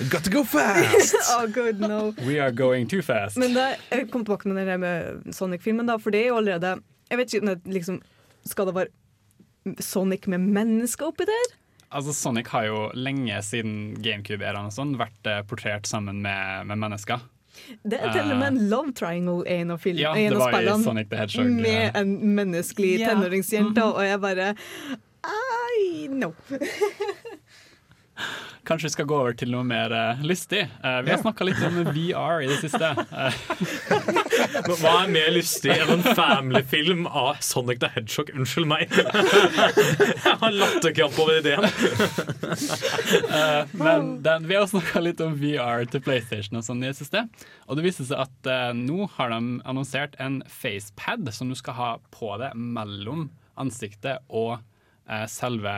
Got 0.09 0.23
to 0.23 0.31
go 0.31 0.43
fast! 0.45 1.15
oh, 1.35 1.45
good, 1.47 1.79
no. 1.81 2.13
We 2.25 2.39
are 2.39 2.51
going 2.51 2.87
too 2.87 3.01
fast. 3.01 3.35
Men 3.37 3.53
da, 3.53 3.73
jeg 3.91 4.07
kom 4.13 4.23
tilbake 4.23 4.47
med 4.47 4.65
den 4.67 4.79
med 4.79 5.33
Sonic-filmen, 5.35 5.91
da, 5.91 5.97
for 5.99 6.15
det 6.15 6.23
er 6.23 6.31
jo 6.31 6.39
allerede 6.39 6.77
Jeg 7.09 7.17
vet 7.19 7.33
ikke 7.33 7.43
om 7.43 7.51
det 7.51 7.73
liksom 7.75 7.99
Skal 8.47 8.69
det 8.69 8.75
være 8.77 9.79
Sonic 9.83 10.27
med 10.31 10.39
mennesker 10.39 11.09
oppi 11.11 11.27
der? 11.29 11.57
Altså, 11.89 12.13
Sonic 12.13 12.47
har 12.53 12.67
jo 12.67 12.85
lenge 12.93 13.41
siden 13.43 13.97
GameCube-æraen 14.03 14.69
og 14.69 14.75
sånn 14.75 14.93
vært 14.99 15.29
eh, 15.29 15.41
portrert 15.49 15.89
sammen 15.89 16.21
med, 16.21 16.69
med 16.69 16.81
mennesker. 16.85 17.23
Det 17.83 17.97
er 17.97 18.13
til 18.13 18.29
og 18.29 18.37
med 18.39 18.47
en 18.53 18.59
love 18.71 18.93
triangle 18.95 19.41
i 19.43 19.57
en 19.63 19.73
av, 19.73 19.81
film, 19.83 19.97
Ja, 19.99 20.13
en 20.15 20.35
det 20.35 20.39
var 20.39 20.53
i 20.53 20.59
spillene. 20.59 20.85
Sonic 20.85 21.09
the 21.09 21.17
Hedgehog. 21.19 21.49
Med 21.65 21.97
en 21.97 22.13
menneskelig 22.37 22.93
yeah. 22.99 23.09
tenåringsjente, 23.09 23.83
og 23.89 24.05
jeg 24.05 24.21
bare 24.21 24.53
I 25.73 26.07
no. 26.13 26.31
Kanskje 28.69 28.85
vi 28.85 28.93
skal 28.93 29.07
gå 29.09 29.15
over 29.17 29.33
til 29.33 29.49
noe 29.49 29.65
mer 29.65 29.89
uh, 29.89 30.19
lystig. 30.21 30.59
Uh, 30.83 30.99
vi 31.01 31.09
har 31.09 31.17
snakka 31.23 31.45
litt 31.47 31.61
om 31.65 31.79
VR 31.89 32.43
i 32.45 32.49
det 32.51 32.59
siste. 32.61 32.89
Uh. 33.09 33.37
Hva 34.77 34.91
er 34.91 35.07
mer 35.09 35.31
lystig 35.33 35.71
enn 35.73 35.93
en 35.95 36.03
family-film 36.05 37.07
av 37.09 37.39
Sonic 37.41 37.79
the 37.81 37.89
Hedgehog? 37.95 38.29
Unnskyld 38.37 38.67
meg. 38.69 38.91
Jeg 40.27 40.35
har 40.43 40.53
latterkrampe 40.53 41.23
over 41.23 41.39
ideen. 41.39 41.65
men 43.79 44.11
den, 44.27 44.45
vi 44.51 44.59
har 44.59 44.69
snakka 44.69 45.01
litt 45.01 45.23
om 45.25 45.33
VR 45.41 45.87
til 45.89 46.03
PlayStation 46.05 46.59
og 46.61 46.67
sånn 46.67 46.83
i 46.83 46.91
det 46.91 46.99
siste. 46.99 47.23
Og 47.65 47.79
det 47.79 47.87
viser 47.87 48.05
seg 48.11 48.21
at 48.21 48.75
nå 48.77 49.07
har 49.15 49.33
de 49.33 49.39
annonsert 49.65 50.13
en 50.21 50.43
facepad 50.45 51.33
som 51.33 51.49
du 51.49 51.57
skal 51.57 51.77
ha 51.79 51.89
på 52.13 52.35
deg 52.41 52.53
mellom 52.53 53.31
ansiktet 53.57 54.21
og 54.29 54.59
selve 55.31 55.73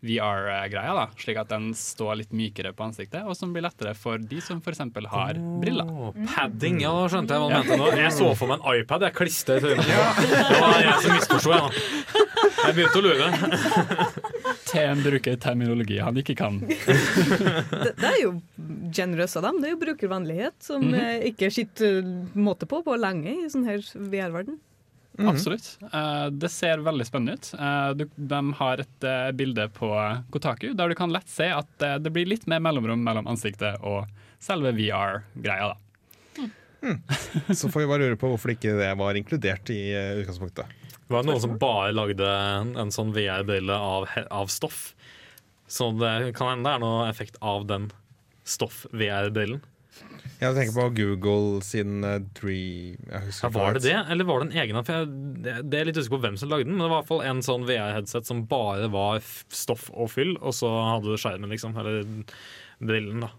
VR-greia, 0.00 0.92
da, 0.94 1.06
slik 1.18 1.40
at 1.40 1.48
den 1.50 1.72
står 1.74 2.20
litt 2.20 2.34
mykere 2.36 2.70
på 2.76 2.84
ansiktet, 2.86 3.24
og 3.26 3.34
som 3.34 3.50
blir 3.54 3.64
lettere 3.66 3.96
for 3.98 4.22
de 4.22 4.38
som 4.44 4.60
f.eks. 4.62 4.84
har 5.10 5.40
briller. 5.58 5.90
Padding, 6.34 6.78
ja, 6.84 6.92
skjønte 7.10 7.34
jeg 7.34 7.42
hva 7.42 7.48
du 7.50 7.56
mente 7.56 7.78
nå. 7.80 7.88
Jeg 7.98 8.12
så 8.14 8.28
for 8.38 8.52
meg 8.52 8.60
en 8.60 8.78
iPad, 8.78 9.08
jeg 9.08 9.16
klistret 9.18 9.66
i 9.66 9.74
trynet. 9.74 10.20
Det 10.28 10.60
var 10.62 10.78
jeg 10.84 10.94
som 11.02 11.16
misforsto, 11.16 11.56
jeg. 11.56 12.26
Jeg 12.58 12.76
begynte 12.76 13.00
å 13.00 13.04
lure. 13.08 13.26
TM 14.68 15.02
bruker 15.02 15.38
terminologi 15.40 15.98
han 16.02 16.18
ikke 16.20 16.36
kan. 16.38 16.60
Det, 16.62 17.92
det 17.98 18.08
er 18.12 18.18
jo 18.20 18.32
generøst 18.94 19.38
av 19.40 19.48
dem. 19.48 19.60
Det 19.62 19.70
er 19.70 19.74
jo 19.74 19.82
brukervennlighet 19.82 20.56
som 20.62 20.82
mm 20.84 20.94
-hmm. 20.94 21.26
ikke 21.32 21.46
er 21.46 21.54
skitt 21.54 21.80
eh, 21.80 22.14
måte 22.34 22.66
på 22.66 22.82
på 22.82 22.96
lenge 22.96 23.34
i 23.34 23.50
sånn 23.50 23.66
her 23.66 23.82
VR-verden. 23.82 24.58
Absolutt. 25.26 25.78
Uh, 25.94 26.26
det 26.30 26.48
ser 26.48 26.78
veldig 26.78 27.06
spennende 27.06 27.34
ut. 27.38 27.50
Uh, 27.58 27.90
du, 27.98 28.04
de 28.14 28.40
har 28.60 28.82
et 28.84 29.06
uh, 29.06 29.30
bilde 29.34 29.68
på 29.74 29.90
Kotaku 30.30 30.70
der 30.78 30.88
du 30.92 30.96
kan 30.98 31.12
lett 31.12 31.28
se 31.30 31.50
at 31.54 31.86
det 32.02 32.12
blir 32.14 32.28
litt 32.30 32.46
mer 32.50 32.62
mellomrom 32.62 33.02
mellom 33.04 33.26
ansiktet 33.30 33.82
og 33.82 34.06
selve 34.38 34.72
VR-greia. 34.76 35.74
Mm. 36.78 37.00
Så 37.58 37.70
får 37.70 37.80
vi 37.80 37.88
bare 37.90 38.04
lure 38.06 38.18
på 38.20 38.30
hvorfor 38.30 38.54
ikke 38.54 38.76
det 38.78 38.92
var 39.00 39.18
inkludert 39.18 39.70
i 39.74 39.80
utgangspunktet. 39.90 40.68
utgangspunktet. 40.68 41.08
Var 41.08 41.24
noen 41.24 41.40
som 41.40 41.56
bare 41.58 41.94
lagde 41.96 42.28
en, 42.28 42.74
en 42.78 42.92
sånn 42.94 43.14
VR-brille 43.16 43.74
av, 43.74 44.06
av 44.30 44.52
stoff? 44.52 44.92
Så 45.68 45.90
det 45.98 46.34
kan 46.36 46.52
hende 46.52 46.68
det 46.68 46.76
er 46.76 46.84
noe 46.84 47.08
effekt 47.08 47.40
av 47.44 47.66
den 47.68 47.88
stoff-VR-brillen. 48.48 49.62
Jeg 50.38 50.54
tenker 50.54 50.74
på 50.76 50.84
Google 50.94 51.62
sin 51.66 52.04
eh, 52.06 52.20
Dream 52.38 53.08
jeg 53.10 53.32
Ja, 53.42 53.50
var 53.50 53.74
det 53.74 53.82
det, 53.88 53.96
eller 54.12 54.28
var 54.28 54.40
det 54.44 54.48
en 54.48 54.60
egen? 54.62 54.78
For 54.86 55.00
jeg, 55.00 55.10
det, 55.42 55.56
det 55.66 55.80
er 55.80 55.88
litt 55.88 55.98
usikker 55.98 56.14
på 56.14 56.22
hvem 56.28 56.38
som 56.38 56.52
lagde 56.52 56.68
den, 56.68 56.76
men 56.76 56.84
det 56.84 56.92
var 56.92 57.00
i 57.00 57.00
hvert 57.00 57.10
fall 57.10 57.24
en 57.26 57.42
sånn 57.42 57.66
VR-headset 57.66 58.30
som 58.30 58.44
bare 58.50 58.86
var 58.94 59.18
stoff 59.24 59.88
og 59.90 60.12
fyll, 60.14 60.36
og 60.38 60.54
så 60.54 60.70
hadde 60.92 61.10
du 61.10 61.18
skjermen, 61.18 61.50
liksom. 61.50 61.74
Eller 61.82 62.06
brillen, 62.78 63.26
da. 63.26 63.34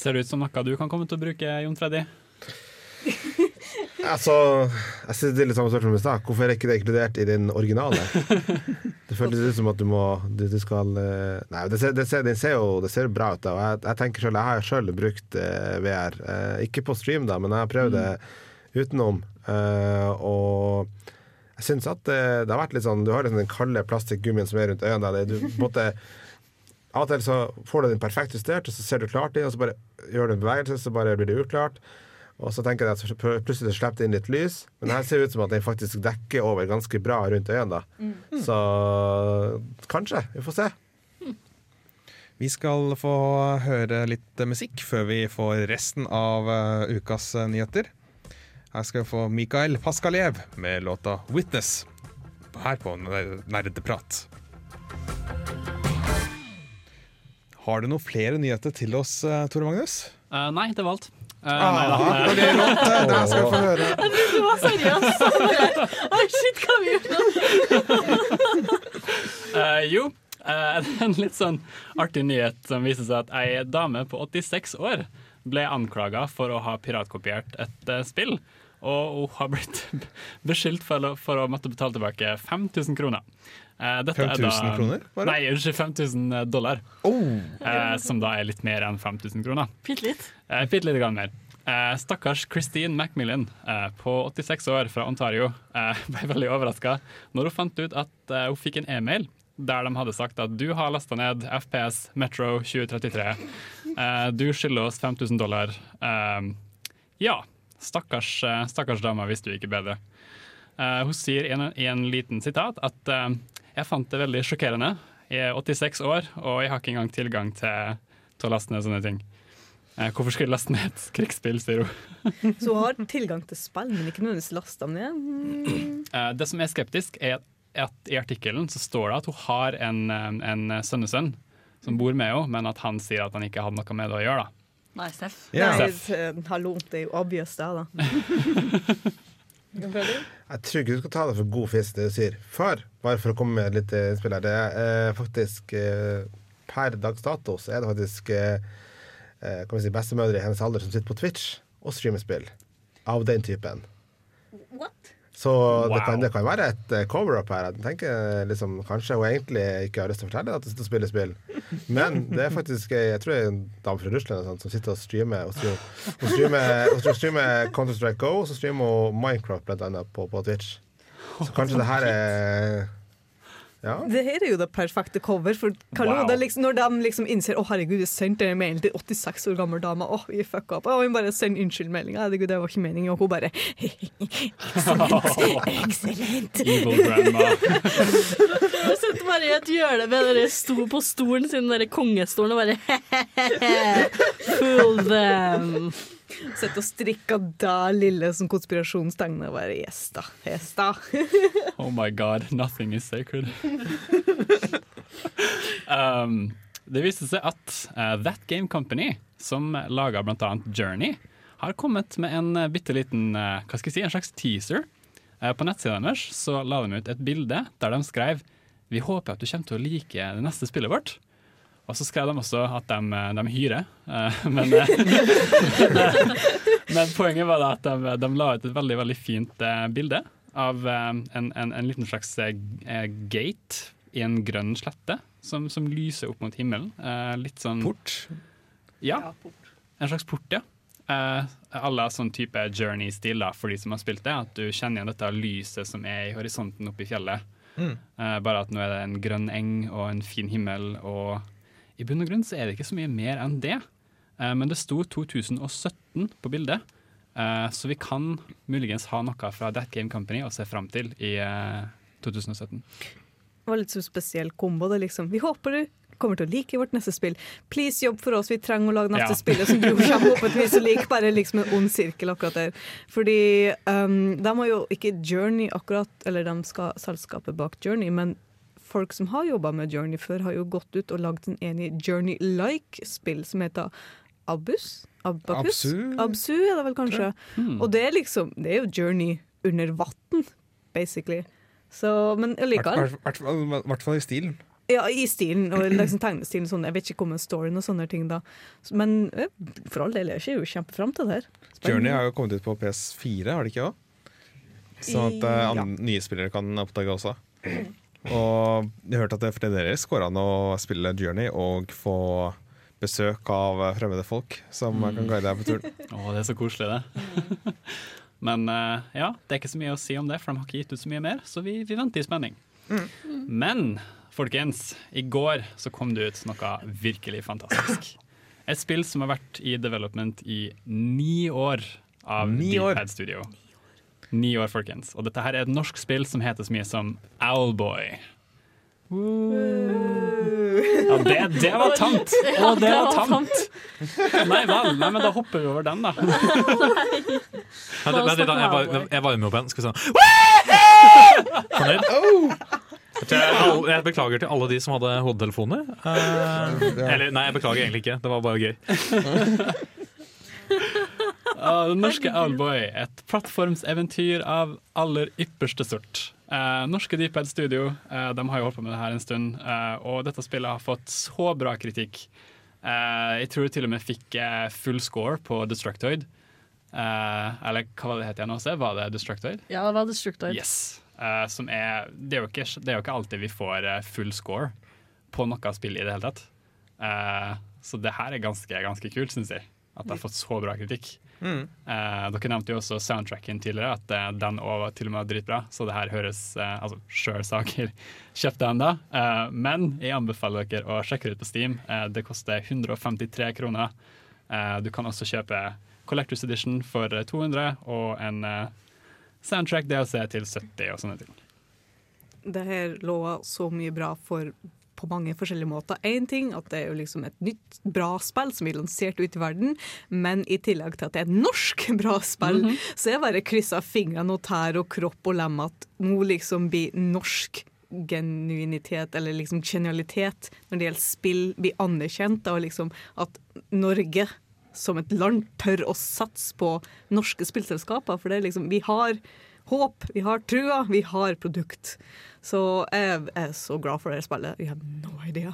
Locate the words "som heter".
283.48-283.90, 336.28-336.64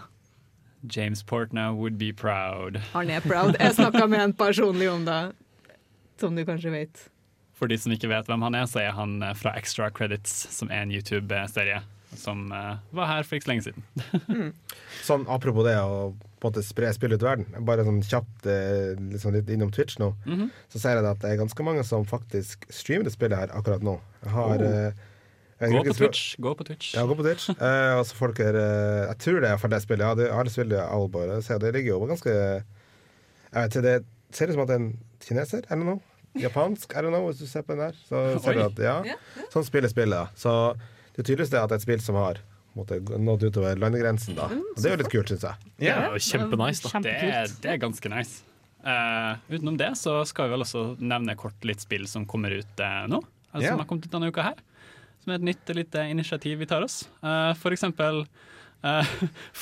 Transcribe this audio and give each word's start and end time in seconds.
James 0.87 1.23
Portnow 1.23 1.75
would 1.75 1.99
be 1.99 2.13
proud. 2.13 2.77
Han 2.93 3.11
er 3.11 3.21
proud. 3.21 3.57
Jeg 3.61 3.75
snakka 3.75 4.07
med 4.07 4.21
en 4.23 4.33
personlig 4.39 4.91
om 4.93 5.05
det, 5.07 5.33
som 6.21 6.37
du 6.37 6.45
kanskje 6.47 6.71
vet. 6.71 7.09
For 7.57 7.67
de 7.67 7.79
som 7.81 7.93
ikke 7.95 8.11
vet 8.13 8.29
hvem 8.29 8.45
han 8.45 8.55
er, 8.55 8.69
så 8.71 8.83
er 8.85 8.93
han 8.95 9.17
eh, 9.25 9.35
fra 9.35 9.55
Extra 9.59 9.89
Credits, 9.91 10.33
som 10.55 10.71
er 10.71 10.85
en 10.85 10.93
YouTube-serie 10.95 11.83
som 12.17 12.53
eh, 12.55 12.77
var 12.97 13.09
her 13.11 13.27
for 13.27 13.37
ikke 13.37 13.49
så 13.49 13.51
lenge 13.51 13.67
siden. 13.67 14.53
Sånn, 15.09 15.25
apropos 15.33 15.67
det 15.67 15.75
å 15.81 16.13
på 16.37 16.47
en 16.47 16.53
måte 16.53 16.63
spre 16.63 16.93
spill 16.95 17.17
ut 17.17 17.23
i 17.25 17.27
verden. 17.27 17.47
Bare 17.67 17.83
sånn 17.87 18.03
kjapt 18.05 18.45
liksom 19.11 19.33
litt 19.35 19.49
innom 19.51 19.71
Twitch 19.73 19.97
nå. 19.99 20.11
Mhm. 20.29 20.51
Så 20.71 20.79
ser 20.83 20.99
jeg 21.01 21.09
at 21.09 21.23
det 21.25 21.31
er 21.33 21.41
ganske 21.41 21.65
mange 21.65 21.83
som 21.89 22.05
faktisk 22.07 22.69
streamer 22.69 23.09
det 23.09 23.15
spillet 23.17 23.41
her 23.41 23.55
akkurat 23.57 23.83
nå. 23.83 23.97
Jeg 24.23 24.35
har 24.37 24.67
Oh. 24.67 25.05
Jeg 25.61 25.73
Gå 25.73 25.83
på 25.89 25.95
Twitch. 25.97 26.25
Gå 26.43 26.55
på 26.59 26.65
Twitch. 26.69 26.95
Ja, 26.97 27.07
gå 27.09 27.15
på 27.17 27.25
Twitch. 27.25 27.49
Eh, 27.57 27.93
altså 27.97 28.17
folk 28.19 28.41
er 28.45 28.59
eh, 28.61 29.07
Jeg 29.07 29.19
tror 29.25 29.41
det 29.41 29.51
er 29.51 29.61
for 29.63 29.73
det 29.73 29.81
spillet. 29.85 30.05
Ja, 30.05 30.15
det, 30.19 30.27
jeg 30.29 30.37
har 30.37 30.51
spilt 30.53 30.75
Owlboy. 30.83 31.31
Det 31.65 31.73
ligger 31.79 31.95
jo 31.95 32.11
ganske 32.11 32.35
Jeg 32.35 33.57
vet 33.57 33.77
ikke, 33.77 33.87
det 33.87 33.97
ser 34.37 34.51
ut 34.51 34.57
som 34.59 34.67
at 34.67 34.69
det 34.69 34.77
er 34.77 34.83
en 34.85 34.93
kineser. 35.25 35.65
I 35.65 35.73
don't 35.79 35.87
know. 35.87 36.03
Japansk. 36.37 36.93
I 36.93 37.01
don't 37.01 37.15
know, 37.15 37.25
hvis 37.31 37.41
du 37.41 37.47
ser 37.49 37.65
på 37.65 37.73
den 37.73 37.87
der. 37.87 37.97
Så 38.09 38.27
ser 38.45 38.59
du 38.59 38.67
at 38.67 38.83
ja, 38.85 39.17
sånn 39.55 39.65
spiller 39.65 39.93
spillet. 39.93 40.37
Så 40.37 40.53
det 41.17 41.25
tydeligste 41.25 41.57
er 41.57 41.65
at 41.65 41.73
det 41.73 41.79
er 41.79 41.83
et 41.83 41.87
spill 41.89 42.05
som 42.05 42.19
har 42.21 42.43
på 42.77 42.99
nådd 43.17 43.47
utover 43.49 43.79
landegrensen. 43.81 44.37
da. 44.37 44.51
Og 44.53 44.77
det 44.77 44.91
er 44.91 44.99
jo 44.99 45.01
litt 45.01 45.13
kult, 45.15 45.33
syns 45.33 45.47
jeg. 45.49 45.71
Jo 45.87 46.21
kjempenice, 46.21 46.85
da. 46.85 47.01
Det 47.07 47.15
er, 47.17 47.55
det 47.63 47.73
er 47.73 47.81
ganske 47.81 48.13
nice. 48.13 48.43
Uh, 48.87 49.41
utenom 49.49 49.79
det 49.81 49.89
så 49.99 50.21
skal 50.29 50.47
vi 50.47 50.55
vel 50.55 50.63
også 50.63 50.83
nevne 51.01 51.35
kort 51.41 51.65
litt 51.67 51.81
spill 51.83 52.05
som 52.11 52.27
kommer 52.29 52.53
ut 52.55 52.83
uh, 52.85 53.07
nå. 53.11 53.23
Altså, 53.51 53.65
Ja. 53.65 53.73
Som 53.73 53.81
har 53.81 53.89
kommet 53.89 54.05
ut 54.05 54.13
denne 54.13 54.29
uka 54.29 54.45
her. 54.51 54.61
Som 55.27 55.33
er 55.35 55.41
et 55.41 55.47
nytt 55.49 55.71
lite 55.75 56.03
initiativ 56.07 56.61
vi 56.63 56.67
tar 56.71 56.85
oss. 56.87 57.01
Uh, 57.19 57.51
for 57.59 57.75
eksempel 57.75 58.21
uh, 58.87 59.09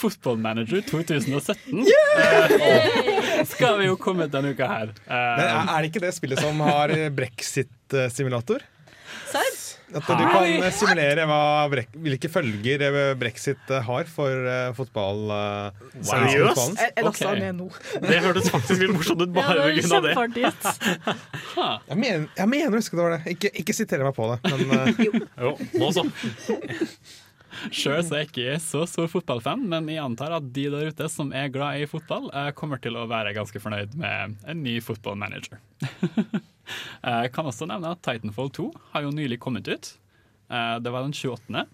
Football 0.00 0.36
Manager 0.44 0.82
2017 0.84 1.86
uh, 1.88 3.44
skal 3.48 3.78
vi 3.78 3.86
jo 3.88 3.94
komme 3.96 4.26
denne 4.28 4.52
uka 4.52 4.68
her. 4.68 4.92
Eh, 5.08 5.08
Men 5.08 5.46
er, 5.46 5.70
er 5.72 5.78
det 5.80 5.88
ikke 5.88 6.02
det 6.04 6.12
spillet 6.18 6.42
som 6.44 6.60
har 6.68 6.92
brexit-simulator? 7.16 8.60
At 9.92 10.06
du 10.08 10.22
kan 10.24 10.46
eh, 10.48 10.70
simulere 10.72 11.26
hva 11.28 11.40
brek 11.70 11.90
hvilke 12.06 12.30
følger 12.32 12.82
eh, 12.88 13.10
brexit 13.20 13.68
eh, 13.70 13.82
har 13.84 14.08
for 14.10 14.46
uh, 14.48 14.70
fotball. 14.76 15.20
Seriøst? 16.00 16.56
fotballen. 16.56 16.78
Jeg, 16.80 16.94
jeg 16.96 17.06
lasta 17.08 17.28
Ok. 17.28 17.42
ned 17.42 17.58
nå. 17.60 17.68
Det 18.06 18.20
hørtes 18.24 18.48
faktisk 18.54 18.80
litt 18.80 18.94
morsomt 18.96 19.22
ut 19.22 19.28
Ja, 19.28 19.34
bare 19.36 19.68
av 19.68 20.32
det. 20.34 20.44
Jeg 21.90 21.98
mener, 22.00 22.24
jeg 22.34 22.48
mener 22.50 22.74
å 22.74 22.80
huske 22.80 22.96
det 22.96 23.04
var 23.04 23.14
det. 23.14 23.34
Ikke, 23.36 23.50
ikke 23.60 23.76
sitere 23.76 24.06
meg 24.06 24.16
på 24.16 24.26
det. 24.32 24.38
Men 24.64 24.96
Jo, 25.38 25.52
nå 25.78 25.92
så. 25.94 26.06
Sjøl 27.70 28.00
er 28.02 28.22
jeg 28.24 28.28
ikke 28.30 28.54
så 28.62 28.82
stor 28.88 29.06
fotballfan, 29.12 29.62
men 29.68 29.86
jeg 29.88 30.02
antar 30.02 30.32
at 30.36 30.46
de 30.54 30.64
der 30.72 30.88
ute 30.90 31.08
som 31.12 31.32
er 31.32 31.48
glad 31.54 31.80
i 31.82 31.86
fotball, 31.90 32.30
eh, 32.34 32.50
kommer 32.56 32.80
til 32.82 32.96
å 32.98 33.06
være 33.10 33.34
ganske 33.36 33.60
fornøyd 33.62 33.94
med 34.00 34.36
en 34.46 34.62
ny 34.62 34.78
fotballmanager. 34.84 35.58
Jeg 37.04 37.32
kan 37.36 37.46
også 37.50 37.66
nevne 37.70 37.92
at 37.94 38.02
Titanfall 38.02 38.50
2 38.56 38.66
har 38.94 39.02
jo 39.06 39.10
nylig 39.14 39.38
kommet 39.42 39.68
ut. 39.68 39.92
Eh, 40.50 40.78
Det 40.80 40.92
var 40.92 41.02
den 41.06 41.12
28. 41.16 41.66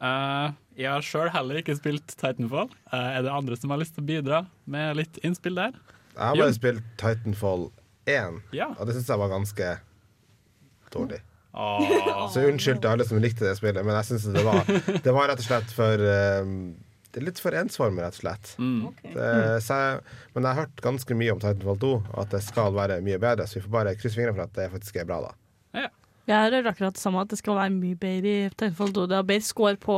Eh, 0.00 0.52
Jeg 0.76 0.90
har 0.92 1.00
sjøl 1.06 1.30
heller 1.32 1.62
ikke 1.62 1.76
spilt 1.78 2.16
Titanfall. 2.20 2.68
Eh, 2.92 3.18
Er 3.18 3.22
det 3.22 3.32
andre 3.32 3.56
som 3.56 3.70
har 3.70 3.78
lyst 3.80 3.94
til 3.96 4.04
å 4.04 4.08
bidra 4.10 4.42
med 4.66 4.96
litt 4.96 5.18
innspill 5.24 5.54
der? 5.56 5.72
Jeg 6.16 6.24
har 6.24 6.36
bare 6.36 6.50
Jon. 6.50 6.58
spilt 6.60 6.84
Titanfall 7.00 7.70
1, 8.06 8.42
Ja. 8.52 8.68
og 8.78 8.86
det 8.86 8.94
syns 8.96 9.08
jeg 9.08 9.18
var 9.18 9.28
ganske 9.28 9.78
dårlig. 10.92 11.20
Åh. 11.56 12.26
Så 12.34 12.42
unnskyld 12.50 12.82
til 12.84 12.90
alle 12.92 13.06
som 13.08 13.20
likte 13.22 13.46
det 13.46 13.54
spillet, 13.56 13.80
men 13.86 13.96
jeg 13.96 14.10
syns 14.10 14.26
det 14.34 14.42
var 14.44 14.60
Det 15.04 15.14
var 15.16 15.30
rett 15.30 15.40
og 15.40 15.46
slett 15.46 15.70
for 15.72 16.02
eh, 16.04 16.50
Det 17.12 17.22
er 17.22 17.26
litt 17.30 17.40
for 17.40 17.56
ensformig, 17.56 18.02
rett 18.04 18.18
og 18.18 18.20
slett. 18.26 18.50
Mm. 18.60 18.82
Det, 19.14 19.30
så 19.64 19.78
jeg, 19.80 20.00
men 20.34 20.44
jeg 20.44 20.50
har 20.52 20.66
hørt 20.66 20.82
ganske 20.84 21.16
mye 21.16 21.32
om 21.32 21.40
Titanfall 21.40 21.78
2, 21.80 21.92
og 22.12 22.18
at 22.26 22.34
det 22.36 22.42
skal 22.44 22.76
være 22.76 22.98
mye 23.06 23.16
bedre, 23.22 23.46
så 23.48 23.56
vi 23.56 23.64
får 23.64 23.72
bare 23.78 23.94
krysse 23.96 24.18
fingrene 24.20 24.36
for 24.36 24.44
at 24.50 24.58
det 24.58 24.68
faktisk 24.74 25.00
er 25.00 25.08
bra, 25.08 25.22
da. 25.30 25.34
Jeg 26.26 26.42
hører 26.50 26.66
akkurat 26.66 26.96
det 26.96 26.98
samme, 26.98 27.20
at 27.22 27.30
det 27.30 27.36
skal 27.38 27.54
være 27.54 27.70
mye 27.70 27.94
bedre 28.02 28.30
i 28.34 28.46
Titanfall 28.50 28.88
2. 28.96 29.04
Det 29.12 29.14
har 29.14 29.26
bedre 29.28 29.46
score 29.46 29.76
på, 29.78 29.96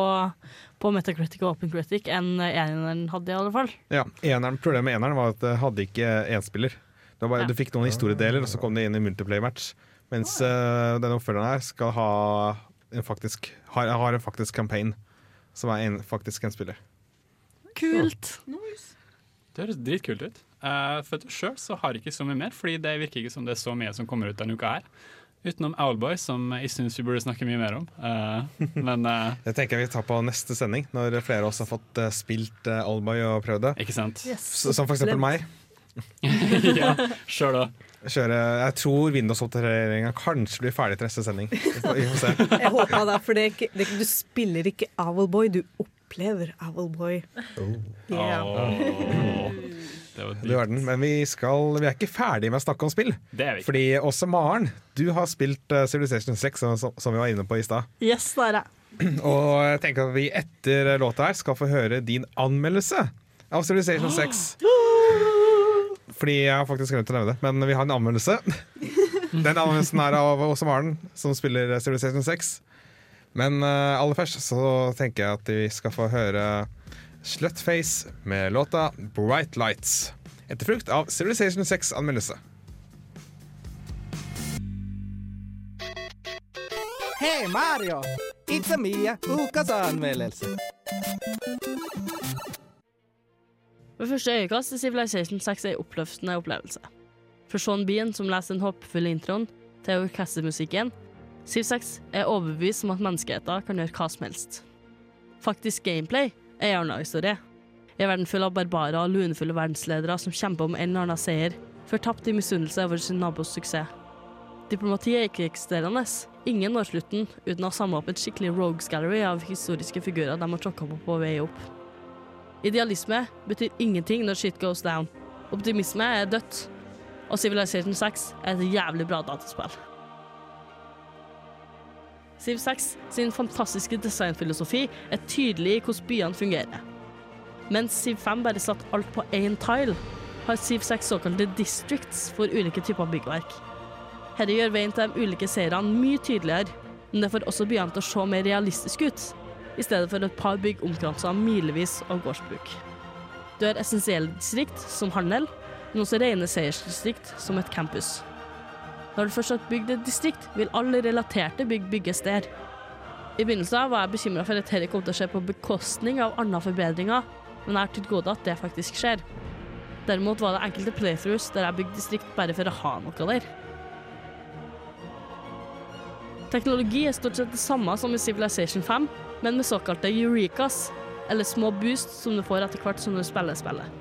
på 0.76 0.90
Metacritic 0.92 1.40
og 1.40 1.54
Open 1.54 1.70
Critic 1.72 2.10
enn 2.12 2.34
eneren 2.44 3.06
hadde, 3.08 3.32
i 3.32 3.36
alle 3.38 3.52
fall. 3.54 3.70
ja, 3.88 4.02
eneren, 4.20 4.58
Problemet 4.60 4.90
med 4.90 4.98
eneren 4.98 5.16
var 5.16 5.32
at 5.32 5.40
det 5.40 5.54
hadde 5.62 5.86
ikke 5.88 6.10
enspiller. 6.36 6.76
Det 7.16 7.24
var 7.24 7.32
bare, 7.32 7.46
Ja. 7.46 7.48
Du 7.48 7.56
fikk 7.56 7.72
noen 7.74 7.88
historiedeler, 7.88 8.44
og 8.44 8.52
så 8.52 8.60
kom 8.60 8.76
det 8.76 8.84
inn 8.84 8.94
i 8.94 9.00
multiplayer-match. 9.08 9.70
Mens 10.12 10.38
uh, 10.40 10.96
denne 11.02 11.18
oppfølgeren 11.18 11.50
her 11.50 11.64
skal 11.64 11.92
ha 11.96 12.10
en 12.94 13.04
faktisk, 13.04 13.50
har, 13.74 13.90
har 13.92 14.16
en 14.16 14.24
faktisk 14.24 14.56
campaign, 14.56 14.94
som 15.56 15.72
er 15.74 15.84
en, 15.84 15.98
faktisk 16.04 16.46
en 16.48 16.54
spiller. 16.54 16.78
Kult. 17.78 18.38
Det 19.54 19.66
høres 19.66 19.80
dritkult 19.84 20.24
ut. 20.24 20.40
Uh, 20.58 21.04
for 21.06 21.22
Sjøl 21.30 21.54
så 21.60 21.76
har 21.78 21.94
jeg 21.94 22.02
ikke 22.02 22.16
så 22.16 22.24
mye 22.26 22.38
mer, 22.38 22.50
Fordi 22.54 22.80
det 22.82 22.96
virker 23.04 23.20
ikke 23.20 23.30
som 23.30 23.44
det 23.46 23.54
er 23.54 23.60
så 23.60 23.76
mye 23.78 23.92
som 23.94 24.08
kommer 24.10 24.32
ut 24.32 24.38
denne 24.38 24.56
uka 24.58 24.78
her. 24.78 24.88
Utenom 25.46 25.76
Owlboy, 25.78 26.16
som 26.18 26.48
jeg 26.56 26.70
syns 26.74 26.96
vi 26.98 27.04
burde 27.06 27.22
snakke 27.22 27.46
mye 27.46 27.60
mer 27.60 27.76
om. 27.76 27.84
Uh, 28.00 28.72
men 28.74 29.06
uh, 29.10 29.36
Det 29.44 29.54
tenker 29.54 29.78
jeg 29.78 29.86
vi 29.86 29.92
tar 29.92 30.06
på 30.08 30.18
neste 30.26 30.56
sending, 30.58 30.88
når 30.96 31.20
flere 31.22 31.44
av 31.44 31.52
oss 31.52 31.62
har 31.62 31.70
fått 31.70 32.00
uh, 32.00 32.08
spilt 32.14 32.70
uh, 32.70 32.88
Owlboy 32.88 33.22
og 33.28 33.44
prøvd 33.46 33.68
det. 33.68 33.74
ikke 33.84 33.94
sant? 33.94 34.24
Yes. 34.26 34.48
som 34.66 34.88
for 34.88 34.96
eksempel 34.96 35.20
meg. 35.20 35.46
ja, 36.78 36.94
sjøl 37.30 37.62
òg. 37.64 37.86
Kjøre, 38.06 38.36
jeg 38.62 38.74
tror 38.78 39.10
Windows-oppdateringa 39.16 40.12
kanskje 40.14 40.62
blir 40.62 40.74
ferdig 40.74 41.00
til 41.00 41.08
neste 41.08 41.24
sending. 41.26 41.48
Vi 41.50 41.58
får, 41.82 42.18
se. 42.20 42.30
Jeg 42.62 42.70
håper 42.70 43.06
det, 43.08 43.16
for 43.26 43.34
det 43.34 43.42
er 43.42 43.50
ikke, 43.50 43.68
det, 43.72 43.80
er 43.80 43.86
ikke- 43.88 43.98
du 43.98 44.06
spiller 44.06 44.68
ikke 44.70 44.86
Owlboy, 45.02 45.48
du 45.50 45.62
opplever 45.82 46.52
Owlboy. 46.62 47.18
Yeah. 48.08 48.46
Oh. 48.46 49.50
var 50.16 50.38
Du 50.44 50.54
verden. 50.54 50.84
Men 50.86 51.02
vi, 51.02 51.26
skal, 51.26 51.74
vi 51.80 51.86
er 51.90 51.96
ikke 51.98 52.10
ferdige 52.10 52.54
med 52.54 52.62
å 52.62 52.66
snakke 52.68 52.86
om 52.86 52.92
spill. 52.94 53.10
Det 53.34 53.46
er 53.50 53.58
vi. 53.58 53.66
Fordi 53.66 53.84
også 53.98 54.30
Maren, 54.30 54.70
du 54.98 55.08
har 55.16 55.26
spilt 55.30 55.74
eh, 55.74 55.86
Civilization 55.90 56.38
6, 56.38 56.64
som, 56.78 56.94
som 56.98 57.14
vi 57.14 57.18
var 57.20 57.34
inne 57.34 57.46
på 57.50 57.58
i 57.58 57.66
stad. 57.66 57.90
Yes, 58.02 58.30
det 58.38 58.46
er 58.52 58.60
det. 58.60 58.64
Og 59.26 59.58
jeg 59.66 59.82
tenker 59.84 60.06
at 60.08 60.14
vi 60.14 60.28
etter 60.30 60.94
låta 61.02 61.26
her 61.28 61.38
skal 61.38 61.58
få 61.58 61.66
høre 61.70 61.98
din 62.02 62.26
anmeldelse 62.38 63.08
av 63.50 63.66
Civilization 63.66 64.14
6. 64.14 64.46
Fordi 66.16 66.38
jeg 66.46 66.54
har 66.54 66.66
faktisk 66.68 66.94
glemt 66.94 67.10
å 67.12 67.18
nevne 67.18 67.34
det, 67.34 67.38
men 67.44 67.68
vi 67.68 67.76
har 67.76 67.84
en 67.84 67.96
anmeldelse. 67.98 68.38
Den 69.32 69.58
anmeldelsen 69.58 70.00
er 70.00 70.16
av 70.16 70.40
Åse 70.46 70.66
Maren, 70.68 70.96
som 71.18 71.34
spiller 71.36 71.74
Civilization 71.84 72.24
6. 72.24 72.52
Men 73.38 73.60
uh, 73.62 74.00
aller 74.00 74.16
først 74.16 74.40
så 74.42 74.60
tenker 74.98 75.24
jeg 75.24 75.38
at 75.38 75.52
vi 75.52 75.68
skal 75.72 75.94
få 75.94 76.08
høre 76.12 76.44
Slutface 77.22 78.08
med 78.24 78.54
låta 78.56 78.88
Bright 79.14 79.58
Lights. 79.60 80.12
Etterfrukt 80.48 80.88
av 80.88 81.10
Civilization 81.12 81.66
6-anmeldelse. 81.68 82.38
Hei 87.20 87.48
Mario! 87.52 88.00
It's 88.48 88.74
a 88.74 88.78
Mia, 88.78 89.18
ukas 89.28 89.70
anmeldelse. 89.70 90.46
Ved 93.98 94.06
første 94.06 94.30
øyekast 94.30 94.72
er 94.72 94.78
Civilization 94.78 95.40
6 95.40 95.64
en 95.64 95.76
oppløftende 95.78 96.36
opplevelse. 96.36 96.80
For 97.48 97.58
Sean 97.58 97.86
Bean, 97.86 98.12
som 98.12 98.28
leser 98.28 98.54
den 98.54 98.62
håpefulle 98.62 99.10
introen 99.10 99.48
til 99.84 100.04
orkestermusikken, 100.04 100.92
Civ 101.48 101.62
6 101.64 102.02
er 102.12 102.28
overbevist 102.28 102.84
om 102.84 102.90
at 102.92 103.00
menneskeheten 103.00 103.62
kan 103.66 103.78
gjøre 103.80 103.94
hva 103.96 104.08
som 104.12 104.26
helst. 104.26 104.58
Faktisk 105.40 105.82
gameplay 105.82 106.28
er 106.60 106.74
en 106.74 106.82
annen 106.82 107.00
historie. 107.00 107.38
En 107.98 108.10
verden 108.10 108.28
full 108.28 108.44
av 108.44 108.52
barbarer 108.54 108.98
og 109.00 109.14
lunefulle 109.14 109.56
verdensledere 109.56 110.18
som 110.20 110.34
kjemper 110.34 110.68
om 110.68 110.76
en 110.76 110.90
eller 110.90 111.06
annen 111.06 111.18
seier, 111.18 111.56
fortapt 111.88 112.28
i 112.28 112.36
misunnelse 112.36 112.84
over 112.84 113.00
sin 113.00 113.18
nabos 113.22 113.54
suksess. 113.56 113.88
Diplomati 114.68 115.14
er 115.16 115.24
ikke-eksisterende. 115.30 116.04
Ingen 116.46 116.76
når 116.76 116.90
slutten 116.90 117.24
uten 117.46 117.64
å 117.64 117.70
ha 117.70 117.72
samla 117.72 118.02
opp 118.02 118.12
et 118.12 118.20
skikkelig 118.20 118.52
rogues 118.52 118.92
gallery 118.92 119.22
av 119.24 119.40
historiske 119.48 120.04
figurer 120.04 120.36
de 120.36 120.50
har 120.52 120.60
tråkka 120.60 120.84
på 120.90 121.00
på 121.06 121.16
vei 121.24 121.38
opp. 121.40 121.77
Idealisme 122.66 123.26
betyr 123.46 123.70
ingenting 123.78 124.24
når 124.26 124.34
shit 124.34 124.58
goes 124.58 124.82
down. 124.82 125.08
Optimisme 125.52 126.04
er 126.04 126.24
dødt. 126.24 126.70
Og 127.30 127.38
Civilization 127.38 127.94
6 127.94 128.34
er 128.44 128.56
et 128.56 128.72
jævlig 128.74 129.06
bra 129.06 129.22
dataspill. 129.22 129.76
Civ 132.38 132.58
6 132.58 132.98
sin 133.10 133.32
fantastiske 133.32 133.96
designfilosofi 133.96 134.88
er 135.10 135.18
tydelig 135.28 135.76
i 135.76 135.80
hvordan 135.84 136.06
byene 136.08 136.34
fungerer. 136.34 136.84
Mens 137.70 137.92
Civ 137.92 138.16
5 138.16 138.42
bare 138.42 138.58
satt 138.62 138.86
alt 138.92 139.10
på 139.12 139.22
én 139.34 139.56
tile, 139.60 139.96
har 140.46 140.56
Civ 140.56 140.80
6 140.80 141.04
såkalte 141.04 141.50
districts 141.58 142.32
for 142.32 142.48
ulike 142.48 142.80
typer 142.80 143.10
byggverk. 143.10 143.52
Dette 144.38 144.54
gjør 144.54 144.70
veien 144.72 144.92
til 144.94 145.10
de 145.10 145.26
ulike 145.26 145.48
seirene 145.50 145.92
mye 145.92 146.18
tydeligere, 146.18 146.70
men 147.12 147.22
det 147.22 147.30
får 147.32 147.46
også 147.46 147.66
byene 147.66 147.90
til 147.90 148.02
å 148.02 148.08
se 148.08 148.26
mer 148.30 148.46
realistisk 148.46 149.02
ut, 149.02 149.26
i 149.78 149.86
stedet 149.86 150.10
for 150.10 150.24
et 150.24 150.38
par 150.38 150.58
bygg 150.60 150.82
omkransa 150.84 151.32
milevis 151.32 152.00
av 152.10 152.22
gårdsbruk. 152.24 152.72
Du 153.58 153.66
har 153.66 153.78
essensielle 153.80 154.30
distrikt, 154.36 154.78
som 154.78 155.12
handel, 155.14 155.46
men 155.92 156.02
også 156.04 156.20
rene 156.22 156.46
seiersdistrikt, 156.50 157.32
som 157.40 157.58
et 157.58 157.70
campus. 157.74 158.18
Når 159.16 159.28
du 159.28 159.34
først 159.34 159.54
har 159.54 159.68
bygd 159.70 159.90
et 159.90 160.06
distrikt, 160.06 160.48
vil 160.54 160.70
alle 160.78 161.02
relaterte 161.02 161.66
bygg 161.66 161.88
bygges 161.90 162.22
der. 162.26 162.46
I 163.38 163.46
begynnelsen 163.46 163.90
var 163.90 164.04
jeg 164.04 164.14
bekymra 164.14 164.44
for 164.46 164.58
at 164.58 164.70
dette 164.70 164.90
kom 164.90 165.02
til 165.02 165.14
å 165.14 165.18
skje 165.18 165.30
på 165.32 165.42
bekostning 165.46 166.20
av 166.22 166.38
andre 166.38 166.60
forbedringer, 166.62 167.26
men 167.66 167.74
jeg 167.74 167.80
har 167.80 167.94
til 167.94 168.10
gode 168.10 168.34
at 168.34 168.44
det 168.46 168.58
faktisk 168.58 168.98
skjer. 168.98 169.22
Derimot 170.08 170.40
var 170.40 170.56
det 170.56 170.68
enkelte 170.68 170.94
playthroughs 170.96 171.50
der 171.54 171.66
jeg 171.66 171.80
bygde 171.80 171.98
distrikt 171.98 172.36
bare 172.36 172.54
for 172.56 172.70
å 172.70 172.76
ha 172.82 172.94
noe 173.04 173.30
der. 173.32 173.48
Teknologi 176.48 177.02
er 177.06 177.16
stort 177.16 177.36
sett 177.36 177.50
det 177.52 177.60
samme 177.60 177.92
som 178.00 178.14
i 178.14 178.20
Civilization 178.22 178.82
5, 178.82 179.08
men 179.42 179.56
med 179.56 179.66
såkalte 179.66 180.10
eurekas, 180.10 180.88
eller 181.28 181.44
små 181.44 181.70
boost 181.70 182.10
som 182.22 182.36
du 182.36 182.42
får 182.42 182.64
etter 182.66 182.82
hvert 182.82 183.00
som 183.02 183.16
du 183.16 183.22
spiller 183.26 183.58
spillet. 183.58 183.98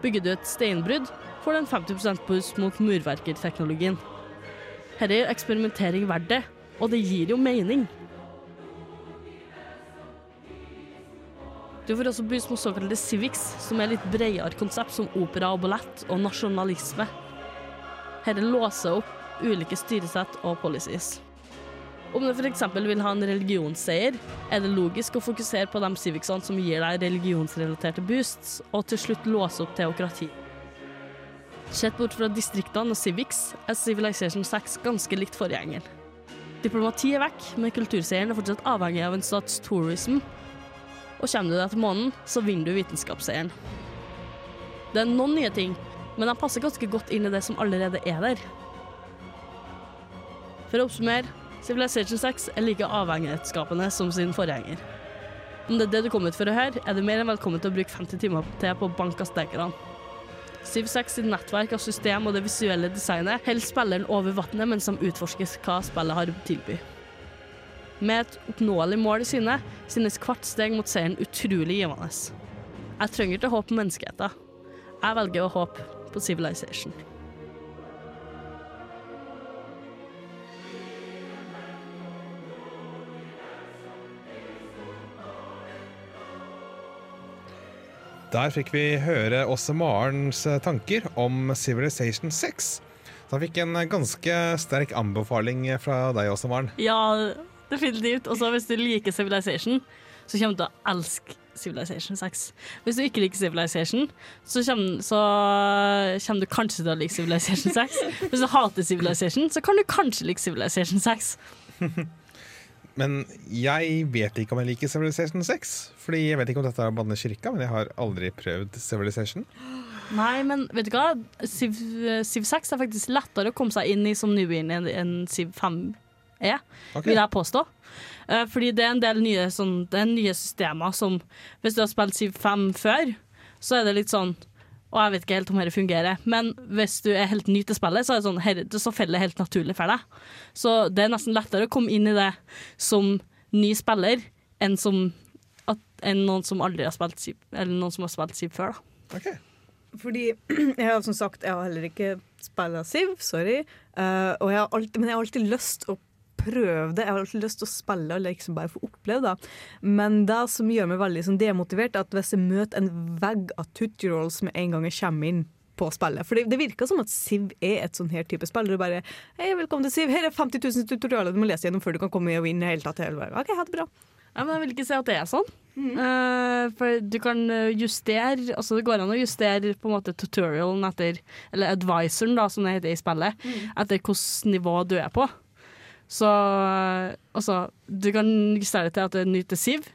Bygger 0.00 0.24
du 0.24 0.30
et 0.32 0.48
steinbrudd, 0.48 1.10
får 1.44 1.52
du 1.52 1.58
en 1.60 1.68
50% 1.68 2.26
boost 2.26 2.58
mot 2.60 2.80
murverkerteknologien. 2.80 3.98
Dette 4.98 5.16
er 5.16 5.30
eksperimentering 5.32 6.06
verdt 6.08 6.28
det, 6.32 6.42
og 6.80 6.92
det 6.92 7.00
gir 7.04 7.32
jo 7.32 7.40
mening. 7.40 7.86
Du 11.88 11.96
får 11.96 12.12
også 12.12 12.26
boost 12.28 12.50
mot 12.52 12.60
såkalte 12.60 12.96
civics, 12.96 13.40
som 13.64 13.80
er 13.80 13.94
litt 13.94 14.04
bredere 14.12 14.56
konsept 14.60 14.94
som 14.94 15.08
opera 15.18 15.54
og 15.54 15.64
ballett 15.64 16.04
og 16.08 16.20
nasjonalisme. 16.22 17.08
Dette 18.26 18.44
låser 18.44 19.00
opp 19.00 19.42
ulike 19.42 19.76
styresett 19.76 20.36
og 20.44 20.60
policies. 20.62 21.18
Om 22.10 22.24
du 22.26 22.30
f.eks. 22.34 22.62
vil 22.74 23.02
ha 23.04 23.10
en 23.14 23.22
religionsseier, 23.22 24.16
er 24.50 24.62
det 24.62 24.70
logisk 24.74 25.14
å 25.14 25.22
fokusere 25.22 25.68
på 25.70 25.78
de 25.82 25.90
civicsene 25.94 26.42
som 26.42 26.58
gir 26.58 26.82
deg 26.82 27.04
religionsrelaterte 27.04 28.02
boosts, 28.02 28.56
og 28.74 28.88
til 28.90 28.98
slutt 28.98 29.28
låse 29.30 29.62
opp 29.62 29.76
teokrati. 29.78 30.26
Sett 31.70 31.94
bort 31.94 32.16
fra 32.18 32.26
distriktene 32.26 32.96
og 32.96 32.98
civics 32.98 33.52
er 33.70 33.78
Civilization 33.78 34.42
6 34.42 34.80
ganske 34.82 35.18
likt 35.20 35.38
forgjengeren. 35.38 35.86
Diplomati 36.64 37.12
er 37.14 37.22
vekk, 37.22 37.44
men 37.62 37.72
kulturseieren 37.76 38.34
er 38.34 38.38
fortsatt 38.40 38.66
avhengig 38.68 39.04
av 39.06 39.14
en 39.14 39.22
stats 39.24 39.60
tourism, 39.62 40.18
og 41.20 41.30
kommer 41.30 41.54
du 41.54 41.60
deg 41.60 41.70
til 41.70 41.84
månen, 41.84 42.10
så 42.26 42.42
vinner 42.42 42.66
du 42.66 42.74
vitenskapsseieren. 42.80 43.52
Det 44.90 45.04
er 45.04 45.12
noen 45.12 45.36
nye 45.38 45.52
ting, 45.54 45.78
men 46.18 46.26
de 46.26 46.34
passer 46.40 46.64
ganske 46.64 46.90
godt 46.90 47.14
inn 47.14 47.28
i 47.28 47.32
det 47.32 47.44
som 47.46 47.60
allerede 47.62 48.02
er 48.02 48.18
der. 48.24 48.42
For 50.72 50.82
å 50.82 50.88
oppsummere, 50.88 51.30
Civilization 51.60 52.18
6 52.18 52.48
er 52.56 52.64
like 52.64 52.86
avhengighetsskapende 52.86 53.90
som 53.92 54.10
sin 54.12 54.32
forgjenger. 54.32 54.80
Om 55.68 55.78
det 55.78 55.86
er 55.86 55.92
det 55.92 56.04
du 56.06 56.10
kom 56.10 56.24
ut 56.26 56.36
for 56.36 56.48
å 56.48 56.54
høre, 56.56 56.80
er 56.82 56.96
du 56.96 57.02
mer 57.04 57.20
enn 57.20 57.28
velkommen 57.28 57.60
til 57.60 57.70
å 57.70 57.74
bruke 57.76 57.92
50 57.92 58.20
timer 58.22 58.46
til 58.62 58.72
på 58.80 58.88
å 58.88 58.94
banke 58.96 59.26
stekerne. 59.28 59.68
Civ 60.66 60.88
6 60.92 61.18
sitt 61.18 61.28
nettverk 61.28 61.72
av 61.76 61.80
system 61.80 62.26
og 62.28 62.34
det 62.36 62.42
visuelle 62.44 62.90
designet 62.92 63.44
holder 63.46 63.64
spilleren 63.64 64.08
over 64.12 64.34
vannet 64.36 64.68
mens 64.72 64.88
de 64.88 65.08
utforsker 65.08 65.52
hva 65.64 65.78
spillet 65.84 66.16
har 66.16 66.32
å 66.32 66.36
tilby. 66.48 66.78
Med 68.00 68.24
et 68.24 68.40
oppnåelig 68.48 68.98
mål 69.00 69.24
i 69.24 69.28
syne 69.28 69.58
synes 69.92 70.18
hvert 70.20 70.48
steg 70.48 70.76
mot 70.76 70.88
seieren 70.88 71.18
utrolig 71.20 71.82
givende. 71.82 72.10
Jeg 73.00 73.16
trenger 73.16 73.36
ikke 73.36 73.52
håpe 73.52 73.68
på 73.68 73.80
menneskeheten. 73.80 74.36
Jeg 75.00 75.16
velger 75.16 75.46
å 75.46 75.54
håpe 75.54 75.88
på 76.12 76.24
Civilization. 76.24 76.92
Der 88.30 88.52
fikk 88.54 88.68
vi 88.70 88.82
høre 89.02 89.40
også 89.50 89.74
Marens 89.74 90.44
eh, 90.46 90.60
tanker 90.62 91.08
om 91.18 91.50
Civilization 91.58 92.30
6. 92.30 92.68
Så 93.26 93.34
han 93.34 93.42
fikk 93.42 93.58
en 93.58 93.74
eh, 93.74 93.88
ganske 93.90 94.36
sterk 94.62 94.94
anbefaling 94.94 95.64
fra 95.82 96.12
deg 96.14 96.30
også, 96.30 96.50
Maren. 96.52 96.70
Ja, 96.78 97.34
definitivt. 97.72 98.30
Og 98.30 98.38
så 98.38 98.52
hvis 98.54 98.68
du 98.70 98.76
liker 98.78 99.10
Civilization, 99.10 99.82
så 100.30 100.38
kommer 100.38 100.54
du 100.54 100.62
til 100.62 100.68
å 100.68 100.94
elske 100.94 101.36
Civilization 101.58 102.20
6. 102.22 102.44
Hvis 102.84 103.00
du 103.00 103.02
ikke 103.02 103.24
liker 103.24 103.42
Civilization, 103.42 104.06
så 104.46 104.62
kommer, 104.68 105.02
så 105.02 105.20
kommer 106.22 106.46
du 106.46 106.50
kanskje 106.54 106.84
til 106.84 106.94
å 106.94 106.98
like 107.02 107.16
Civilization 107.16 107.74
6. 107.74 107.98
Hvis 108.30 108.46
du 108.46 108.48
hater 108.54 108.86
Civilization, 108.86 109.50
så 109.50 109.58
kan 109.58 109.74
du 109.74 109.82
kanskje 109.90 110.30
like 110.30 110.42
Civilization 110.42 111.02
6. 111.02 111.34
Men 113.00 113.20
jeg 113.52 114.04
vet 114.12 114.40
ikke 114.42 114.54
om 114.54 114.62
jeg 114.62 114.72
liker 114.72 114.90
Civilization 114.92 115.44
6. 115.46 115.76
Fordi 116.00 116.24
jeg 116.28 116.40
vet 116.40 116.52
ikke 116.52 116.62
om 116.62 116.68
dette 116.68 116.84
er 116.84 116.92
å 116.92 116.96
banne 116.96 117.18
kirka, 117.18 117.52
men 117.54 117.64
jeg 117.64 117.72
har 117.72 117.92
aldri 118.00 118.30
prøvd 118.36 118.78
Civilization. 118.80 119.46
Nei, 120.16 120.42
men 120.46 120.66
vet 120.74 120.88
du 120.88 120.94
hva? 120.96 121.12
Civ, 121.46 121.76
Siv 122.26 122.46
6 122.48 122.74
er 122.74 122.80
faktisk 122.80 123.12
lettere 123.12 123.52
å 123.52 123.56
komme 123.56 123.74
seg 123.74 123.92
inn 123.92 124.06
i 124.10 124.16
som 124.18 124.32
newbie 124.34 124.64
enn 124.64 125.26
Siv 125.30 125.50
Civ 125.50 125.58
5 125.58 125.82
er, 126.40 126.60
okay. 126.94 127.10
vil 127.10 127.18
jeg 127.20 127.32
påstå. 127.32 127.64
Eh, 128.28 128.46
fordi 128.50 128.70
det 128.76 128.84
er 128.84 128.94
en 128.94 129.02
del 129.02 129.20
nye, 129.22 129.48
sånn, 129.52 129.84
det 129.90 130.00
er 130.00 130.08
nye 130.08 130.32
systemer 130.36 130.94
som 130.96 131.18
Hvis 131.60 131.76
du 131.76 131.82
har 131.82 131.90
spilt 131.90 132.16
Civ 132.16 132.36
5 132.38 132.70
før, 132.78 133.14
så 133.60 133.80
er 133.80 133.88
det 133.88 133.96
litt 133.98 134.12
sånn 134.12 134.34
og 134.90 134.98
jeg 134.98 135.12
vet 135.14 135.24
ikke 135.24 135.36
helt 135.38 135.50
om 135.52 135.60
dette 135.60 135.74
fungerer, 135.74 136.22
men 136.26 136.50
hvis 136.74 136.96
du 137.04 137.12
er 137.14 137.28
helt 137.30 137.46
ny 137.50 137.62
til 137.66 137.78
spillet, 137.78 138.06
så, 138.06 138.16
er 138.16 138.20
det 138.20 138.26
sånn, 138.26 138.40
her, 138.42 138.62
så 138.74 138.92
faller 138.94 139.18
det 139.18 139.24
helt 139.24 139.42
naturlig 139.42 139.76
for 139.78 139.92
deg. 139.92 140.22
Så 140.58 140.72
det 140.90 141.04
er 141.04 141.12
nesten 141.12 141.36
lettere 141.36 141.68
å 141.68 141.72
komme 141.72 141.92
inn 141.94 142.08
i 142.10 142.16
det 142.16 142.32
som 142.80 143.12
ny 143.54 143.70
spiller 143.78 144.24
enn, 144.62 144.74
som, 144.80 145.12
at, 145.70 145.78
enn 146.06 146.24
noen 146.26 146.42
som 146.46 146.62
aldri 146.66 146.86
har 146.86 146.94
spilt 146.94 147.22
SIV 147.22 147.38
eller 147.54 147.72
noen 147.76 147.94
som 147.94 148.06
har 148.06 148.12
spilt 148.16 148.38
Civ 148.38 148.52
før. 148.56 148.74
Da. 148.74 149.20
Okay. 149.20 149.38
Fordi 150.00 150.26
jeg 150.80 150.86
har 150.86 151.00
som 151.02 151.14
sagt 151.18 151.42
Jeg 151.42 151.50
har 151.50 151.64
heller 151.66 151.88
ikke 151.88 152.12
spilla 152.38 152.84
Siv, 152.86 153.16
sorry. 153.22 153.60
Uh, 153.98 154.34
og 154.38 154.52
jeg 154.52 154.60
har 154.60 154.68
alltid, 154.76 155.00
men 155.00 155.10
jeg 155.10 155.16
har 155.16 155.24
alltid 155.24 155.48
lyst 155.50 155.86
å 155.90 155.96
prøve 156.44 156.90
det. 156.96 157.04
Jeg 157.06 157.12
har 157.12 157.22
alltid 157.22 157.44
lyst 157.44 157.60
til 157.62 157.68
å 157.68 157.70
spille 157.70 158.16
og 158.18 158.26
liksom 158.26 158.58
bare 158.58 158.72
få 158.72 158.82
oppleve 158.86 159.22
det. 159.30 159.50
Men 159.86 160.24
det 160.28 160.42
som 160.52 160.70
gjør 160.72 160.90
meg 160.90 161.00
veldig 161.02 161.24
sånn, 161.28 161.40
demotivert, 161.40 161.96
er 161.96 162.06
at 162.06 162.16
hvis 162.16 162.34
jeg 162.34 162.42
møter 162.42 162.82
en 162.82 163.16
vegg 163.22 163.54
av 163.60 163.70
tutorials 163.78 164.42
med 164.46 164.56
en 164.58 164.76
gang 164.76 164.86
jeg 164.88 164.98
kommer 165.00 165.32
inn 165.32 165.42
på 165.80 165.88
spillet. 165.94 166.26
For 166.28 166.36
det, 166.36 166.48
det 166.52 166.60
virker 166.60 166.88
som 166.90 167.00
at 167.00 167.12
Siv 167.12 167.54
er 167.64 167.86
et 167.86 167.96
sånn 167.96 168.12
her 168.12 168.26
type 168.28 168.48
spill. 168.48 168.68
Du 168.68 168.76
bare 168.80 169.00
Hei, 169.40 169.54
velkommen 169.56 169.86
til 169.88 169.94
Siv. 169.94 170.12
Her 170.12 170.28
er 170.28 170.36
50 170.36 170.60
000 170.66 170.88
tutorialer 170.90 171.34
du 171.34 171.40
må 171.40 171.48
lese 171.48 171.68
gjennom 171.68 171.82
før 171.84 171.96
du 171.96 172.02
kan 172.02 172.12
komme 172.12 172.36
og 172.36 172.44
vinne. 172.44 172.68
hele 172.68 172.84
tatt. 172.84 173.00
OK, 173.00 173.52
ha 173.56 173.66
det 173.66 173.76
bra. 173.78 173.88
Ja, 174.30 174.44
men 174.44 174.54
jeg 174.54 174.62
vil 174.62 174.74
ikke 174.76 174.86
si 174.86 174.94
at 174.94 175.08
det 175.08 175.16
er 175.18 175.26
sånn. 175.26 175.48
Eh, 175.80 176.64
for 176.78 177.00
du 177.00 177.16
kan 177.22 177.38
eh, 177.48 177.70
justere 177.78 178.52
Altså 178.52 178.76
det 178.76 178.82
går 178.84 179.00
an 179.00 179.12
å 179.14 179.16
justere 179.16 179.70
på 179.80 179.88
en 179.88 179.94
måte 179.94 180.12
tutorialen 180.18 180.82
etter 180.84 181.20
Eller 181.54 181.72
advisoren, 181.72 182.34
da, 182.36 182.48
som 182.52 182.66
det 182.66 182.74
heter 182.76 182.92
i 182.92 182.98
spillet. 183.00 183.46
Etter 183.72 183.96
hvilket 183.96 184.50
nivå 184.50 184.74
du 184.90 184.98
er 185.00 185.08
på. 185.14 185.26
Så 186.10 186.26
eh, 186.26 187.14
altså 187.38 187.62
Du 187.86 188.10
kan 188.14 188.28
justere 188.58 188.88
det 188.88 188.96
til 188.96 189.06
at 189.06 189.14
det 189.14 189.24
er 189.24 189.30
ny 189.30 189.42
til 189.46 189.60
Siv, 189.60 189.88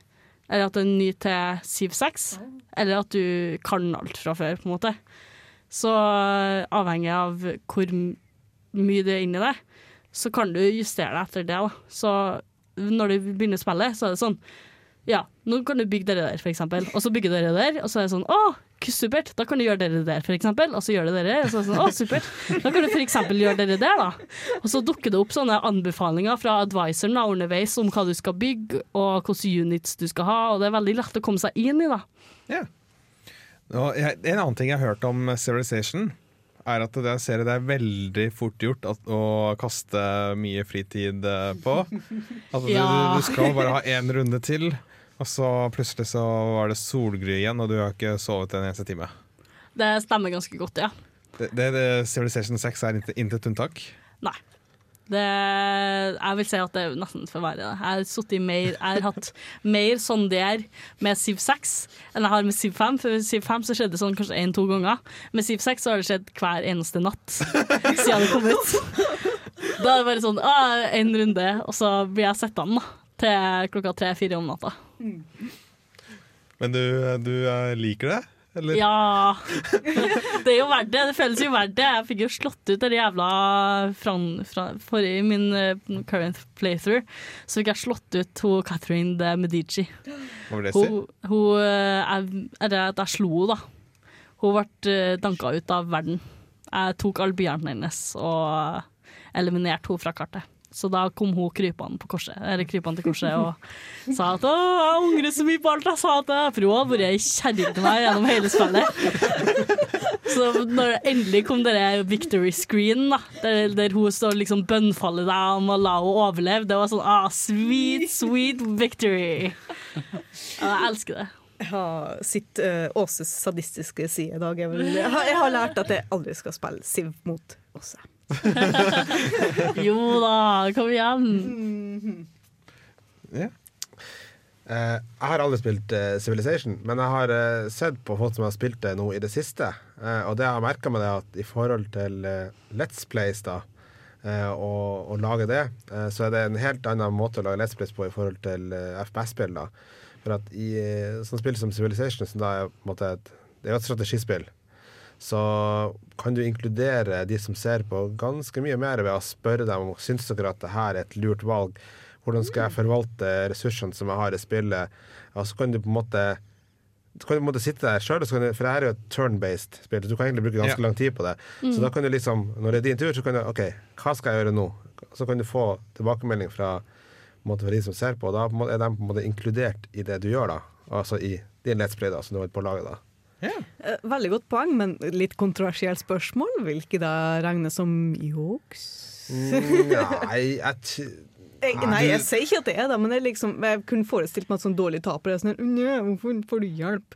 eller 0.49 0.69
at 0.69 0.77
det 0.77 0.83
er 0.85 0.91
ny 0.91 1.09
til 1.25 1.63
Siv 1.67 1.95
6. 1.97 2.27
Eller 2.77 3.01
at 3.01 3.11
du 3.15 3.57
kan 3.65 3.93
alt 3.97 4.19
fra 4.19 4.35
før, 4.37 4.59
på 4.59 4.69
en 4.69 4.75
måte. 4.75 4.93
Så 5.71 5.91
eh, 5.91 6.63
avhengig 6.75 7.11
av 7.11 7.39
hvor 7.41 7.95
mye 7.95 9.05
det 9.07 9.15
er 9.17 9.25
inni 9.25 9.41
det, 9.41 9.55
så 10.15 10.31
kan 10.31 10.53
du 10.55 10.61
justere 10.63 11.11
deg 11.15 11.27
etter 11.27 11.47
det. 11.47 11.59
Da. 11.59 11.89
Så 11.91 12.11
når 12.79 13.11
du 13.11 13.31
begynner 13.33 13.59
spillet, 13.59 13.95
så 13.97 14.07
er 14.07 14.15
det 14.15 14.23
sånn 14.23 14.39
Ja, 15.05 15.25
nå 15.45 15.59
kan 15.67 15.77
du 15.77 15.85
bygge 15.85 16.07
dere 16.09 16.31
der, 16.31 16.41
for 16.41 16.49
eksempel. 16.49 16.87
Og 16.95 17.03
så 17.03 17.11
bygger 17.13 17.33
dere 17.35 17.51
der, 17.55 17.81
og 17.83 17.91
så 17.91 18.01
er 18.01 18.07
det 18.07 18.15
sånn 18.15 18.25
Å, 18.31 18.39
supert! 18.93 19.31
Da 19.37 19.45
kan 19.47 19.57
du 19.57 19.65
gjøre 19.65 19.79
dere 19.81 20.03
der, 20.07 20.21
for 20.25 20.35
eksempel. 20.35 20.73
Og 20.77 20.83
så 20.85 20.93
gjør 20.93 21.09
det 21.09 21.15
dere, 21.21 21.37
og 21.45 21.51
så 21.53 21.63
sånn 21.65 21.81
Å, 21.81 21.87
supert! 21.95 22.27
Da 22.63 22.71
kan 22.71 22.83
du 22.85 22.89
for 22.91 23.01
eksempel 23.03 23.41
gjøre 23.41 23.57
dere 23.61 23.77
der, 23.81 23.95
da. 24.01 24.09
Og 24.61 24.67
så 24.71 24.81
dukker 24.85 25.13
det 25.13 25.21
opp 25.21 25.33
sånne 25.35 25.61
anbefalinger 25.65 26.37
fra 26.41 26.59
advisoren 26.65 27.17
da, 27.17 27.25
underveis 27.31 27.77
om 27.81 27.89
hva 27.93 28.05
du 28.07 28.13
skal 28.17 28.37
bygge, 28.41 28.83
og 28.97 29.25
hvilke 29.29 29.53
units 29.65 29.95
du 30.01 30.05
skal 30.11 30.29
ha, 30.29 30.39
og 30.53 30.61
det 30.61 30.69
er 30.69 30.77
veldig 30.77 30.97
lett 31.01 31.17
å 31.21 31.23
komme 31.25 31.41
seg 31.41 31.57
inn 31.57 31.81
i, 31.85 31.89
da. 31.91 32.01
Og 33.73 33.97
jeg, 33.97 34.19
en 34.29 34.37
annen 34.37 34.57
ting 34.57 34.69
jeg 34.69 34.77
har 34.77 34.93
hørt 34.93 35.07
om 35.07 35.31
Civilization, 35.41 36.11
er 36.65 36.81
at 36.81 36.97
det, 36.97 37.05
jeg 37.05 37.21
ser 37.21 37.43
det 37.45 37.53
er 37.53 37.65
veldig 37.65 38.25
fort 38.33 38.61
gjort 38.61 38.85
at, 38.89 39.01
å 39.05 39.53
kaste 39.61 40.01
mye 40.41 40.63
fritid 40.65 41.25
på. 41.61 41.75
på. 41.85 41.99
du, 42.65 42.71
Ja. 42.73 42.85
du, 42.85 43.21
du 43.21 43.25
skal 43.27 43.53
bare 43.57 43.75
ha 43.77 43.81
én 43.85 44.09
runde 44.13 44.39
til, 44.41 44.71
og 45.15 45.29
så 45.29 45.49
plutselig 45.75 46.09
så 46.11 46.23
var 46.57 46.71
det 46.71 46.79
solgry 46.79 47.39
igjen, 47.39 47.61
og 47.61 47.71
du 47.71 47.77
har 47.79 47.93
ikke 47.95 48.17
sovet 48.21 48.55
en 48.57 48.67
eneste 48.67 48.87
time. 48.87 49.07
Det 49.75 49.91
stemmer 50.03 50.33
ganske 50.33 50.59
godt, 50.59 50.83
ja. 50.83 50.89
Det, 51.37 51.51
det, 51.55 51.69
det 51.75 51.87
Civilization 52.07 52.59
6 52.59 52.83
er 52.87 52.99
intet, 53.15 53.47
unntak. 53.47 53.81
Nei. 54.23 54.35
Det, 55.05 55.21
jeg 55.21 56.37
vil 56.39 56.47
si 56.49 56.57
at 56.57 56.71
det 56.73 56.81
er 56.81 56.95
nesten 56.97 57.27
for 57.29 57.43
verre. 57.43 57.67
Jeg 57.75 57.77
har, 57.77 58.39
mer, 58.41 58.71
jeg 58.71 58.79
har 58.81 59.03
hatt 59.05 59.27
mer 59.61 59.99
sånn 60.01 60.25
det 60.31 60.39
er 60.41 60.63
med 61.05 61.19
Siv 61.19 61.37
6 61.43 61.75
enn 62.15 62.25
jeg 62.25 62.33
har 62.33 62.47
med 62.47 62.57
Siv 62.57 62.73
5. 62.79 62.97
For 63.03 63.19
Siv 63.27 63.45
5 63.45 63.67
så 63.67 63.77
skjedde 63.77 63.93
det 63.93 64.01
sånn 64.01 64.17
kanskje 64.17 64.39
én-to 64.41 64.65
ganger. 64.71 65.03
Med 65.35 65.45
Siv 65.45 65.61
6 65.61 65.85
så 65.85 65.93
har 65.93 66.01
det 66.01 66.09
skjedd 66.09 66.33
hver 66.39 66.65
eneste 66.65 67.03
natt 67.05 67.37
siden 67.37 68.25
det 68.25 68.31
kom 68.33 68.49
ut. 68.49 68.75
Da 69.83 69.91
er 69.91 70.01
det 70.01 70.07
bare 70.07 70.23
sånn 70.23 70.41
én 70.41 70.95
en 71.03 71.17
runde, 71.21 71.49
og 71.67 71.75
så 71.77 71.91
blir 72.09 72.31
jeg 72.31 72.41
sittende 72.41 72.81
da, 72.81 73.04
til 73.21 73.71
klokka 73.73 73.95
tre-fire 73.97 74.39
om 74.39 74.47
natta. 74.49 74.73
Men 76.61 76.71
du, 76.71 76.81
du 77.23 77.33
eh, 77.49 77.75
liker 77.79 78.13
det? 78.15 78.21
Eller? 78.55 78.77
Ja. 78.79 79.35
Det 80.45 80.53
er 80.53 80.59
jo 80.61 80.67
verdt 80.69 80.91
det. 80.93 81.01
Det 81.09 81.15
føles 81.17 81.41
jo 81.43 81.51
verdt 81.51 81.73
det. 81.75 81.87
Jeg 81.97 82.05
fikk 82.07 82.21
jo 82.23 82.29
slått 82.31 82.71
ut 82.71 82.79
den 82.79 82.95
jævla 82.95 83.27
fran, 83.99 84.27
fran, 84.47 84.79
forrige 84.83 85.25
min 85.27 85.49
uh, 85.51 86.03
current 86.07 86.39
playthrough. 86.55 87.03
Så 87.43 87.59
fikk 87.59 87.73
jeg 87.73 87.81
slått 87.81 88.15
ut 88.15 88.43
hun 88.45 88.63
Catherine 88.67 89.17
de 89.19 89.33
Medici. 89.41 89.83
Hva 90.05 90.61
vil 90.61 90.69
det 90.69 90.75
si? 90.77 90.85
Hun, 90.87 91.03
hun 91.27 91.59
eh, 91.65 92.15
jeg, 92.15 92.47
at 92.63 93.03
jeg 93.03 93.15
slo 93.17 93.31
henne, 93.33 93.57
da. 93.57 94.15
Hun 94.43 94.55
ble 94.55 94.97
danka 95.23 95.51
ut 95.57 95.75
av 95.75 95.91
verden. 95.91 96.23
Jeg 96.71 96.99
tok 97.03 97.23
all 97.23 97.35
byene 97.35 97.73
hennes 97.73 98.01
og 98.19 98.83
eliminerte 99.35 99.91
henne 99.91 100.05
fra 100.05 100.15
kartet. 100.15 100.54
Så 100.75 100.89
da 100.91 101.05
kom 101.15 101.31
hun 101.31 101.51
krypende 101.55 101.99
på 102.01 102.09
korset, 102.11 102.35
eller 102.35 102.67
krypende 102.67 102.99
til 102.99 103.07
korset 103.07 103.31
og 103.39 103.53
sa 104.11 104.33
at 104.35 104.43
'Å, 104.43 104.55
jeg 104.59 104.95
angrer 104.97 105.31
så 105.31 105.45
mye 105.47 105.61
på 105.63 105.71
alt 105.71 105.87
jeg 105.87 106.01
sa 106.01 106.15
til 106.19 106.35
deg', 106.35 106.49
for 106.57 106.65
hun 106.67 106.75
har 106.75 106.89
vært 106.89 107.05
ei 107.07 107.19
kjerring 107.23 107.77
til 107.77 107.85
meg 107.85 108.01
gjennom 108.03 108.27
hele 108.27 108.51
spillet. 108.51 108.89
Så 110.35 110.49
når 110.67 110.89
det 110.91 110.99
endelig 111.11 111.41
kom 111.47 111.61
denne 111.63 112.03
victory 112.09 112.51
screen, 112.51 113.07
da, 113.13 113.21
der, 113.43 113.75
der 113.77 113.95
hun 113.95 114.11
står 114.11 114.35
liksom 114.35 114.65
bønnfaller 114.67 115.29
deg 115.29 115.61
om 115.61 115.71
å 115.71 115.77
la 115.79 115.95
henne 116.01 116.25
overleve, 116.25 116.67
det 116.67 116.79
var 116.79 116.91
sånn 116.91 117.05
ah, 117.05 117.29
sweet, 117.31 118.09
sweet 118.11 118.63
victory. 118.79 119.53
Ja, 119.95 120.73
jeg 120.73 120.89
elsker 120.89 121.21
det. 121.21 121.27
Har 121.69 122.17
sitt 122.27 122.59
uh, 122.59 122.89
Åses 122.99 123.31
sadistiske 123.31 124.09
side 124.11 124.35
i 124.35 124.41
dag. 124.43 124.59
Jeg, 124.59 124.91
jeg 124.91 125.39
har 125.39 125.55
lært 125.55 125.79
at 125.79 125.93
jeg 125.93 126.03
aldri 126.11 126.35
skal 126.35 126.57
spille 126.57 126.83
Siv 126.83 127.13
mot 127.23 127.55
Åse. 127.79 128.01
Jo 129.87 129.99
da, 130.23 130.71
kom 130.75 130.89
igjen. 130.89 132.25
Eh, 134.65 134.97
jeg 134.97 135.29
har 135.29 135.41
aldri 135.43 135.59
spilt 135.61 135.91
uh, 135.93 136.15
Civilization, 136.17 136.79
men 136.89 136.97
jeg 136.97 137.13
har 137.13 137.29
uh, 137.29 137.67
sett 137.69 137.99
på 138.01 138.15
folk 138.17 138.33
som 138.33 138.47
har 138.47 138.53
spilt 138.55 138.79
det 138.81 138.95
nå 138.97 139.11
i 139.13 139.19
det 139.21 139.29
siste. 139.29 139.67
Og 140.01 140.33
det 140.39 140.41
jeg 140.41 140.57
har 140.57 140.63
merka 140.63 140.89
meg, 140.89 141.05
er 141.05 141.21
at 141.21 141.37
i 141.37 141.45
forhold 141.45 141.85
til 141.93 142.25
Let's 142.73 143.05
Plays, 143.05 143.43
da, 143.45 143.59
og, 144.25 145.05
og 145.13 145.21
lage 145.21 145.45
det, 145.47 145.61
så 146.11 146.25
er 146.25 146.33
det 146.33 146.41
en 146.41 146.57
helt 146.59 146.89
annen 146.89 147.13
måte 147.13 147.39
å 147.39 147.45
lage 147.45 147.61
Let's 147.61 147.77
Plays 147.77 147.93
på 147.93 148.09
i 148.09 148.11
forhold 148.11 148.41
til 148.43 148.73
FPS-spill. 149.05 149.53
da 149.55 149.69
For 150.25 150.35
at 150.39 150.49
i 150.51 150.73
sånne 150.73 151.29
sånn 151.29 151.43
spill 151.43 151.61
som 151.61 151.71
Civilization, 151.77 152.27
som 152.27 152.41
da 152.41 152.51
er 152.57 152.73
på 152.73 152.81
en 152.81 152.91
måte 152.91 153.13
et, 153.15 153.31
det 153.61 153.69
er 153.69 153.77
jo 153.77 153.79
et 153.83 153.87
strategispill, 153.87 154.49
så 155.19 155.95
kan 156.19 156.35
du 156.35 156.41
inkludere 156.43 157.23
de 157.27 157.37
som 157.41 157.55
ser 157.55 157.83
på, 157.87 158.05
ganske 158.19 158.61
mye 158.63 158.77
mer 158.79 159.01
ved 159.03 159.13
å 159.13 159.21
spørre 159.23 159.65
dem 159.67 159.89
om 159.91 159.95
syns 160.01 160.27
dere 160.31 160.51
at 160.53 160.59
det 160.63 160.73
her 160.75 160.95
er 160.95 161.05
et 161.05 161.15
lurt 161.19 161.43
valg. 161.47 161.77
Hvordan 162.25 162.45
skal 162.47 162.65
jeg 162.65 162.75
forvalte 162.79 163.31
ressursene 163.51 163.93
som 163.95 164.09
jeg 164.09 164.17
har 164.17 164.33
i 164.33 164.41
spillet? 164.41 164.93
Og 165.35 165.45
så 165.47 165.57
kan 165.59 165.71
du 165.71 165.79
på 165.79 165.89
en 165.91 165.97
måte 165.99 166.25
du 167.15 167.23
kan 167.23 167.37
på 167.37 167.43
en 167.45 167.47
måte 167.47 167.61
sitte 167.63 167.85
der 167.87 167.99
selv, 168.03 168.27
For 168.27 168.39
det 168.43 168.57
her 168.59 168.81
er 168.81 168.85
jo 168.89 168.95
et 168.95 169.03
turn-based 169.09 169.77
spill, 169.85 170.01
du 170.03 170.17
kan 170.17 170.27
egentlig 170.27 170.43
bruke 170.49 170.59
ganske 170.59 170.81
Ja. 170.81 170.83
lang 170.83 170.95
tid 170.95 171.15
på 171.15 171.23
det. 171.23 171.37
Så 171.61 171.79
da 171.79 171.89
kan 171.89 172.03
du 172.03 172.09
liksom, 172.09 172.53
når 172.59 172.71
det 172.71 172.77
er 172.77 172.81
din 172.89 172.97
tur, 172.97 173.13
så 173.13 173.23
kan 173.23 173.33
du 173.33 173.39
OK, 173.39 173.61
hva 174.03 174.15
skal 174.15 174.33
jeg 174.33 174.43
gjøre 174.45 174.53
nå? 174.55 174.73
Så 175.15 175.25
kan 175.25 175.37
du 175.37 175.45
få 175.45 175.79
tilbakemelding 175.95 176.51
fra, 176.51 176.81
måte, 177.45 177.61
fra 177.63 177.71
de 177.71 177.81
som 177.81 177.93
ser 177.93 178.15
på, 178.19 178.27
og 178.27 178.33
da 178.33 178.67
er 178.67 178.77
de 178.77 178.89
på 178.97 178.99
en 178.99 179.07
måte 179.07 179.23
inkludert 179.23 179.87
i 179.93 180.03
det 180.03 180.19
du 180.21 180.27
gjør, 180.29 180.47
da. 180.47 180.59
Altså 180.91 181.15
i 181.23 181.39
din 181.63 181.77
Let's 181.79 181.95
Play, 181.95 182.09
da, 182.11 182.19
som 182.21 182.35
du 182.35 182.41
har 182.41 182.49
på 182.51 182.61
laget, 182.61 182.83
da. 182.83 182.97
Eh, 183.43 183.97
Veldig 184.07 184.29
godt 184.31 184.45
poeng, 184.49 184.71
men 184.79 184.95
litt 185.13 185.35
kontroversielt 185.37 185.99
spørsmål. 186.01 186.53
Vil 186.65 186.79
ikke 186.81 186.99
det 187.03 187.13
regnes 187.45 187.75
som 187.77 187.91
juks? 188.15 188.85
Mm, 189.33 189.91
Nei, 190.29 190.41
jeg 190.61 190.81
t- 190.85 191.05
Jeg, 191.65 191.75
nei, 191.89 192.03
jeg 192.11 192.21
sier 192.21 192.43
ikke 192.45 192.59
at 192.61 192.67
det 192.69 192.75
er 192.77 192.89
det, 192.91 192.97
men 193.01 193.09
det 193.09 193.17
er 193.17 193.23
liksom, 193.25 193.55
jeg 193.65 193.79
kunne 193.89 194.05
forestilt 194.05 194.49
meg 194.51 194.59
at 194.59 194.65
sånn 194.67 194.75
dårlig 194.77 194.99
taper 195.05 195.33
er 195.33 195.39
sånn 195.41 195.55
Nei, 195.57 195.95
hvorfor 196.05 196.41
får 196.51 196.61
du 196.61 196.67
hjelp? 196.77 197.15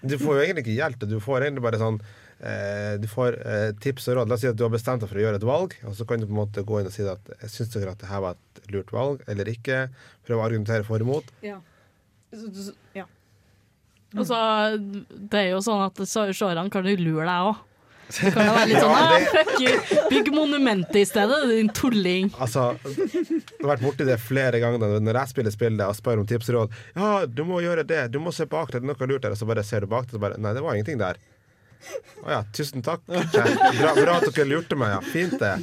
Du 0.00 0.14
får 0.16 0.38
jo 0.38 0.44
egentlig 0.46 0.62
ikke 0.64 0.76
hjelp. 0.78 1.02
Du 1.10 1.18
får 1.20 1.44
egentlig 1.44 1.64
bare 1.66 1.76
sånn 1.82 1.98
eh, 2.40 2.94
Du 3.02 3.04
får 3.12 3.36
eh, 3.44 3.66
tips 3.84 4.08
og 4.08 4.16
råd. 4.22 4.30
La 4.32 4.38
oss 4.38 4.44
si 4.46 4.48
at 4.48 4.56
du 4.56 4.64
har 4.64 4.72
bestemt 4.72 5.04
deg 5.04 5.10
for 5.12 5.20
å 5.20 5.24
gjøre 5.26 5.36
et 5.42 5.44
valg, 5.44 5.76
og 5.84 5.92
så 5.98 6.06
kan 6.08 6.22
du 6.22 6.24
på 6.24 6.32
en 6.32 6.40
måte 6.40 6.64
gå 6.64 6.80
inn 6.80 6.88
og 6.88 6.94
si 6.96 7.04
at 7.04 7.28
jeg 7.42 7.52
syns 7.52 7.74
dere 7.76 7.92
at 7.92 8.00
det 8.00 8.08
her 8.08 8.24
var 8.24 8.38
et 8.40 8.72
lurt 8.72 8.94
valg, 8.96 9.20
eller 9.28 9.52
ikke. 9.52 9.82
Prøve 10.24 10.40
å 10.40 10.46
argumentere 10.48 10.88
for 10.88 10.96
og 10.96 11.04
imot. 11.04 11.28
Ja. 11.44 11.58
ja. 12.96 13.04
Og 14.14 14.26
så, 14.28 14.38
det 14.78 15.40
er 15.40 15.48
jo 15.54 15.62
sånn 15.64 15.84
at 15.88 16.02
seerne 16.06 16.68
kan 16.70 16.86
jo 16.86 16.96
lure 17.00 17.24
deg 17.26 17.48
òg. 17.50 17.62
Det 18.04 18.30
kan 18.34 18.44
jo 18.46 18.52
være 18.52 18.68
litt 18.68 18.80
sånn 18.84 18.92
Ja, 18.92 19.00
ah, 19.00 19.14
det- 19.16 19.30
fuck 19.32 19.52
you, 19.64 20.00
bygg 20.12 20.26
monumentet 20.36 20.98
i 21.00 21.04
stedet, 21.08 21.38
din 21.48 21.70
tulling. 21.74 22.28
Altså, 22.36 22.66
jeg 22.84 23.40
har 23.62 23.70
vært 23.72 23.84
borti 23.86 24.06
det 24.06 24.18
flere 24.20 24.60
ganger 24.62 24.98
når 25.00 25.18
jeg 25.22 25.32
spiller 25.32 25.54
spillet 25.54 25.86
og 25.88 25.96
spør 25.96 26.20
om 26.22 26.28
tips 26.28 26.52
og 26.52 26.58
råd. 26.58 26.76
Ja, 27.00 27.12
du 27.26 27.42
må 27.48 27.62
gjøre 27.64 27.86
det, 27.88 28.02
du 28.12 28.20
må 28.20 28.30
se 28.36 28.44
bak 28.46 28.70
deg, 28.74 28.84
det 28.84 28.90
er 28.92 28.92
noe 28.92 29.08
lurt 29.14 29.24
der. 29.24 29.32
Og 29.34 29.40
så 29.40 29.48
bare 29.48 29.64
ser 29.66 29.86
du 29.86 29.90
bak 29.90 30.04
deg, 30.06 30.14
og 30.14 30.20
så 30.20 30.24
bare 30.28 30.38
Nei, 30.38 30.52
det 30.54 30.62
var 30.66 30.76
ingenting 30.76 31.00
der. 31.00 31.18
Å 32.24 32.30
ja, 32.32 32.38
tusen 32.56 32.82
takk. 32.84 33.02
Bra, 33.06 33.90
bra 33.98 34.14
at 34.20 34.28
dere 34.34 34.46
lurte 34.48 34.76
meg, 34.80 34.94
ja. 34.94 35.00
Fint 35.12 35.38
det. 35.40 35.54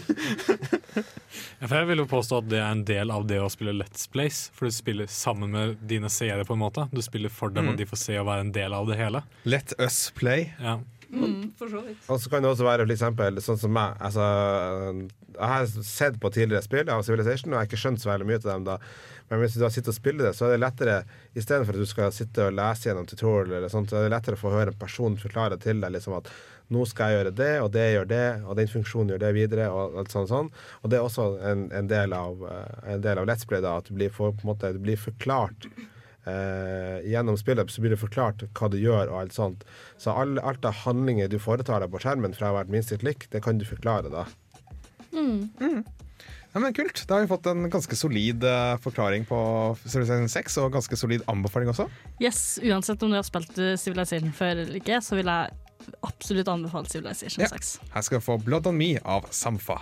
Ja, 1.61 1.67
for 1.69 1.75
jeg 1.77 1.87
vil 1.91 2.01
jo 2.03 2.07
påstå 2.09 2.39
at 2.41 2.47
det 2.51 2.59
er 2.59 2.71
en 2.73 2.83
del 2.85 3.11
av 3.13 3.25
det 3.29 3.37
å 3.41 3.49
spille 3.53 3.73
Let's 3.77 4.07
Plays. 4.11 4.43
For 4.57 4.69
du 4.69 4.75
spiller 4.75 5.09
sammen 5.11 5.51
med 5.53 5.77
dine 5.89 6.09
seere, 6.11 6.45
på 6.45 6.53
en 6.57 6.61
måte. 6.63 6.87
Du 6.93 7.01
spiller 7.05 7.29
for 7.33 7.49
dem, 7.53 7.65
Mm. 7.65 7.71
og 7.73 7.77
de 7.77 7.85
får 7.85 7.97
se 8.01 8.17
og 8.19 8.25
være 8.27 8.45
en 8.47 8.51
del 8.51 8.73
av 8.73 8.87
det 8.89 8.97
hele. 8.97 9.23
Let 9.45 9.73
us 9.79 10.11
play. 10.15 10.51
Ja. 10.59 10.79
Mm, 11.11 11.51
for 11.59 11.67
så 11.67 11.81
vidt. 11.85 11.97
Og 12.09 12.19
så 12.23 12.29
kan 12.31 12.41
det 12.41 12.49
også 12.51 12.63
være 12.65 12.85
for 12.87 12.93
eksempel 12.95 13.41
sånn 13.43 13.59
som 13.59 13.73
meg. 13.75 13.97
Altså, 13.99 15.09
Jeg 15.37 15.49
har 15.51 15.67
sett 15.87 16.19
på 16.21 16.31
tidligere 16.33 16.65
spill 16.65 16.89
av 16.91 17.03
Civilization, 17.07 17.51
og 17.51 17.57
jeg 17.57 17.61
har 17.61 17.69
ikke 17.69 17.81
skjønt 17.83 18.03
så 18.03 18.11
veldig 18.11 18.27
mye 18.29 18.39
av 18.41 18.47
dem 18.49 18.65
da. 18.67 18.77
Men 19.29 19.41
hvis 19.41 19.55
du 19.55 19.61
da 19.63 19.69
sitter 19.71 19.93
og 19.93 19.97
spiller 19.97 20.27
det, 20.27 20.33
så 20.37 20.47
er 20.47 20.55
det 20.55 20.63
lettere 20.63 20.95
istedenfor 21.39 21.77
at 21.77 21.85
du 21.85 21.89
skal 21.89 22.15
sitte 22.15 22.47
og 22.49 22.57
lese 22.57 22.89
gjennom 22.89 23.07
tutorial, 23.07 23.53
eller 23.59 23.71
sånt, 23.71 23.91
så 23.91 23.99
er 23.99 24.07
det 24.07 24.15
lettere 24.15 24.39
å 24.39 24.41
få 24.41 24.51
høre 24.55 24.73
en 24.73 24.81
person 24.81 25.15
forklare 25.19 25.59
til 25.63 25.79
deg 25.83 25.95
liksom 25.95 26.17
at 26.19 26.31
nå 26.71 26.83
skal 26.87 27.11
jeg 27.11 27.19
gjøre 27.19 27.31
det, 27.35 27.53
og 27.63 27.71
det 27.75 27.87
gjør 27.91 28.11
det, 28.11 28.25
og 28.47 28.59
den 28.59 28.69
funksjonen 28.71 29.13
gjør 29.13 29.23
det 29.25 29.31
videre, 29.35 29.71
og 29.75 29.97
alt 30.01 30.13
sånn 30.13 30.29
sånn. 30.29 30.51
Og 30.81 30.91
det 30.91 30.99
er 30.99 31.07
også 31.07 31.31
en, 31.47 31.65
en 31.75 31.89
del 31.91 32.15
av, 32.15 32.45
eh, 32.47 32.75
en 32.95 33.03
del 33.03 33.19
av 33.19 33.27
Let's 33.27 33.47
Play, 33.47 33.63
da, 33.63 33.77
at 33.81 33.89
du 33.89 33.97
blir, 33.97 34.13
for, 34.15 34.35
på 34.35 34.45
en 34.45 34.53
måte, 34.53 34.71
du 34.75 34.79
blir 34.83 34.99
forklart 34.99 35.67
eh, 36.25 37.09
gjennom 37.11 37.37
spillet 37.37 37.71
så 37.71 37.81
blir 37.81 37.95
det 37.95 38.01
forklart 38.01 38.45
hva 38.57 38.69
du 38.71 38.77
gjør 38.79 39.11
og 39.11 39.17
alt 39.23 39.35
sånt. 39.35 39.65
Så 40.01 40.13
all, 40.15 40.37
alt 40.39 40.65
av 40.67 40.83
handlinger 40.85 41.31
du 41.31 41.39
foretar 41.41 41.83
deg 41.83 41.91
på 41.93 42.01
skjermen 42.03 42.35
fra 42.37 42.53
hvert 42.55 42.71
minste 42.71 42.99
klikk, 43.01 43.27
det 43.33 43.43
kan 43.45 43.59
du 43.61 43.67
forklare 43.67 44.11
da. 44.13 44.27
Ja, 46.53 46.59
men 46.59 46.73
Kult. 46.75 47.05
Da 47.07 47.15
har 47.15 47.21
vi 47.23 47.29
fått 47.31 47.45
en 47.47 47.69
ganske 47.71 47.95
solid 47.95 48.43
uh, 48.43 48.75
forklaring 48.83 49.23
på 49.27 49.37
Civilization 49.85 50.27
6, 50.29 50.57
og 50.59 50.73
ganske 50.75 50.97
solid 50.99 51.23
anbefaling 51.31 51.71
også. 51.71 51.85
Yes, 52.19 52.59
Uansett 52.63 53.03
om 53.07 53.13
du 53.13 53.15
har 53.15 53.23
spilt 53.27 53.55
eh, 53.61 53.77
Civilization 53.79 54.33
før 54.35 54.65
eller 54.65 54.81
ikke, 54.81 54.99
så 55.03 55.15
vil 55.15 55.31
jeg 55.31 55.55
absolutt 56.03 56.51
anbefale 56.51 56.91
Civilization 56.91 57.45
Ja. 57.45 57.47
6. 57.55 57.71
Her 57.95 58.03
skal 58.07 58.19
vi 58.19 58.25
få 58.27 58.37
Blood 58.43 58.67
on 58.67 58.75
Me 58.77 58.91
av 58.99 59.29
Samfa. 59.31 59.79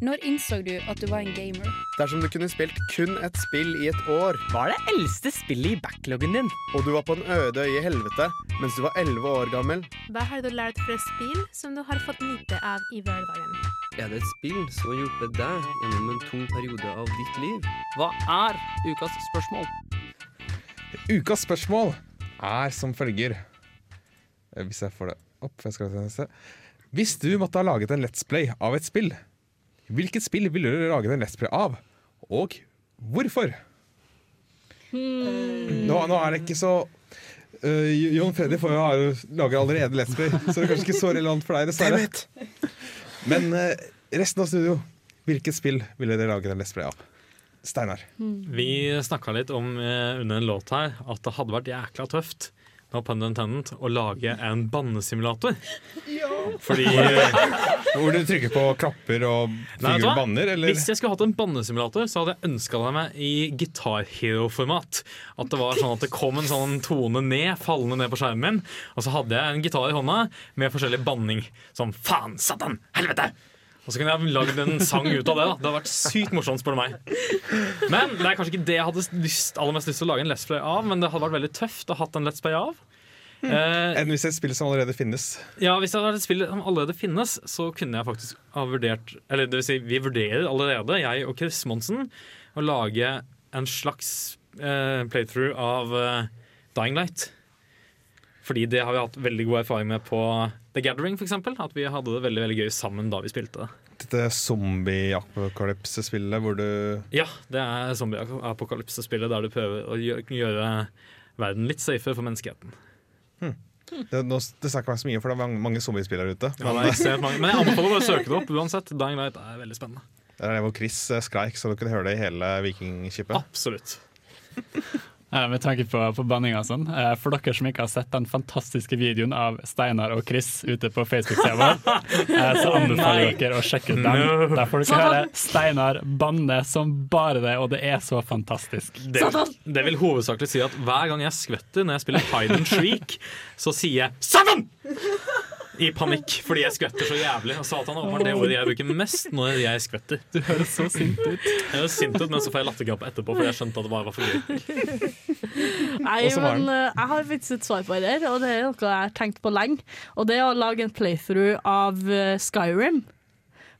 Når 0.00 0.22
innså 0.24 0.62
du 0.64 0.72
at 0.88 1.00
du 1.02 1.06
var 1.10 1.20
en 1.20 1.34
gamer? 1.36 1.66
Dersom 1.98 2.22
du 2.24 2.28
kunne 2.32 2.48
spilt 2.48 2.76
kun 2.94 3.18
et 3.26 3.36
spill 3.36 3.74
i 3.84 3.90
et 3.90 4.06
år 4.08 4.38
Hva 4.52 4.62
er 4.66 4.72
det 4.72 4.94
eldste 4.94 5.32
spillet 5.34 5.74
i 5.76 5.80
backloggen 5.84 6.32
din? 6.38 6.48
Og 6.72 6.86
du 6.86 6.94
var 6.94 7.04
på 7.04 7.18
en 7.18 7.26
øde 7.28 7.66
øye 7.66 7.74
i 7.82 7.82
helvete 7.84 8.30
mens 8.62 8.76
du 8.78 8.84
var 8.86 8.96
11 9.00 9.28
år 9.28 9.52
gammel 9.52 9.84
Hva 10.14 10.24
har 10.30 10.40
du 10.44 10.48
lært 10.56 10.80
fra 10.86 10.96
spill 11.04 11.42
som 11.56 11.76
du 11.76 11.82
har 11.84 12.00
fått 12.06 12.22
nyte 12.24 12.56
av 12.64 12.80
i 12.96 13.02
hverdagen? 13.04 13.52
Er 14.00 14.08
det 14.08 14.22
et 14.22 14.30
spill 14.38 14.62
som 14.78 14.88
har 14.94 15.02
hjulpet 15.02 15.36
deg 15.36 15.68
gjennom 15.82 16.10
en 16.14 16.24
tung 16.30 16.46
periode 16.54 16.94
av 16.96 17.12
ditt 17.20 17.40
liv? 17.44 17.70
Hva 18.00 18.08
er 18.40 18.60
ukas 18.88 19.20
spørsmål? 19.28 19.68
Ukas 21.12 21.44
spørsmål 21.44 21.92
er 22.40 22.72
som 22.72 22.96
følger 22.96 23.36
Eh, 24.56 24.64
Hvis 24.66 24.82
jeg 24.82 24.90
får 24.96 25.12
det 25.12 25.18
opp 25.46 25.52
for 25.56 25.68
jeg 25.68 25.76
skal 25.76 25.90
til 25.92 26.02
neste. 26.02 26.24
Hvis 26.90 27.12
du 27.22 27.28
måtte 27.38 27.60
ha 27.60 27.66
laget 27.68 27.92
en 27.94 28.02
Let's 28.02 28.24
Play 28.26 28.48
av 28.58 28.74
et 28.74 28.86
spill, 28.86 29.12
hvilket 29.90 30.24
spill 30.24 30.46
ville 30.54 30.70
du 30.72 30.86
lage 30.90 31.10
en 31.12 31.22
Let's 31.22 31.36
Play 31.40 31.50
av, 31.54 31.76
og 32.30 32.56
hvorfor? 33.12 33.52
Nå, 34.92 35.96
nå 36.10 36.16
er 36.18 36.34
det 36.34 36.40
ikke 36.42 36.56
så 36.58 36.72
uh, 36.82 37.90
Jon 38.16 38.34
Freddy 38.36 38.58
får 38.60 38.72
jo 38.74 38.80
ha- 38.82 39.12
lager 39.42 39.60
allerede 39.60 39.98
Let's 39.98 40.16
Play, 40.18 40.30
så 40.48 40.56
det 40.56 40.64
er 40.66 40.72
kanskje 40.72 40.88
ikke 40.88 40.98
så 41.00 41.12
relevant 41.14 41.46
for 41.46 41.58
deg. 41.58 41.70
dessverre. 41.70 42.08
Men 43.30 43.50
uh, 43.54 43.74
resten 44.16 44.42
av 44.44 44.50
studio, 44.50 44.78
hvilket 45.28 45.54
spill 45.56 45.82
ville 46.00 46.16
dere 46.18 46.32
lage 46.34 46.50
en 46.50 46.60
Let's 46.62 46.74
Play 46.76 46.88
av? 46.88 46.98
Steinar. 47.66 48.00
Vi 48.16 48.70
snakka 49.04 49.34
litt 49.36 49.50
om 49.52 49.74
uh, 49.76 50.20
under 50.22 50.40
en 50.40 50.46
låt 50.48 50.72
her 50.74 50.94
at 51.04 51.20
det 51.26 51.34
hadde 51.36 51.54
vært 51.58 51.68
jækla 51.70 52.06
tøft 52.14 52.50
no 52.94 53.02
pun 53.06 53.22
intended, 53.22 53.72
å 53.78 53.90
lage 53.90 54.34
en 54.34 54.66
bannesimulator. 54.72 55.56
Fordi 56.60 56.86
Hvor 56.90 58.14
du 58.14 58.20
trykker 58.26 58.52
på 58.54 58.64
knapper 58.80 59.24
og 59.28 59.54
figurer 59.80 60.16
banner, 60.18 60.52
eller? 60.54 60.72
Hvis 60.72 60.88
jeg 60.90 60.98
skulle 60.98 61.14
hatt 61.14 61.24
en 61.24 61.34
bannesimulator, 61.38 62.06
så 62.10 62.22
hadde 62.22 62.36
jeg 62.36 62.50
ønska 62.50 62.82
meg 62.96 63.14
i 63.14 63.32
Guitar 63.54 64.06
Hero-format. 64.18 65.02
At 65.40 65.52
det 65.52 65.60
var 65.60 65.78
sånn 65.78 65.96
at 65.96 66.06
det 66.06 66.12
kom 66.14 66.40
en 66.40 66.50
sånn 66.50 66.78
tone 66.84 67.22
ned, 67.26 67.54
fallende 67.60 68.00
ned 68.02 68.12
på 68.12 68.20
skjermen 68.20 68.40
min, 68.40 68.62
og 68.96 69.04
så 69.04 69.12
hadde 69.14 69.36
jeg 69.36 69.54
en 69.56 69.64
gitar 69.64 69.90
i 69.90 69.96
hånda 69.96 70.18
med 70.60 70.72
forskjellig 70.72 71.02
banning. 71.06 71.44
Sånn 71.76 71.92
faen, 71.94 72.38
satan, 72.40 72.78
helvete! 72.96 73.30
Og 73.90 73.94
så 73.96 73.98
kunne 73.98 74.12
jeg 74.14 74.30
lagd 74.36 74.58
en 74.62 74.76
sang 74.86 75.08
ut 75.10 75.26
av 75.32 75.34
det. 75.34 75.44
da 75.48 75.56
Det 75.58 75.66
hadde 75.66 75.72
vært 75.80 75.90
sykt 75.90 76.34
morsomt, 76.36 76.62
spør 76.62 76.76
du 76.76 76.78
meg. 76.78 76.94
Men 77.90 78.12
det 78.14 78.28
er 78.28 78.36
kanskje 78.38 78.52
ikke 78.54 78.68
det 78.68 78.76
jeg 78.76 78.86
hadde 78.86 79.02
lyst, 79.24 79.58
aller 79.58 79.74
mest 79.74 79.90
lyst 79.90 79.98
til 79.98 80.06
å 80.06 80.12
lage 80.12 80.22
en 80.22 80.30
Let's 80.30 80.46
Play 80.46 80.62
av, 80.62 80.86
men 80.86 81.02
det 81.02 81.10
hadde 81.10 81.24
vært 81.26 81.34
veldig 81.40 81.50
tøft 81.58 81.90
å 81.90 81.96
ha 81.98 82.06
en 82.20 82.28
Let's 82.30 82.44
Play 82.44 82.54
av. 82.54 82.78
Eh, 83.40 83.96
Enn 83.96 84.10
hvis 84.12 84.22
det 84.22 84.28
er 84.28 84.34
et 84.34 84.36
spill 84.36 84.52
som 84.54 84.68
allerede 84.68 84.94
finnes. 84.94 85.26
ja, 85.64 85.72
Hvis 85.80 85.94
det 85.94 86.02
vært 86.04 86.20
et 86.20 86.26
spill 86.26 86.44
som 86.44 86.62
allerede 86.62 86.94
finnes, 86.94 87.38
så 87.48 87.70
kunne 87.74 87.98
jeg 87.98 88.06
faktisk 88.10 88.40
ha 88.52 88.66
vurdert 88.68 89.14
Eller 89.32 89.48
det 89.48 89.56
vil 89.62 89.64
si, 89.64 89.78
vi 89.80 89.96
vurderer 90.04 90.44
allerede, 90.44 90.98
jeg 91.00 91.24
og 91.26 91.38
Chris 91.40 91.62
Monsen, 91.66 92.10
å 92.54 92.62
lage 92.62 93.14
en 93.56 93.66
slags 93.66 94.36
eh, 94.60 95.02
playthrough 95.10 95.56
av 95.56 95.96
eh, 95.96 96.28
Dying 96.76 97.00
Light. 97.00 97.30
Fordi 98.44 98.66
det 98.70 98.84
har 98.84 98.92
vi 98.92 99.02
hatt 99.06 99.18
veldig 99.24 99.46
god 99.48 99.62
erfaring 99.64 99.88
med 99.88 100.04
på 100.04 100.20
The 100.76 100.82
Gathering, 100.84 101.16
f.eks. 101.18 101.32
At 101.32 101.74
vi 101.76 101.88
hadde 101.88 102.12
det 102.12 102.22
veldig 102.26 102.44
veldig 102.44 102.58
gøy 102.64 102.70
sammen 102.74 103.08
da 103.12 103.22
vi 103.24 103.32
spilte 103.32 103.64
det. 103.64 103.70
Dette 104.00 104.30
zombie-apokalypse-spillet 104.32 106.40
hvor 106.40 106.54
du 106.56 106.64
Ja, 107.14 107.26
det 107.52 107.60
er 107.60 107.92
zombie-apokalypse-spillet 107.98 109.30
der 109.32 109.40
du 109.44 109.48
prøver 109.52 109.84
å 109.84 109.96
gjøre, 110.00 110.86
verden 111.40 111.68
litt 111.68 111.82
safer 111.84 112.14
for 112.16 112.24
menneskeheten. 112.26 112.70
Det, 113.90 114.20
nå, 114.22 114.36
det 114.38 114.70
skal 114.70 114.84
ikke 114.84 114.92
være 114.92 115.02
så 115.02 115.08
mye, 115.08 115.20
for 115.22 115.32
det 115.32 115.34
er 115.34 115.40
mange, 115.40 115.58
mange 115.64 115.80
zombiespillere 115.82 116.36
ute. 116.36 116.48
Ja, 116.60 116.72
det 116.76 116.82
er 116.84 116.92
ekstremt 116.92 117.24
mange. 117.24 117.40
Men 117.42 117.50
jeg 117.50 117.64
anbefaler 117.64 117.90
bare 117.90 118.04
å 118.04 118.06
søke 118.06 118.28
det 118.28 118.36
opp 118.38 118.52
uansett. 118.54 118.92
Dying 118.94 119.18
Light 119.18 119.38
er 119.40 119.56
veldig 119.58 119.78
spennende. 119.78 120.02
Det 120.30 120.46
er 120.46 120.54
der 120.54 120.64
hvor 120.64 120.74
Chris 120.76 120.98
eh, 121.10 121.22
skreik, 121.26 121.58
så 121.58 121.72
du 121.72 121.76
kunne 121.78 121.92
høre 121.92 122.06
det 122.06 122.14
i 122.16 122.20
hele 122.20 122.50
Vikingskipet. 122.68 123.34
Absolutt. 123.36 123.96
Eh, 125.32 125.48
Med 125.48 125.60
tanke 125.62 125.84
på, 125.86 125.98
på 126.16 126.24
banning 126.26 126.56
og 126.58 126.64
sånn, 126.66 126.88
eh, 126.90 127.12
for 127.20 127.30
dere 127.30 127.52
som 127.54 127.68
ikke 127.70 127.84
har 127.84 127.90
sett 127.92 128.08
den 128.10 128.24
fantastiske 128.26 128.96
videoen 128.98 129.30
av 129.36 129.60
Steinar 129.68 130.10
og 130.16 130.24
Chris 130.26 130.64
ute 130.66 130.90
på 130.90 131.04
Facebook-sida 131.06 131.54
vår, 131.60 131.78
så 132.58 132.72
anbefaler 132.80 133.22
jeg 133.28 133.38
dere 133.44 133.60
å 133.60 133.62
sjekke 133.62 133.94
ut 133.94 134.02
den. 134.02 134.24
No. 134.24 134.48
Der 134.56 134.66
får 134.72 134.82
dere 134.88 134.98
høre 135.04 135.22
Steinar 135.38 136.00
banne 136.02 136.58
som 136.66 136.96
bare 137.12 137.44
det, 137.44 137.54
og 137.62 137.70
det 137.76 137.82
er 137.92 138.02
så 138.02 138.18
fantastisk. 138.26 138.98
Det, 139.14 139.22
det 139.70 139.86
vil 139.86 140.00
hovedsakelig 140.02 140.50
si 140.50 140.64
at 140.66 140.74
hver 140.82 141.12
gang 141.12 141.22
jeg 141.28 141.36
skvetter 141.38 141.86
når 141.86 142.00
jeg 142.00 142.06
spiller 142.08 142.28
hide 142.34 142.58
and 142.58 142.66
shriek, 142.74 143.16
så 143.60 143.74
sier 143.76 144.08
jeg 144.08 144.18
'Satan!' 144.18 144.66
I 145.80 145.90
panikk 145.96 146.34
fordi 146.44 146.64
jeg 146.64 146.74
skvetter 146.76 147.08
så 147.08 147.16
jævlig. 147.16 147.56
Og 147.60 147.66
Satan 147.66 147.96
er 147.96 148.02
åpenbart 148.04 148.26
det 148.26 148.34
ordet 148.36 148.56
jeg 148.56 148.68
bruker 148.68 148.90
mest 149.00 149.30
når 149.34 149.60
jeg 149.62 149.84
skvetter. 149.86 150.20
Du 150.34 150.40
høres 150.44 150.74
så 150.76 150.86
sint 150.92 151.20
ut. 151.24 151.46
Jeg 151.46 151.70
høres 151.72 151.96
sint 151.96 152.18
ut, 152.20 152.26
men 152.26 152.42
så 152.42 152.52
får 152.52 152.62
jeg 152.62 152.68
latterkrampe 152.68 153.08
etterpå 153.10 153.36
fordi 153.38 153.48
jeg 153.48 153.58
skjønte 153.60 153.80
at 153.80 153.88
det 153.88 153.92
bare 153.94 154.08
var 154.08 154.16
for 154.16 154.26
gøy. 154.26 154.36
Nei, 156.04 156.20
men 156.42 156.68
eh, 156.68 156.90
jeg 156.90 157.08
har 157.14 157.24
faktisk 157.32 157.56
et 157.56 157.66
svar 157.70 157.88
på 157.88 157.98
det 158.02 158.12
her, 158.12 158.28
og 158.30 158.38
det 158.44 158.52
er 158.52 158.62
noe 158.66 158.76
jeg 158.76 158.92
har 158.92 159.16
tenkt 159.16 159.40
på 159.44 159.52
lenge. 159.54 159.84
Og 160.16 160.28
det 160.30 160.38
er 160.38 160.46
å 160.46 160.54
lage 160.56 160.84
en 160.84 160.94
playthrough 160.94 161.58
av 161.68 162.00
eh, 162.06 162.36
Skyrim, 162.40 163.02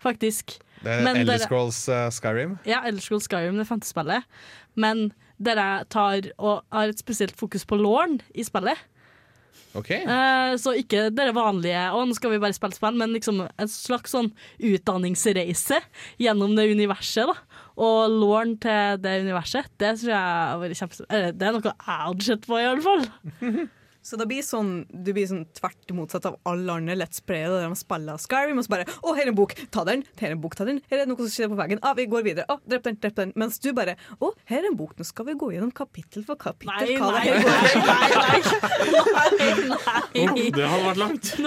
faktisk. 0.02 0.58
Det 0.80 0.94
er 0.96 1.04
Men 1.04 1.22
Elder 1.22 1.42
Scrolls 1.42 1.82
uh, 1.92 2.08
Skyrim. 2.14 2.56
Ja, 2.68 2.80
Elder 2.88 3.04
Scrolls 3.04 3.28
Skyrim, 3.28 3.58
det 3.60 3.68
femte 3.68 3.88
spillet. 3.88 4.24
Men 4.80 5.10
der 5.40 5.60
jeg 5.60 5.88
tar 5.92 6.30
og 6.38 6.62
har 6.72 6.92
et 6.92 7.00
spesielt 7.00 7.36
fokus 7.36 7.64
på 7.68 7.78
Lauren 7.80 8.20
i 8.34 8.44
spillet. 8.44 8.80
Ok. 9.78 9.90
Eh, 9.94 10.52
så 10.58 10.74
ikke 10.74 11.04
det 11.14 11.28
vanlige 11.36 11.82
Å, 11.94 12.02
nå 12.02 12.16
skal 12.16 12.32
vi 12.32 12.40
bare 12.42 12.56
spille 12.56 12.74
spill, 12.74 12.96
men 12.98 13.14
liksom 13.14 13.44
en 13.46 13.70
slags 13.70 14.14
sånn 14.16 14.32
utdanningsreise 14.58 15.78
gjennom 16.20 16.56
det 16.58 16.70
universet. 16.72 17.30
da 17.30 17.36
Og 17.80 18.10
Lauren 18.10 18.56
til 18.62 18.98
det 19.02 19.20
universet, 19.26 19.70
det 19.78 19.94
tror 20.00 20.14
jeg 20.14 20.22
har 20.22 20.62
vært 20.62 20.80
kjempe... 20.80 21.04
Det 21.06 21.46
er 21.46 21.54
noe 21.54 21.68
jeg 21.70 22.00
hadde 22.00 22.26
sett 22.26 22.48
på, 22.48 22.58
i 22.58 22.70
alle 22.70 22.86
fall. 22.86 23.68
Så 24.02 24.16
det 24.16 24.26
blir 24.30 24.40
sånn, 24.44 24.86
du 24.88 25.12
blir 25.12 25.26
sånn 25.28 25.42
tvert 25.56 25.92
motsatt 25.92 26.24
av 26.30 26.38
alle 26.48 26.72
andre 26.72 26.94
Let's 26.96 27.20
Play 27.20 27.44
der 27.44 27.66
de 27.68 27.76
spiller 27.76 28.16
Skyrim, 28.20 28.56
og 28.58 28.64
så 28.64 28.72
bare 28.72 28.86
'Å, 28.88 29.14
her 29.16 29.26
er 29.26 29.28
en 29.28 29.36
bok, 29.36 29.52
ta 29.70 29.84
den'. 29.84 30.04
Her 30.16 30.28
er 30.30 30.32
en 30.32 30.40
bok, 30.40 30.56
ta 30.56 30.64
den. 30.64 30.80
Her 30.90 31.02
er 31.02 31.06
noe 31.06 31.20
som 31.20 31.28
skjer 31.28 31.50
på 31.52 31.58
veggen. 31.58 31.78
Ah, 31.82 31.92
vi 31.94 32.06
går 32.06 32.24
videre. 32.24 32.46
Å, 32.48 32.56
drep 32.66 32.82
den, 32.82 32.96
drep 32.96 33.14
den. 33.14 33.32
Mens 33.36 33.58
du 33.58 33.72
bare 33.76 33.96
'Å, 34.20 34.32
her 34.46 34.58
er 34.64 34.68
en 34.70 34.76
bok, 34.76 34.96
nå 34.96 35.04
skal 35.04 35.26
vi 35.26 35.34
gå 35.34 35.52
gjennom 35.52 35.72
kapittel 35.72 36.24
for 36.24 36.36
kapittel'. 36.36 36.80
Nei, 36.80 36.96
hva 36.96 37.12
det 37.12 37.24
nei, 37.28 37.44
nei, 37.44 38.10
nei, 39.36 39.52
nei, 39.68 39.80
Oh, 40.20 40.34
det 40.34 40.66
hadde 40.68 40.84
vært 40.84 41.00
langt. 41.00 41.26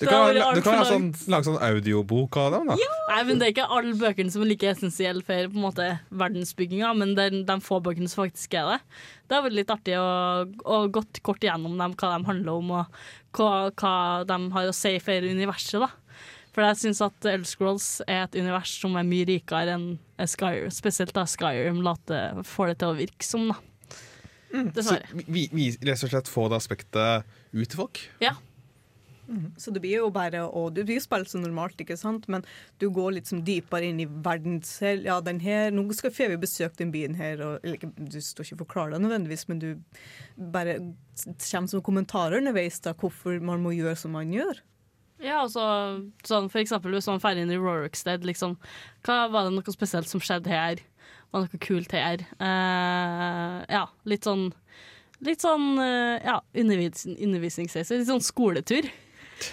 Du 0.00 0.06
kan, 0.06 0.34
du 0.34 0.60
kan 0.64 0.78
ha 0.80 0.84
sånn, 0.88 1.08
lage 1.30 1.46
sånn 1.46 1.58
audiobok 1.62 2.36
av 2.40 2.52
dem, 2.56 2.70
da. 2.72 2.76
Nei, 3.08 3.22
men 3.28 3.38
Det 3.38 3.46
er 3.46 3.52
ikke 3.54 3.68
alle 3.70 3.94
bøkene 3.98 4.32
som 4.32 4.42
er 4.44 4.50
like 4.50 4.68
essensielle 4.68 5.22
for 5.24 5.50
på 5.52 5.58
en 5.58 5.64
måte 5.64 5.88
verdensbygginga, 6.10 6.92
men 6.98 7.14
det 7.14 7.26
er 7.28 7.36
de 7.46 7.56
få 7.64 7.80
bøkene 7.84 8.10
som 8.10 8.24
faktisk 8.24 8.56
er 8.58 8.74
det. 8.74 8.80
Det 9.24 9.36
har 9.36 9.44
vært 9.46 9.56
litt 9.56 9.72
artig 9.72 9.96
å, 9.96 10.06
å 10.44 10.78
gått 10.92 11.20
kort 11.24 11.44
igjennom 11.44 11.78
dem, 11.80 11.94
hva 11.96 12.10
de 12.12 12.28
handler 12.28 12.58
om, 12.60 12.72
og 12.76 13.38
hva, 13.38 13.50
hva 13.72 13.94
de 14.28 14.38
har 14.56 14.70
å 14.70 14.76
si 14.76 14.96
for 15.02 15.28
universet. 15.34 15.80
da. 15.80 15.90
For 16.54 16.62
jeg 16.62 16.78
syns 16.84 17.00
at 17.02 17.26
Elder 17.26 17.48
Scrolls 17.50 17.86
er 18.06 18.28
et 18.28 18.36
univers 18.38 18.76
som 18.78 18.94
er 18.98 19.06
mye 19.08 19.26
rikere 19.26 19.74
enn 19.74 19.86
Skyrim. 20.22 20.70
Spesielt 20.74 21.14
da 21.16 21.24
Skyrim 21.26 21.80
later, 21.82 22.44
får 22.46 22.70
det 22.70 22.76
til 22.82 22.92
å 22.92 22.98
virke 23.00 23.26
som. 23.26 23.48
da. 23.50 23.58
Så 24.78 25.00
vi, 25.26 25.48
vi 25.50 25.70
rett 25.82 26.04
og 26.06 26.12
slett 26.12 26.30
får 26.30 26.52
det 26.52 26.60
aspektet 26.60 27.32
ut 27.56 27.66
til 27.66 27.80
folk. 27.80 28.04
Ja. 28.22 28.36
Så 29.56 29.72
det 29.72 29.80
blir 29.80 30.02
jo 30.02 30.10
bare 30.12 30.42
å 30.44 30.66
Du 30.74 30.82
blir 30.84 31.00
spilt 31.00 31.30
som 31.30 31.42
normalt, 31.44 31.78
ikke 31.80 31.96
sant? 31.96 32.26
men 32.28 32.44
du 32.82 32.88
går 32.92 33.16
litt 33.16 33.30
som 33.30 33.40
dypere 33.44 33.88
inn 33.88 34.02
i 34.02 34.08
verden 34.08 34.60
selv. 34.66 35.06
Ja, 35.08 35.20
den 35.24 35.40
her, 35.40 35.70
nå 35.72 35.86
skal 35.96 36.12
vi 36.14 36.36
besøke 36.40 36.76
den 36.82 36.92
byen 36.94 37.16
her, 37.18 37.40
og, 37.44 37.64
eller 37.64 37.80
du 37.96 38.20
står 38.20 38.44
ikke 38.44 38.58
og 38.58 38.64
forklarer 38.66 38.96
det 38.96 39.04
nødvendigvis, 39.06 39.48
men 39.48 39.62
du 39.62 39.70
bare 40.36 40.78
kommer 41.50 41.70
som 41.70 41.84
kommentarer 41.84 42.40
underveis 42.40 42.80
da, 42.84 42.94
hvorfor 42.94 43.40
man 43.40 43.64
må 43.64 43.74
gjøre 43.76 43.96
som 43.98 44.14
man 44.16 44.32
gjør. 44.34 44.60
Ja, 45.22 45.44
altså, 45.44 45.62
sånn, 46.26 46.50
for 46.52 46.60
eksempel 46.60 46.96
hvis 46.96 47.08
man 47.08 47.22
drar 47.22 47.38
inn 47.40 47.52
i 47.52 47.60
Rorikstead, 47.60 48.26
liksom. 48.26 48.58
Hva 49.06 49.24
var 49.32 49.46
det 49.46 49.54
noe 49.54 49.74
spesielt 49.74 50.10
som 50.10 50.20
skjedde 50.20 50.52
her? 50.52 50.82
Var 51.32 51.44
det 51.44 51.54
noe 51.54 51.62
kult 51.62 51.94
her? 51.96 52.26
Uh, 52.38 53.62
ja, 53.70 53.86
litt 54.08 54.28
sånn 54.28 54.50
Litt 55.24 55.40
sånn 55.40 55.78
eh, 55.80 56.18
ja, 56.26 56.34
undervis 56.58 57.06
undervisningsreise. 57.06 57.96
Litt 57.96 58.10
sånn 58.10 58.20
skoletur. 58.20 58.84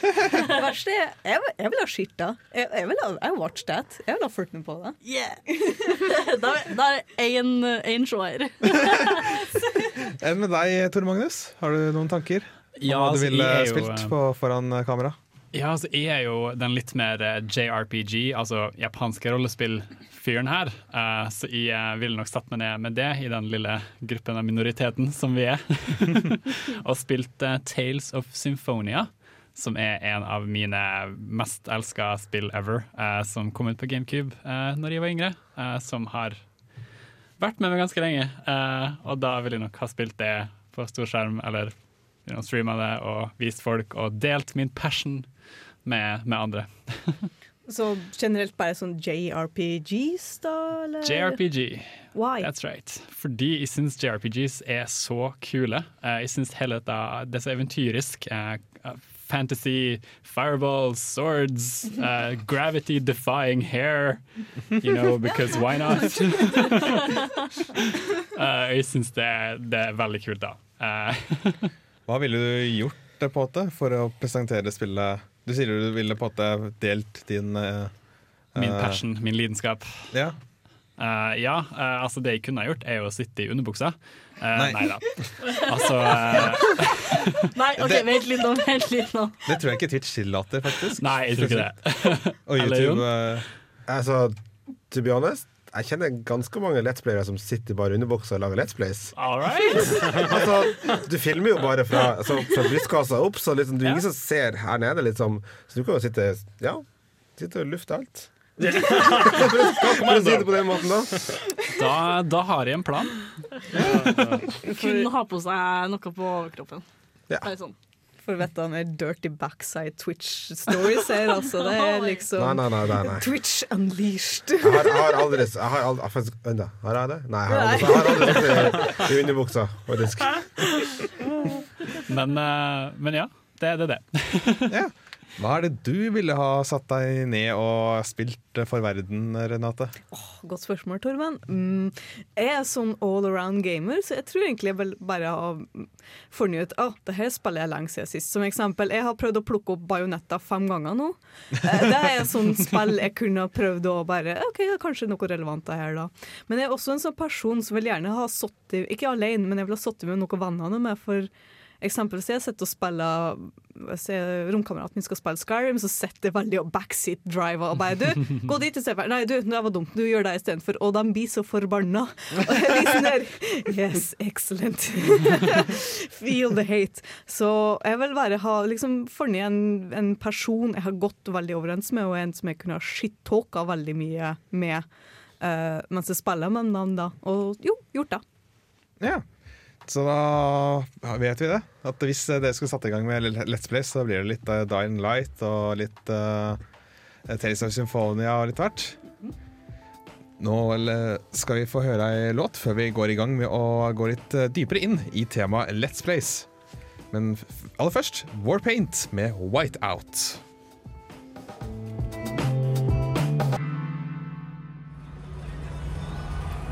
Det 0.02 0.60
verste 0.62 0.94
er 0.94 1.10
jeg, 1.26 1.54
jeg 1.58 1.72
vil 1.74 1.80
ha 1.82 1.88
skirta. 1.90 2.30
Jeg, 2.56 2.70
jeg 2.78 2.90
vil 2.92 3.02
ha 3.04 3.12
I 3.28 3.32
watch 3.38 3.66
that. 3.70 4.00
Jeg 4.06 4.18
vil 4.18 4.26
ha 4.26 4.32
fulgt 4.32 4.56
med 4.56 4.64
på 4.68 4.78
det. 4.84 4.94
da, 6.44 6.54
da 6.78 6.88
er 6.94 7.04
det 7.18 7.74
én 7.92 8.08
seer. 8.10 8.48
Enn 10.22 10.42
med 10.42 10.52
deg, 10.54 10.78
Tor 10.94 11.08
Magnus? 11.08 11.44
Har 11.62 11.76
du 11.76 11.92
noen 11.96 12.12
tanker? 12.12 12.46
Om 12.78 12.86
Ja, 12.88 13.02
hva 13.02 13.12
du 13.12 13.18
altså, 13.18 13.28
ville 13.28 13.50
jo, 13.52 13.74
spilt 13.74 13.92
eh, 13.98 14.08
på, 14.10 14.22
foran 14.40 14.72
eh, 14.74 14.86
kamera? 14.88 15.12
Ja, 15.52 15.74
altså, 15.74 15.90
jeg 15.92 16.08
er 16.08 16.22
jo 16.30 16.54
den 16.56 16.76
litt 16.78 16.94
mer 16.96 17.22
eh, 17.26 17.42
JRPG, 17.44 18.32
altså 18.40 18.70
japanske 18.80 19.34
rollespill-fyren 19.34 20.48
her. 20.48 20.72
Uh, 20.96 21.28
så 21.34 21.50
jeg 21.52 22.00
ville 22.00 22.16
nok 22.16 22.30
satt 22.32 22.48
meg 22.54 22.62
ned 22.64 22.86
med 22.86 22.96
det 22.96 23.10
i 23.20 23.28
den 23.32 23.50
lille 23.52 23.82
gruppen 24.00 24.40
av 24.40 24.48
minoriteten 24.48 25.12
som 25.16 25.36
vi 25.36 25.50
er. 25.52 25.66
og 26.88 26.96
spilt 27.00 27.44
uh, 27.44 27.58
Tales 27.68 28.14
of 28.16 28.32
Symphonia, 28.32 29.10
som 29.54 29.76
er 29.78 30.00
en 30.14 30.24
av 30.24 30.46
mine 30.48 30.80
mest 31.18 31.68
elska 31.68 32.14
spill 32.22 32.50
ever. 32.54 32.84
eh, 32.98 33.22
som 33.28 33.52
kom 33.52 33.68
ut 33.68 33.78
på 33.78 33.90
GameCube 33.92 34.36
eh, 34.46 34.76
når 34.80 34.92
jeg 34.96 35.02
var 35.04 35.10
yngre. 35.14 35.32
eh, 35.58 35.78
som 35.80 36.06
har 36.14 36.36
vært 37.42 37.60
med 37.60 37.72
meg 37.74 37.80
ganske 37.84 38.02
lenge. 38.02 38.30
eh, 38.48 38.88
og 39.04 39.20
da 39.20 39.40
ville 39.42 39.58
jeg 39.60 39.66
nok 39.68 39.78
ha 39.82 39.88
spilt 39.92 40.18
det 40.18 40.48
på 40.72 40.86
storskjerm, 40.88 41.42
eller 41.44 41.72
you 42.28 42.34
know, 42.36 42.42
streama 42.42 42.78
det 42.80 42.92
og 43.04 43.32
vist 43.42 43.62
folk 43.62 43.96
og 43.96 44.20
delt 44.22 44.56
min 44.56 44.70
passion 44.70 45.26
med, 45.84 46.26
med 46.26 46.38
andre. 46.38 46.66
Så 47.72 47.94
generelt 48.20 48.56
bare 48.58 48.74
sånn 48.76 48.98
JRPGs, 49.00 50.26
da? 50.44 50.54
Eller? 50.86 51.04
JRPG. 51.08 51.82
Why? 52.18 52.42
That's 52.44 52.64
right. 52.66 52.90
Fordi 53.16 53.54
jeg 53.62 53.70
syns 53.72 53.96
JRPGs 54.02 54.62
er 54.68 54.86
så 54.92 55.32
kule. 55.46 55.80
Eh, 56.04 56.18
jeg 56.26 56.32
syns 56.34 56.52
hele 56.60 56.80
dette 56.82 56.98
det 57.32 57.40
er 57.40 57.46
så 57.46 57.54
eventyrisk. 57.54 58.28
Eh, 59.32 59.38
fantasy, 59.38 60.02
fireballs, 60.24 61.00
swords, 61.00 61.86
uh, 61.98 62.36
gravity 62.46 63.00
defying 63.00 63.62
hair. 63.62 64.20
You 64.70 64.94
know, 64.94 65.18
because 65.18 65.58
why 65.58 65.78
not? 65.78 66.04
uh, 68.38 68.68
jeg 68.76 68.86
syns 68.86 69.12
det, 69.16 69.58
det 69.72 69.80
er 69.80 69.94
veldig 69.96 70.24
kult, 70.26 70.42
da. 70.42 70.56
Eh, 70.82 71.16
Hva 72.10 72.20
ville 72.22 72.38
du 72.38 72.68
gjort 72.82 72.98
på 73.22 73.30
en 73.30 73.36
måte 73.38 73.66
for 73.76 73.94
å 73.96 74.12
presentere 74.20 74.72
spillet? 74.74 75.22
Du 75.46 75.54
sier 75.58 75.70
du 75.70 75.92
ville 75.96 76.16
på 76.18 76.28
en 76.28 76.32
måte 76.32 76.72
delt 76.82 77.24
din 77.30 77.56
eh, 77.58 77.88
Min 78.58 78.74
eh, 78.74 78.82
passion, 78.82 79.16
min 79.24 79.38
lidenskap. 79.38 79.86
Ja. 80.18 80.32
Eh, 81.02 81.42
ja, 81.42 81.62
eh, 81.72 81.98
altså 82.04 82.22
det 82.22 82.38
jeg 82.38 82.44
kunne 82.46 82.62
ha 82.62 82.72
gjort, 82.72 82.84
er 82.86 83.00
jo 83.00 83.08
å 83.10 83.14
sitte 83.14 83.46
i 83.46 83.50
underbuksa. 83.54 83.94
Uh, 84.42 84.48
Nei. 84.58 84.72
nei 84.74 84.88
da. 84.90 84.96
Altså 85.70 85.98
eh, 86.02 86.64
Nei, 87.62 87.70
OK, 87.86 87.92
vent 88.08 88.26
litt 88.26 88.42
nå. 88.42 88.56
Vent 88.66 88.88
litt 88.90 89.12
nå. 89.14 89.28
Det 89.46 89.58
tror 89.62 89.70
jeg 89.70 89.78
ikke 89.78 89.90
Twitch 89.92 90.16
tillater, 90.16 90.64
faktisk. 90.66 91.04
Nei, 91.06 91.20
jeg 91.30 91.38
tror 91.38 91.52
ikke 91.52 91.60
det. 91.62 92.34
Og 92.50 92.64
YouTube 92.64 93.06
eh, 93.06 93.52
Altså, 93.92 94.24
to 94.90 95.04
be 95.06 95.14
honest, 95.14 95.46
jeg 95.72 95.88
kjenner 95.92 96.18
ganske 96.28 96.64
mange 96.64 96.82
Let's 96.84 97.06
Playere 97.06 97.24
som 97.28 97.38
sitter 97.40 97.78
bare 97.78 97.94
i 97.94 98.00
underbuksa 98.00 98.36
og 98.40 98.42
lager 98.44 98.60
Let's 98.60 98.76
Plays. 98.76 99.04
All 99.16 99.46
altså, 99.46 100.58
du 101.06 101.18
filmer 101.22 101.54
jo 101.54 101.62
bare 101.62 101.86
fra, 101.88 102.18
altså, 102.18 102.42
fra 102.50 102.66
brystkassa 102.66 103.22
opp, 103.24 103.38
så 103.40 103.54
liksom, 103.56 103.78
det 103.80 103.88
er 103.88 103.94
ingen 103.94 104.10
som 104.10 104.18
ser 104.18 104.58
her 104.66 104.82
nede. 104.82 105.06
Liksom. 105.08 105.38
Så 105.70 105.80
du 105.80 105.86
kan 105.86 105.96
jo 106.00 106.04
sitte 106.04 106.34
Ja, 106.64 106.80
sitte 107.40 107.62
og 107.64 107.72
lufte 107.72 108.02
alt. 108.02 108.28
For 108.62 110.12
å 110.12 110.20
si 110.22 110.34
det 110.34 110.46
på 110.46 110.54
den 110.54 110.68
måten, 110.68 110.92
da? 110.92 111.00
Da, 111.82 112.22
da 112.26 112.42
har 112.48 112.70
jeg 112.70 112.80
en 112.80 112.84
plan. 112.88 113.08
Kun 114.82 115.08
ha 115.14 115.24
på 115.28 115.40
seg 115.44 115.90
noe 115.94 116.12
på 116.12 116.28
overkroppen. 116.34 116.84
Ja. 117.32 117.40
Bare 117.42 117.58
sånn. 117.60 117.74
For 118.22 118.38
vet 118.38 118.54
du, 118.54 118.62
med 118.70 118.92
dirty 119.02 119.32
backside 119.34 119.96
Twitch 119.98 120.52
stories 120.54 121.08
her, 121.10 121.32
altså. 121.34 121.64
Det 121.66 121.74
er 121.74 122.04
liksom 122.06 122.44
Nei, 122.44 122.52
nei, 122.60 122.68
nei, 122.70 122.82
nei, 122.92 123.00
nei. 123.08 123.16
Twitch 123.26 123.64
unleashed. 123.74 124.54
Jeg 124.54 124.62
har, 124.62 124.86
jeg 124.86 124.94
har 125.00 125.18
aldri 125.24 125.42
Jeg 125.48 125.70
har 125.74 125.88
aldri, 125.88 126.10
faktisk, 126.14 126.38
vent 126.46 126.62
da, 126.62 126.68
Har 126.84 127.00
jeg 127.00 127.10
det? 127.16 127.20
Nei, 127.34 127.42
jeg 127.42 127.56
har 127.58 127.62
aldri, 127.66 127.80
jeg 127.82 127.88
har 127.98 128.06
aldri 128.12 128.28
sittet 128.30 129.10
i, 129.10 129.16
i 129.18 129.22
underbuksa, 129.24 129.64
faktisk. 129.90 130.22
Men, 132.14 132.38
eh, 132.38 132.84
men 133.02 133.18
ja, 133.24 133.26
det, 133.62 133.74
er 133.74 133.82
det 133.82 133.88
er 133.88 133.96
det. 133.96 134.02
ja. 134.84 134.86
Hva 135.40 135.54
er 135.58 135.64
det 135.70 135.78
du 135.88 136.10
ville 136.12 136.36
ha 136.36 136.50
satt 136.68 136.84
deg 136.92 137.22
ned 137.32 137.54
og 137.56 138.02
spilt 138.06 138.60
for 138.68 138.84
verden, 138.84 139.32
Renate? 139.48 139.88
Godt 140.44 140.66
spørsmål, 140.66 141.00
Torben. 141.04 141.38
Mm, 141.48 141.94
jeg 142.36 142.50
er 142.52 142.66
sånn 142.68 142.92
all 143.06 143.24
around 143.30 143.64
gamer, 143.64 144.02
så 144.04 144.18
jeg 144.18 144.26
tror 144.28 144.44
egentlig 144.44 144.74
jeg 144.74 144.80
vil 144.82 144.92
bare 145.00 145.32
har 145.32 145.62
funnet 146.36 146.68
ut 146.74 146.76
at 146.84 147.00
det 147.08 147.16
her 147.16 147.32
spiller 147.32 147.64
jeg 147.64 147.72
lenge 147.72 147.94
siden 147.94 148.10
sist. 148.12 148.34
Som 148.34 148.44
eksempel, 148.44 148.92
jeg 148.92 149.06
har 149.08 149.16
prøvd 149.22 149.40
å 149.40 149.46
plukke 149.48 149.78
opp 149.78 149.86
Bajonetta 149.94 150.42
fem 150.44 150.68
ganger 150.70 150.98
nå. 151.00 151.08
Eh, 151.62 151.86
Det 151.88 152.02
er 152.02 152.20
et 152.20 152.30
sånt 152.32 152.60
spill 152.60 152.98
jeg 153.00 153.16
kunne 153.22 153.48
ha 153.48 153.52
prøvd 153.52 153.88
å 153.92 153.96
bare 154.08 154.36
OK, 154.50 154.60
det 154.66 154.74
er 154.76 154.84
kanskje 154.84 155.08
noe 155.12 155.32
relevant 155.32 155.72
her, 155.72 155.96
da. 155.96 156.10
Men 156.52 156.60
jeg 156.60 156.68
er 156.68 156.76
også 156.76 156.98
en 156.98 157.04
sånn 157.08 157.16
person 157.18 157.64
som 157.64 157.80
vil 157.80 157.88
gjerne 157.92 158.12
ha 158.20 158.28
sittet 158.32 158.92
Ikke 158.92 159.10
alene, 159.16 159.48
men 159.48 159.60
jeg 159.64 159.68
vil 159.72 159.78
ha 159.78 159.82
sittet 159.82 160.08
med 160.12 160.20
noen 160.22 160.44
venner 160.44 160.80
med. 160.80 161.00
for 161.00 161.28
Eksempel 161.82 162.22
så 162.22 162.36
jeg 162.36 162.44
sitter 162.46 162.68
og 162.68 162.70
spiller 162.70 163.40
Romkameraten 164.52 165.00
min 165.00 165.06
skal 165.06 165.18
spille 165.18 165.40
Skyrim, 165.40 165.80
så 165.82 165.90
sitter 165.90 166.30
jeg 166.30 166.36
veldig 166.36 166.60
og 166.62 166.72
backseat 166.74 167.22
driver 167.26 167.72
og 167.74 167.80
bare 167.80 167.98
Du, 167.98 168.06
gå 168.50 168.58
dit 168.62 168.76
istedenfor. 168.78 169.10
Nei, 169.10 169.24
du, 169.26 169.38
det 169.42 169.62
var 169.66 169.74
dumt. 169.74 169.94
Du 169.98 170.04
gjør 170.06 170.26
det 170.28 170.36
istedenfor. 170.38 170.78
Og 170.84 170.94
de 170.98 171.04
blir 171.16 171.32
så 171.32 171.44
forbanna. 171.48 172.04
Og 172.38 172.52
jeg 172.52 172.68
blir 172.68 172.90
sånn 172.92 173.08
der 173.08 173.26
Yes, 173.72 174.12
excellent. 174.22 174.86
Feel 176.20 176.54
the 176.58 176.66
hate. 176.68 177.02
Så 177.30 177.50
jeg 177.88 178.02
vil 178.04 178.16
bare 178.18 178.42
ha 178.44 178.56
liksom 178.70 179.02
funnet 179.12 179.48
en, 179.48 179.62
en 179.98 180.14
person 180.20 180.76
jeg 180.76 180.86
har 180.86 181.00
gått 181.02 181.32
veldig 181.32 181.58
overens 181.58 181.92
med, 181.96 182.10
og 182.10 182.20
en 182.20 182.36
som 182.36 182.52
jeg 182.52 182.62
kunne 182.62 182.78
ha 182.78 182.84
shit-talka 182.92 183.66
veldig 183.70 183.96
mye 183.98 184.36
med 184.54 184.86
uh, 185.42 185.80
mens 185.90 186.12
jeg 186.12 186.20
spiller 186.22 186.52
med 186.54 186.74
dem, 186.76 186.96
da. 187.00 187.12
Og 187.30 187.58
jo, 187.66 187.78
gjort 187.96 188.18
det. 188.18 188.22
Ja. 189.02 189.22
Så 189.92 190.06
da 190.08 191.16
vet 191.20 191.42
vi 191.44 191.50
det. 191.52 191.60
At 191.84 192.04
hvis 192.06 192.24
dere 192.30 192.54
skulle 192.56 192.72
satt 192.72 192.86
i 192.88 192.94
gang 192.94 193.04
med 193.08 193.28
Let's 193.50 193.68
Play, 193.68 193.84
så 193.84 194.06
blir 194.08 194.22
det 194.22 194.38
litt 194.38 194.52
uh, 194.52 194.64
Dying 194.70 195.02
Light 195.04 195.44
og 195.44 195.82
litt 195.82 196.12
uh, 196.14 196.56
Tales 197.28 197.64
of 197.66 197.74
Symphonia 197.76 198.38
og 198.40 198.52
litt 198.52 198.62
hvert. 198.62 198.86
Nå 200.42 200.56
eh, 200.74 201.18
skal 201.38 201.60
vi 201.60 201.68
få 201.70 201.84
høre 201.86 202.08
ei 202.10 202.32
låt 202.34 202.58
før 202.58 202.80
vi 202.80 202.88
går 202.90 203.14
i 203.14 203.18
gang 203.20 203.36
med 203.38 203.46
å 203.46 203.92
gå 203.94 204.08
litt 204.10 204.34
eh, 204.34 204.50
dypere 204.50 204.82
inn 204.82 204.98
i 205.14 205.22
temaet 205.30 205.76
Let's 205.78 206.02
Plays. 206.02 206.48
Men 207.14 207.36
aller 207.78 207.94
først 207.94 208.24
Warpaint 208.42 209.06
med 209.14 209.38
Whiteout. 209.38 210.24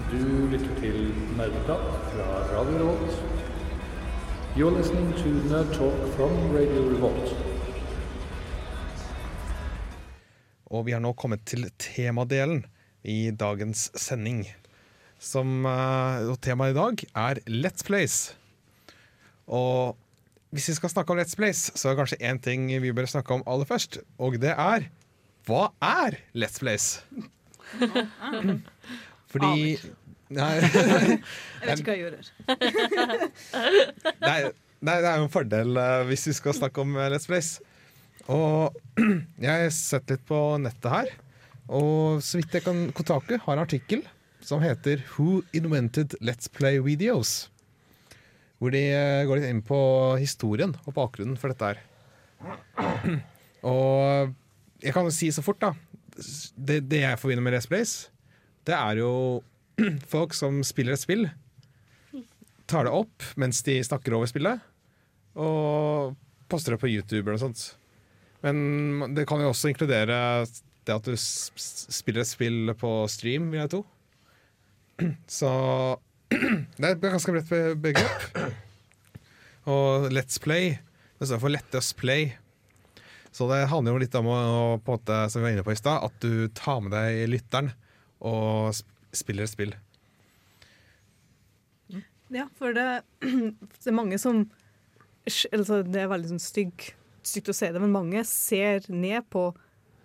Du 0.10 0.26
lytter 0.50 0.74
til 0.82 1.12
Nerdeprat 1.38 2.09
Radio 2.60 2.76
Revolt. 2.76 3.14
You're 4.54 4.72
listening 4.78 5.14
to 5.14 5.30
Nerd 5.48 5.70
Talk 5.78 5.96
from 6.16 6.32
Radio 6.52 6.82
Revolt. 6.92 7.32
Og 10.66 10.84
vi 10.90 10.92
har 10.92 11.00
nå 11.00 11.14
kommet 11.16 11.46
til 11.48 11.70
temadelen 11.80 12.66
i 13.08 13.32
dagens 13.32 13.86
sending. 13.96 14.44
Som, 15.20 15.64
eh, 15.66 16.28
og 16.28 16.42
temaet 16.44 16.76
i 16.76 16.80
dag 16.80 17.06
er 17.16 17.40
Let's 17.48 17.86
Place. 17.88 18.36
Og 19.48 19.96
hvis 20.52 20.68
vi 20.68 20.74
skal 20.82 20.92
snakke 20.92 21.16
om 21.16 21.20
Let's 21.20 21.40
Place, 21.40 21.72
så 21.76 21.88
er 21.88 21.96
det 21.96 22.02
kanskje 22.02 22.20
én 22.28 22.44
ting 22.44 22.68
vi 22.68 22.92
bør 22.92 23.08
snakke 23.08 23.40
om 23.40 23.44
aller 23.48 23.72
først. 23.72 24.02
Og 24.18 24.36
det 24.36 24.52
er 24.58 24.90
Hva 25.48 25.72
er 25.80 26.20
Let's 26.36 26.60
Place? 26.60 27.00
Fordi 29.32 29.80
Nei, 30.30 30.60
Jeg 30.62 31.66
vet 31.66 31.80
ikke 31.82 31.90
hva 31.90 31.96
jeg 31.96 32.04
gjør 32.04 32.18
her. 32.20 32.28
nei, 34.22 34.38
nei, 34.86 34.98
det 35.02 35.10
er 35.10 35.18
jo 35.18 35.26
en 35.26 35.34
fordel 35.34 35.80
eh, 35.82 36.04
hvis 36.10 36.28
vi 36.30 36.36
skal 36.38 36.58
snakke 36.58 36.84
om 36.84 36.94
eh, 37.00 37.10
Let's 37.14 37.26
Plays. 37.30 37.56
Og 38.30 38.76
jeg 39.42 39.50
har 39.50 39.74
sett 39.74 40.14
litt 40.14 40.26
på 40.30 40.40
nettet 40.62 40.90
her, 40.94 41.12
og 41.70 42.22
så 42.26 42.40
vidt 42.40 42.56
jeg 42.60 42.66
kan 42.66 42.88
Kotaku 42.98 43.38
har 43.42 43.58
en 43.58 43.64
artikkel 43.66 44.06
som 44.46 44.62
heter 44.64 45.02
'Who 45.02 45.42
Invented 45.54 46.16
Let's 46.22 46.50
Play 46.52 46.80
Videos'. 46.80 47.50
Hvor 48.60 48.74
de 48.76 48.86
eh, 48.92 49.26
går 49.26 49.40
litt 49.40 49.50
inn 49.50 49.66
på 49.66 49.80
historien 50.22 50.76
og 50.86 50.94
bakgrunnen 50.94 51.40
for 51.40 51.50
dette 51.50 51.74
her. 51.74 51.82
Og 53.70 54.34
jeg 54.84 54.94
kan 54.96 55.08
jo 55.08 55.12
si 55.12 55.32
så 55.32 55.44
fort, 55.44 55.60
da. 55.60 55.74
Det, 56.56 56.84
det 56.92 57.02
jeg 57.02 57.20
forbinder 57.20 57.44
med 57.44 57.56
Let's 57.56 57.68
Plays, 57.68 58.10
det 58.68 58.76
er 58.76 59.00
jo 59.02 59.42
folk 60.14 60.36
som 60.38 60.62
spiller 60.68 60.96
et 60.96 61.04
spill, 61.04 61.28
tar 62.70 62.86
det 62.86 62.94
opp 62.94 63.26
mens 63.40 63.64
de 63.66 63.80
snakker 63.86 64.14
over 64.18 64.30
spillet, 64.30 64.62
og 65.40 66.16
poster 66.50 66.76
det 66.76 66.82
på 66.82 66.90
YouTube 66.92 67.24
eller 67.26 67.38
noe 67.38 67.46
sånt. 67.48 67.64
Men 68.46 69.16
det 69.18 69.26
kan 69.30 69.42
jo 69.44 69.52
også 69.52 69.72
inkludere 69.72 70.46
det 70.88 70.96
at 70.96 71.08
du 71.08 71.16
spiller 71.20 72.24
et 72.24 72.30
spill 72.30 72.74
på 72.80 72.92
stream, 73.12 73.50
vil 73.54 73.64
jeg 73.64 73.74
tro. 73.74 73.82
Så 75.40 75.50
det 76.30 76.86
er 76.86 76.94
et 76.94 77.04
ganske 77.04 77.34
bredt 77.34 77.50
be- 77.50 77.80
begrep. 77.90 78.40
Og 79.70 80.08
Let's 80.14 80.40
Play, 80.42 80.78
det 81.20 81.28
står 81.30 81.42
for 81.42 81.54
Let 81.54 81.76
play. 81.98 82.32
Så 83.32 83.46
det 83.52 83.68
handler 83.70 83.94
jo 83.94 84.02
litt 84.02 84.16
om 84.18 84.30
å, 84.32 84.38
på 84.82 84.96
en 84.96 84.98
måte, 84.98 85.18
som 85.30 85.42
vi 85.42 85.46
var 85.50 85.54
inne 85.54 85.66
på 85.68 85.74
i 85.76 85.78
stad, 85.80 86.06
at 86.08 86.24
du 86.24 86.48
tar 86.58 86.80
med 86.82 86.96
deg 86.96 87.28
lytteren 87.30 87.70
og 88.26 88.74
spiller 89.16 89.44
et 89.48 89.54
spill. 89.54 89.74
Ja, 92.30 92.46
for 92.60 92.76
det, 92.78 93.02
det 93.22 93.88
er 93.90 93.96
mange 93.96 94.20
som 94.22 94.44
altså 95.30 95.82
Det 95.86 96.00
er 96.02 96.10
veldig 96.10 96.30
sånn 96.32 96.42
stygg, 96.42 96.86
stygt 97.26 97.50
å 97.52 97.54
si 97.54 97.68
det, 97.74 97.82
men 97.82 97.92
mange 97.94 98.22
ser 98.26 98.86
ned 98.90 99.26
på 99.34 99.50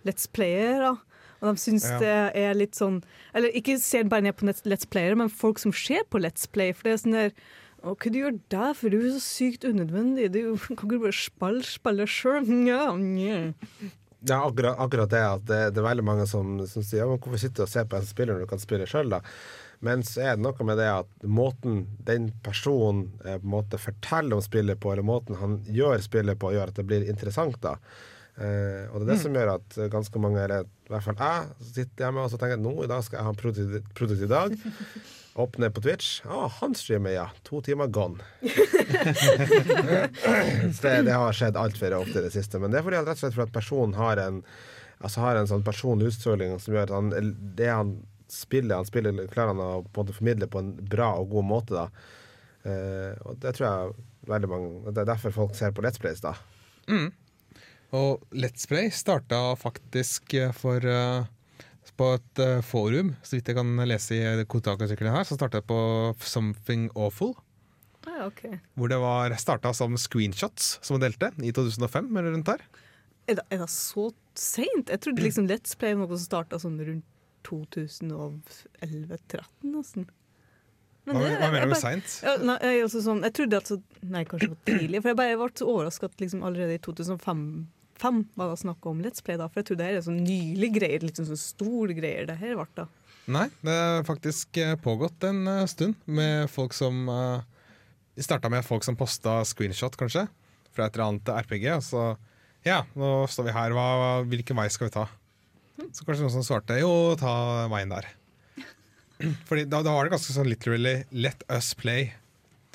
Let's 0.04 0.26
Playere. 0.28 0.94
Og 1.40 1.50
de 1.50 1.60
syns 1.60 1.84
Ja. 1.88 1.98
det 2.00 2.14
er 2.40 2.56
litt 2.56 2.76
sånn 2.76 3.02
Eller 3.36 3.52
ikke 3.56 3.76
ser 3.80 4.04
bare 4.08 4.24
ned 4.24 4.36
på 4.36 4.48
Let's 4.48 4.88
Playere, 4.88 5.16
men 5.20 5.28
folk 5.32 5.60
som 5.60 5.72
ser 5.72 6.04
på 6.08 6.20
Let's 6.20 6.48
Play. 6.50 6.72
For 6.72 6.88
det 6.88 6.92
er 6.92 7.02
sånn 7.04 7.18
der 7.18 7.36
Å, 7.84 7.92
hva 7.92 8.08
du 8.08 8.16
gjør 8.16 8.38
der, 8.48 8.72
for 8.72 8.88
du 8.88 8.96
er 8.96 9.10
så 9.12 9.20
sykt 9.20 9.64
unødvendig. 9.68 10.30
Du 10.32 10.56
kan 10.76 10.88
ikke 10.88 11.02
bare 11.02 11.12
spille, 11.12 11.60
spille 11.68 12.06
sjøl. 12.08 12.46
Ja, 14.26 14.38
akkurat, 14.46 14.78
akkurat 14.80 15.10
det 15.12 15.20
at 15.20 15.44
det, 15.48 15.60
det 15.76 15.80
er 15.82 15.86
veldig 15.90 16.04
mange 16.06 16.24
som, 16.28 16.56
som 16.68 16.84
sier 16.86 17.08
hvorfor 17.10 17.36
sitter 17.40 17.64
du 17.64 17.66
og 17.66 17.72
ser 17.74 17.88
på 17.90 17.98
en 17.98 18.08
spiller 18.08 18.36
når 18.36 18.46
du 18.46 18.50
kan 18.54 18.62
spille 18.62 18.88
sjøl, 18.88 19.12
da? 19.12 19.20
Men 19.84 20.00
så 20.06 20.22
er 20.24 20.38
det 20.38 20.44
noe 20.46 20.64
med 20.64 20.78
det 20.80 20.86
at 20.88 21.26
måten 21.28 21.82
den 22.08 22.30
personen 22.44 23.10
eh, 23.24 23.36
på 23.36 23.44
en 23.44 23.52
måte 23.58 23.80
forteller 23.80 24.38
om 24.38 24.44
spillet 24.44 24.80
på, 24.80 24.94
eller 24.94 25.04
måten 25.04 25.36
han 25.36 25.58
gjør 25.68 26.00
spillet 26.04 26.40
på, 26.40 26.54
gjør 26.54 26.72
at 26.72 26.80
det 26.80 26.86
blir 26.88 27.04
interessant, 27.10 27.58
da. 27.60 27.76
Eh, 28.34 28.88
og 28.90 28.98
det 28.98 29.04
er 29.04 29.10
det 29.12 29.14
Mm. 29.14 29.22
som 29.22 29.36
gjør 29.38 29.50
at 29.54 29.76
eh, 29.78 29.88
ganske 29.92 30.18
mange, 30.18 30.40
eller 30.42 30.64
i 30.66 30.90
hvert 30.90 31.04
fall 31.06 31.20
jeg, 31.22 31.52
sitter 31.74 32.04
hjemme 32.08 32.24
og 32.24 32.30
så 32.32 32.38
tenker 32.40 32.58
nå 32.58 32.72
i 32.82 32.88
dag 32.90 33.04
skal 33.06 33.18
jeg 33.20 33.24
ha 33.28 33.30
en 33.30 33.38
produktiv, 33.38 33.84
produktiv 33.94 34.28
dag. 34.32 34.56
Åpner 35.44 35.70
på 35.74 35.82
Twitch. 35.82 36.20
Å, 36.30 36.48
han 36.60 36.74
streamer, 36.78 37.10
ja. 37.14 37.26
To 37.46 37.60
timer 37.60 37.88
gone. 37.90 38.22
Så 40.74 40.82
det, 40.86 41.02
det 41.08 41.14
har 41.14 41.34
skjedd 41.34 41.56
altfor 41.58 41.96
ofte 41.98 42.20
i 42.20 42.24
det 42.26 42.30
siste. 42.34 42.60
Men 42.62 42.70
det 42.70 42.78
er 42.80 42.86
fordi 42.86 43.00
at, 43.00 43.08
rett 43.08 43.18
og 43.18 43.22
slett 43.24 43.34
fordi 43.34 43.48
at 43.50 43.56
personen 43.58 43.94
har 43.98 44.20
en 44.22 44.42
Altså 45.04 45.20
har 45.20 45.36
en 45.36 45.48
sånn 45.50 45.64
personlig 45.66 46.06
utstråling 46.12 46.54
som 46.62 46.72
gjør 46.72 46.86
at 46.86 46.92
han, 46.94 47.08
det 47.58 47.66
han 47.68 47.88
spiller, 48.30 48.78
han 48.78 48.86
spiller 48.88 49.26
klarer 49.28 49.50
han 49.50 49.60
å 49.60 49.82
på 49.82 50.00
en 50.00 50.06
måte 50.06 50.14
formidle 50.16 50.46
på 50.48 50.62
en 50.62 50.70
bra 50.88 51.10
og 51.18 51.34
god 51.34 51.44
måte. 51.50 51.74
da. 51.74 51.88
Eh, 52.64 53.10
og 53.26 53.36
det 53.42 53.52
tror 53.58 53.66
jeg 53.66 54.30
veldig 54.30 54.48
mange 54.48 54.92
Det 54.94 55.02
er 55.02 55.10
derfor 55.10 55.34
folk 55.34 55.52
ser 55.58 55.74
på 55.76 55.82
Let's 55.84 56.00
Plays, 56.00 56.22
da. 56.24 56.32
Mm. 56.88 57.10
Og 57.94 58.22
Let's 58.34 58.66
Play 58.66 58.88
starta 58.94 59.38
faktisk 59.60 60.34
eh, 60.34 60.50
for 60.56 60.82
eh, 60.82 61.24
på 61.94 62.08
et 62.16 62.40
eh, 62.42 62.58
forum, 62.66 63.12
så 63.22 63.36
vidt 63.36 63.46
jeg 63.52 63.54
kan 63.60 63.68
lese 63.86 64.16
i 64.18 64.44
kontaktartikkelen 64.50 65.14
her, 65.14 65.22
så 65.28 65.36
starta 65.38 65.60
det 65.60 65.68
på 65.70 65.76
Something 66.26 66.88
Awful. 66.98 67.36
Ah, 68.10 68.24
ok. 68.26 68.42
Hvor 68.76 68.90
det 68.90 68.98
var 69.00 69.30
starta 69.40 69.70
som 69.76 69.94
screenshots 70.00 70.78
som 70.84 70.96
man 70.98 71.04
delte 71.06 71.30
i 71.46 71.52
2005 71.54 72.10
eller 72.18 72.34
rundt 72.34 72.50
der. 72.50 72.60
Er 73.30 73.38
det, 73.38 73.44
er 73.54 73.58
det 73.62 73.70
så 73.72 74.08
seint? 74.36 74.90
Jeg 74.90 75.00
trodde 75.06 75.22
liksom 75.24 75.46
Let's 75.48 75.76
Play 75.78 75.94
var 75.94 76.02
noe 76.08 76.18
som 76.18 76.26
starta 76.26 76.58
sånn 76.60 76.80
rundt 76.82 77.06
2011-2013, 77.46 79.44
nesten. 79.70 80.08
Men 81.04 81.16
Hva- 81.16 81.28
det- 81.28 81.38
hva 81.38 81.50
mener 81.52 81.60
du 81.66 81.68
med 81.74 81.76
seint? 81.78 82.20
Ja, 82.24 82.34
jeg, 82.64 82.88
sånn, 82.90 83.22
jeg 83.22 83.32
trodde 83.36 83.58
altså 83.60 83.76
Nei, 84.02 84.24
kanskje 84.24 84.48
det 84.48 84.56
var 84.56 84.64
tidlig. 84.78 85.02
For 85.02 85.08
jeg 85.10 85.16
bare 85.16 85.36
ble 85.36 85.48
så 85.54 85.66
overraska 85.68 86.04
at 86.08 86.20
liksom 86.20 86.42
allerede 86.42 86.74
i 86.74 86.78
2005 86.78 87.66
fem 88.00 88.24
var 88.34 88.50
det 88.52 88.60
snakk 88.62 88.86
om 88.90 89.00
Let's 89.04 89.22
Play. 89.24 89.36
da 89.40 89.48
For 89.48 89.60
jeg 89.62 89.70
trodde 89.70 89.82
det 89.84 89.88
her 89.92 89.98
er 90.00 90.06
sånn 90.06 90.22
nylig 90.24 90.70
greier, 90.76 91.04
litt 91.04 91.18
sånn 91.20 91.28
stor 91.30 91.40
store 91.40 91.96
greier. 91.96 92.26
det 92.30 92.38
her 92.40 92.56
ble 92.58 92.66
da 92.74 92.86
Nei, 93.24 93.46
det 93.64 93.72
har 93.72 94.02
faktisk 94.04 94.58
eh, 94.60 94.74
pågått 94.76 95.24
en 95.24 95.46
eh, 95.48 95.64
stund 95.70 95.96
med 96.04 96.50
folk 96.52 96.74
som 96.76 97.06
uh, 97.08 97.40
Vi 98.14 98.24
starta 98.26 98.50
med 98.52 98.66
folk 98.66 98.84
som 98.84 98.98
posta 99.00 99.38
screenshot, 99.48 99.96
kanskje, 99.96 100.26
fra 100.76 100.86
et 100.86 100.94
eller 100.98 101.06
annet 101.06 101.30
RPG. 101.46 101.64
Og 101.78 101.82
så 101.86 102.02
Ja, 102.64 102.82
nå 102.96 103.24
står 103.28 103.48
vi 103.48 103.54
her, 103.56 103.72
hva, 103.76 103.86
hvilken 104.28 104.56
vei 104.56 104.68
skal 104.72 104.88
vi 104.90 104.94
ta? 104.94 105.06
Så 105.90 106.04
kanskje 106.04 106.22
noen 106.22 106.34
som 106.36 106.44
svarte 106.46 106.76
jo, 106.78 106.90
ta 107.20 107.64
veien 107.72 107.90
der. 107.92 108.06
Fordi 109.48 109.64
da, 109.72 109.80
da 109.84 109.96
var 109.96 110.04
det 110.06 110.14
ganske 110.14 110.36
sånn 110.36 110.48
literally 110.48 110.94
let 111.10 111.42
us 111.48 111.72
play, 111.74 112.12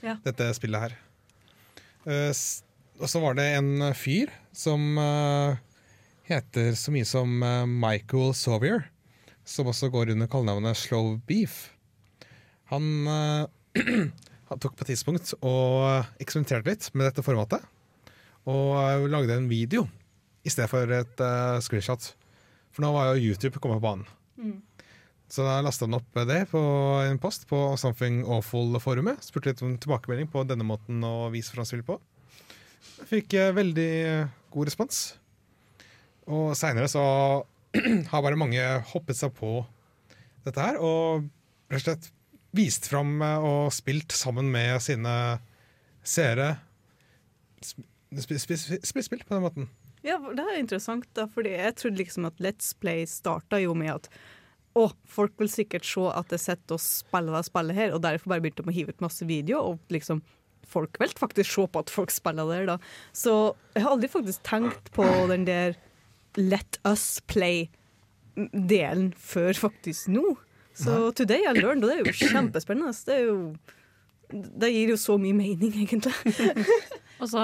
Ja. 0.02 0.18
dette 0.26 0.50
spillet 0.58 0.88
her. 0.88 0.98
Uh, 2.10 2.34
og 3.00 3.08
så 3.08 3.22
var 3.24 3.38
det 3.38 3.46
en 3.56 3.92
fyr 3.96 4.34
som 4.60 4.98
eh, 4.98 5.58
heter 6.28 6.74
så 6.76 6.92
mye 6.92 7.08
som 7.08 7.44
eh, 7.44 7.66
Michael 7.66 8.34
Sovier, 8.36 8.90
som 9.48 9.70
også 9.72 9.90
går 9.94 10.14
under 10.14 10.30
kallenavnet 10.32 10.78
Slow 10.78 11.16
Beef. 11.28 11.70
Han, 12.74 13.08
eh, 13.08 13.46
han 14.50 14.62
tok 14.62 14.76
på 14.76 14.86
et 14.86 14.94
tidspunkt 14.94 15.34
og 15.40 16.04
eksperimenterte 16.20 16.74
litt 16.74 16.90
med 16.94 17.08
dette 17.08 17.26
formatet, 17.26 17.64
og 18.50 19.08
lagde 19.12 19.36
en 19.38 19.50
video 19.50 19.86
i 20.48 20.50
stedet 20.50 20.70
for 20.72 20.90
et 20.96 21.22
uh, 21.22 21.60
screenshot. 21.62 22.08
For 22.74 22.82
nå 22.82 22.90
var 22.96 23.12
jo 23.12 23.30
YouTube 23.30 23.60
kommet 23.62 23.78
på 23.78 23.84
banen. 23.84 24.08
Så 25.30 25.44
da 25.46 25.60
lasta 25.62 25.86
han 25.86 25.98
opp 26.00 26.18
det 26.26 26.40
på 26.50 26.62
en 27.04 27.20
post 27.22 27.46
på 27.52 27.60
Something 27.78 28.24
Awful-forumet. 28.26 29.22
Spurte 29.28 29.52
litt 29.52 29.62
om 29.62 29.76
tilbakemelding 29.78 30.32
på 30.32 30.48
denne 30.50 30.66
måten 30.66 31.04
å 31.06 31.28
vise 31.30 31.54
fram 31.54 31.68
spill 31.68 31.84
på. 31.86 32.00
Fikk 33.12 33.36
veldig 33.60 33.92
god 34.54 34.70
respons. 34.70 35.02
Og 36.30 36.54
seinere 36.58 36.90
så 36.92 37.04
har 38.12 38.24
bare 38.26 38.40
mange 38.40 38.64
hoppet 38.94 39.18
seg 39.18 39.34
på 39.38 39.60
dette 40.46 40.64
her 40.64 40.80
og 40.82 41.28
rett 41.70 41.82
og 41.82 41.86
slett 41.86 42.10
vist 42.56 42.88
fram 42.90 43.20
eh, 43.22 43.46
og 43.46 43.74
spilt 43.74 44.16
sammen 44.16 44.50
med 44.54 44.80
sine 44.82 45.14
seere. 46.06 46.56
Spill 47.62 48.42
sp 48.42 48.56
sp 48.58 49.04
sp 49.06 49.22
på 49.22 49.36
den 49.36 49.46
måten. 49.46 49.70
Ja, 50.06 50.16
det 50.18 50.46
er 50.46 50.58
interessant, 50.62 51.10
da, 51.18 51.26
fordi 51.28 51.52
jeg 51.58 51.76
trodde 51.76 52.00
liksom 52.00 52.28
at 52.30 52.40
Let's 52.40 52.72
Play 52.80 53.04
starta 53.10 53.60
jo 53.60 53.74
med 53.76 53.98
at 53.98 54.08
å, 54.78 54.86
folk 55.10 55.34
vil 55.42 55.50
sikkert 55.52 55.88
se 55.88 56.06
at 56.14 56.32
jeg 56.32 56.44
setter 56.44 56.78
og 56.78 56.84
spiller 56.84 57.36
det 57.36 57.48
spillet 57.50 57.76
her, 57.76 57.96
og 57.96 58.04
derfor 58.06 58.32
bare 58.32 58.44
begynte 58.46 58.64
de 58.64 58.72
å 58.72 58.76
hive 58.76 58.94
ut 58.96 59.04
masse 59.04 59.28
video, 59.28 59.60
og 59.60 59.92
liksom 59.92 60.22
folk 60.70 60.98
vil 61.02 61.14
faktisk 61.18 61.52
se 61.56 61.66
på 61.74 61.82
at 61.84 61.94
folk 61.94 62.14
spiller 62.14 62.50
der, 62.50 62.66
da. 62.70 62.78
Så 63.16 63.36
jeg 63.76 63.84
har 63.86 63.96
aldri 63.96 64.10
faktisk 64.12 64.44
tenkt 64.48 64.92
på 64.96 65.06
den 65.32 65.48
der 65.50 65.78
Let 66.38 66.78
us 66.88 67.20
play-delen 67.28 69.12
før 69.18 69.58
faktisk 69.58 70.08
nå. 70.14 70.38
Så 70.80 71.10
today 71.18 71.42
I 71.50 71.54
learned, 71.58 71.84
og 71.84 71.90
det 71.90 71.98
er 71.98 72.06
jo 72.06 72.30
kjempespennende. 72.32 72.94
Det, 73.06 73.16
er 73.18 73.26
jo, 73.28 73.38
det 74.32 74.70
gir 74.72 74.94
jo 74.94 75.00
så 75.02 75.18
mye 75.20 75.36
mening, 75.36 75.74
egentlig. 75.84 76.14
Og 77.20 77.28
så 77.28 77.42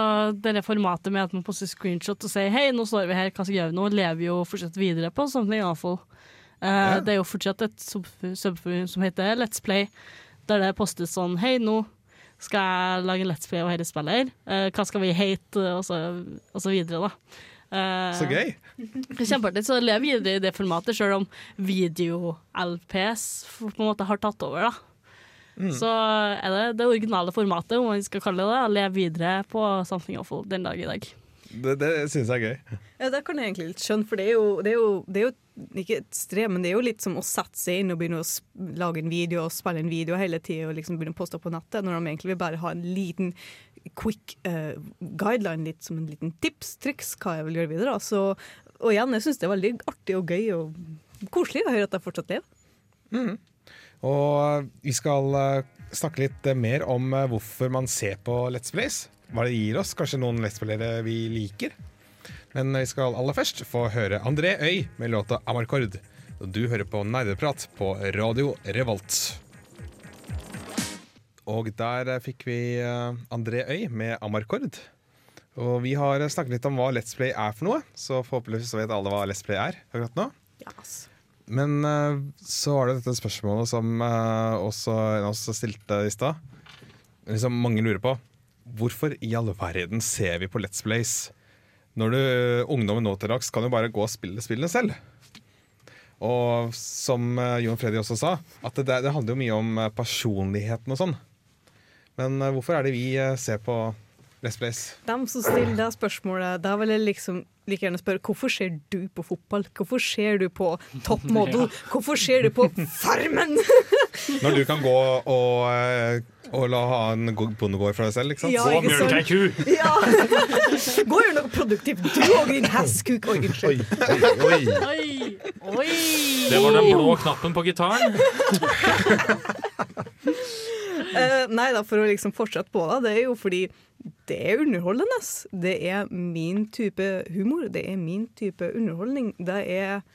formatet 0.64 1.12
med 1.12 1.26
at 1.26 1.34
man 1.36 1.44
poster 1.44 1.68
screenshot 1.68 2.24
og 2.24 2.32
sier 2.32 2.48
hei, 2.54 2.70
nå 2.72 2.86
står 2.88 3.10
vi 3.10 3.18
her, 3.18 3.32
hva 3.34 3.44
skal 3.44 3.52
vi 3.52 3.58
gjøre 3.60 3.76
nå, 3.76 3.90
lever 3.92 4.24
jo 4.30 4.38
fortsatt 4.48 4.78
videre 4.80 5.10
på 5.12 5.26
Something 5.28 5.66
Awful. 5.68 5.98
Uh, 6.64 6.70
Ja. 6.70 7.00
Det 7.04 7.12
er 7.12 7.18
jo 7.20 7.26
fortsatt 7.28 7.66
et 7.66 7.76
sub- 7.84 8.08
subforum 8.40 8.88
som 8.88 9.04
heter 9.04 9.36
Let's 9.36 9.60
Play, 9.62 9.90
der 10.48 10.64
det 10.64 10.72
postes 10.80 11.12
sånn 11.18 11.36
hei, 11.42 11.58
nå 11.60 11.82
skal 12.42 12.62
jeg 12.62 13.04
lage 13.08 13.26
en 13.26 13.30
Let's 13.32 13.50
Play 13.50 13.64
av 13.64 13.70
hele 13.72 13.86
spillet 13.88 14.18
her. 14.20 14.32
Eh, 14.46 14.70
hva 14.76 14.86
skal 14.88 15.04
vi 15.04 15.14
hate, 15.16 15.62
og 15.76 15.84
så, 15.88 16.00
og 16.54 16.62
så 16.64 16.74
videre, 16.74 17.08
da. 17.08 17.44
Eh, 17.76 18.18
Så 18.20 18.28
gøy! 18.30 18.52
Kjempeartig. 19.30 19.64
Så 19.66 19.80
lev 19.82 20.04
videre 20.04 20.38
i 20.38 20.44
det 20.44 20.52
formatet, 20.56 20.98
selv 20.98 21.22
om 21.22 21.28
video-LPS 21.58 23.24
på 23.62 23.72
en 23.72 23.88
måte 23.90 24.08
har 24.08 24.22
tatt 24.22 24.46
over, 24.46 24.70
da. 24.70 24.74
Mm. 25.56 25.72
Så 25.72 25.88
er 25.88 26.52
det 26.52 26.64
det 26.82 26.88
originale 26.90 27.32
formatet, 27.32 27.78
om 27.80 27.88
man 27.94 28.04
skal 28.04 28.24
kalle 28.24 28.44
det 28.44 28.52
det, 28.52 28.74
lev 28.76 28.98
videre 28.98 29.36
på 29.48 29.62
Something 29.88 30.20
Awful 30.20 30.44
den 30.52 30.68
dag 30.68 30.80
i 30.80 30.90
dag. 30.90 31.08
Det, 31.64 31.76
det 31.82 31.90
syns 32.12 32.30
jeg 32.30 32.36
er 32.36 32.44
gøy. 32.46 32.80
Ja, 33.00 33.10
Det 33.14 33.22
kan 33.28 33.40
jeg 33.40 33.52
egentlig 33.52 33.68
litt 33.72 33.84
skjønne, 33.84 34.08
for 34.10 34.20
det 34.20 34.28
er, 34.28 34.34
jo, 34.36 34.48
det, 34.66 34.72
er 34.72 34.78
jo, 34.80 34.90
det 35.08 35.22
er 35.22 35.26
jo 35.28 35.32
ikke 35.82 36.00
et 36.02 36.18
strev, 36.18 36.52
men 36.52 36.66
det 36.66 36.72
er 36.72 36.76
jo 36.78 36.84
litt 36.88 37.06
som 37.06 37.16
å 37.20 37.24
sette 37.26 37.60
seg 37.60 37.84
inn 37.84 37.94
og 37.94 38.00
begynne 38.02 38.22
å 38.24 38.28
lage 38.82 39.04
en 39.04 39.12
video 39.12 39.46
og 39.46 39.56
spille 39.56 39.84
en 39.84 39.92
video 39.92 40.20
hele 40.20 40.42
tida 40.44 40.70
og 40.70 40.76
liksom 40.80 41.00
begynne 41.00 41.16
å 41.16 41.20
poste 41.20 41.40
på 41.42 41.54
nettet, 41.54 41.86
når 41.86 41.98
de 41.98 42.12
egentlig 42.12 42.34
vil 42.34 42.42
bare 42.44 42.62
ha 42.64 42.74
en 42.76 42.86
liten 42.96 43.34
quick 44.00 44.38
uh, 44.50 44.74
guideline, 45.00 45.68
litt 45.68 45.86
som 45.86 46.00
en 46.00 46.08
liten 46.10 46.34
tips, 46.44 46.76
triks, 46.82 47.14
hva 47.22 47.38
jeg 47.40 47.50
vil 47.50 47.60
gjøre 47.62 47.74
videre. 47.76 47.96
da. 47.96 48.02
Så, 48.02 48.24
og 48.80 48.94
igjen, 48.94 49.14
jeg 49.16 49.28
syns 49.28 49.42
det 49.42 49.48
er 49.48 49.56
veldig 49.56 49.74
artig 49.92 50.18
og 50.18 50.32
gøy 50.34 50.48
og 50.56 51.30
koselig 51.36 51.66
å 51.66 51.76
høre 51.76 51.90
at 51.90 51.96
jeg 51.96 52.06
fortsatt 52.06 52.34
lever. 52.34 52.64
Mm. 53.16 53.36
Og 54.06 54.70
vi 54.86 54.94
skal 54.96 55.38
eh, 55.40 55.68
snakke 55.96 56.26
litt 56.26 56.50
mer 56.60 56.86
om 56.90 57.14
eh, 57.14 57.28
hvorfor 57.32 57.72
man 57.74 57.88
ser 57.90 58.20
på 58.26 58.46
Let's 58.54 58.74
Plays. 58.76 59.06
Hva 59.34 59.46
det 59.48 59.56
gir 59.56 59.80
oss. 59.82 59.94
Kanskje 59.98 60.20
noen 60.22 60.42
lettspillere 60.44 61.00
vi 61.06 61.26
liker. 61.34 61.74
Men 62.56 62.72
vi 62.72 62.86
skal 62.88 63.16
aller 63.20 63.36
først 63.36 63.66
få 63.68 63.88
høre 63.92 64.22
André 64.24 64.56
Øy 64.64 64.86
med 64.98 65.12
låta 65.12 65.42
'Amarkord'. 65.44 66.00
Og 66.40 66.52
Du 66.52 66.68
hører 66.68 66.86
på 66.86 67.04
Nerdeprat 67.04 67.68
på 67.78 67.96
Radio 68.16 68.56
Revolt. 68.64 69.40
Og 71.46 71.70
der 71.78 72.20
fikk 72.20 72.46
vi 72.48 72.80
eh, 72.80 73.16
André 73.32 73.66
Øy 73.68 73.90
med 73.90 74.18
'Amarkord'. 74.20 74.80
Og 75.56 75.82
vi 75.84 75.94
har 75.96 76.20
snakket 76.28 76.58
litt 76.58 76.66
om 76.68 76.76
hva 76.80 76.92
Let's 76.92 77.16
Play 77.16 77.32
er 77.32 77.52
for 77.56 77.70
noe, 77.70 77.82
så 77.96 78.20
forhåpentligvis 78.24 78.72
så 78.74 78.80
vet 78.82 78.92
alle 78.92 79.12
hva 79.12 79.24
Let's 79.28 79.44
Play 79.46 79.56
er 79.56 79.78
akkurat 79.92 80.16
nå. 80.16 80.30
Men 81.48 81.86
eh, 81.86 82.22
så 82.40 82.76
var 82.76 82.88
det 82.88 83.02
dette 83.02 83.16
spørsmålet 83.20 83.70
som 83.70 84.02
eh, 84.02 84.56
også 84.60 84.96
en 84.96 85.28
av 85.28 85.34
oss 85.36 85.44
stilte 85.56 86.02
i 86.08 86.12
stad. 86.12 86.40
Liksom 87.28 87.56
mange 87.56 87.84
lurer 87.84 88.00
på 88.04 88.16
hvorfor 88.66 89.16
i 89.22 89.34
all 89.38 89.52
verden 89.56 90.02
ser 90.02 90.40
vi 90.42 90.50
på 90.50 90.62
Let's 90.62 90.84
Plays 90.86 91.32
når 91.96 92.12
du, 92.12 92.22
ungdommen 92.76 93.06
nå 93.08 93.14
til 93.20 93.32
dags 93.32 93.52
kan 93.54 93.64
jo 93.64 93.72
bare 93.72 93.92
gå 93.94 94.02
og 94.04 94.12
spille 94.12 94.42
spillene 94.44 94.68
selv. 94.68 94.96
Og 96.24 96.74
som 96.76 97.38
eh, 97.40 97.62
Jon 97.64 97.80
Freddy 97.80 98.00
også 98.02 98.18
sa, 98.20 98.34
at 98.66 98.82
det, 98.82 99.00
det 99.06 99.14
handler 99.16 99.36
jo 99.36 99.40
mye 99.40 99.56
om 99.56 99.80
eh, 99.80 99.94
personligheten 99.96 100.92
og 100.92 101.00
sånn. 101.00 101.16
Men 102.20 102.40
eh, 102.42 102.52
hvorfor 102.56 102.76
er 102.76 102.88
det 102.88 102.96
vi 102.96 103.08
ser 103.40 103.62
på 103.64 103.78
Let's 104.46 104.58
place. 104.62 104.94
De 105.08 105.28
som 105.28 105.42
stiller 105.42 105.74
det 105.74 105.88
spørsmålet, 105.96 106.62
da 106.62 106.76
vil 106.78 106.92
jeg 106.94 107.02
liksom 107.02 107.40
like 107.66 107.82
gjerne 107.82 107.98
spørre 107.98 108.22
hvorfor 108.22 108.52
ser 108.54 108.76
du 108.94 109.08
på 109.10 109.24
fotball? 109.26 109.66
Hvorfor 109.74 109.98
ser 109.98 110.38
du 110.38 110.50
på 110.54 110.68
Top 111.08 111.24
Model? 111.26 111.66
Hvorfor 111.90 112.16
ser 112.20 112.46
du 112.46 112.52
på 112.54 112.68
Farmen? 113.00 113.56
Når 114.44 114.60
du 114.60 114.62
kan 114.70 114.84
gå 114.84 114.94
og, 114.94 115.74
eh, 115.74 116.22
og 116.54 116.70
la 116.70 116.84
ha 116.92 117.00
en 117.16 117.34
god 117.34 117.56
bondegård 117.58 117.98
for 117.98 118.06
deg 118.06 118.14
selv, 118.14 118.36
ikke 118.36 118.46
sant? 118.46 118.54
Ja, 118.54 118.70
ikke 118.70 119.24
ku! 119.26 119.50
Ja. 119.74 119.96
Gå 121.10 121.18
og 121.18 121.26
gjør 121.26 121.36
noe 121.40 121.50
produktivt, 121.56 122.06
du 122.06 122.22
og 122.38 122.54
din 122.54 122.70
hestkuk. 122.70 123.26
Oi, 123.34 123.40
unnskyld. 123.42 123.82
oi, 124.46 124.62
Oi, 124.92 125.10
oi. 125.74 125.90
Det 126.54 126.62
var 126.62 126.78
den 126.78 126.92
blå 126.94 127.18
knappen 127.26 127.58
på 127.58 127.66
gitaren. 127.66 128.14
Eh, 131.16 131.48
nei 131.54 131.72
da, 131.76 131.84
for 131.88 132.02
å 132.02 132.08
liksom 132.10 132.34
fortsette 132.36 132.72
på 132.74 132.86
det, 132.90 133.00
det 133.06 133.14
er 133.16 133.24
jo 133.26 133.38
fordi 133.40 133.64
det 134.30 134.38
er 134.52 134.62
underholdende. 134.66 135.22
Det 135.66 135.76
er 135.88 136.12
min 136.12 136.66
type 136.74 137.08
humor, 137.34 137.70
det 137.74 137.86
er 137.90 137.98
min 138.02 138.28
type 138.38 138.70
underholdning. 138.76 139.34
Det 139.40 139.62
er 139.78 140.06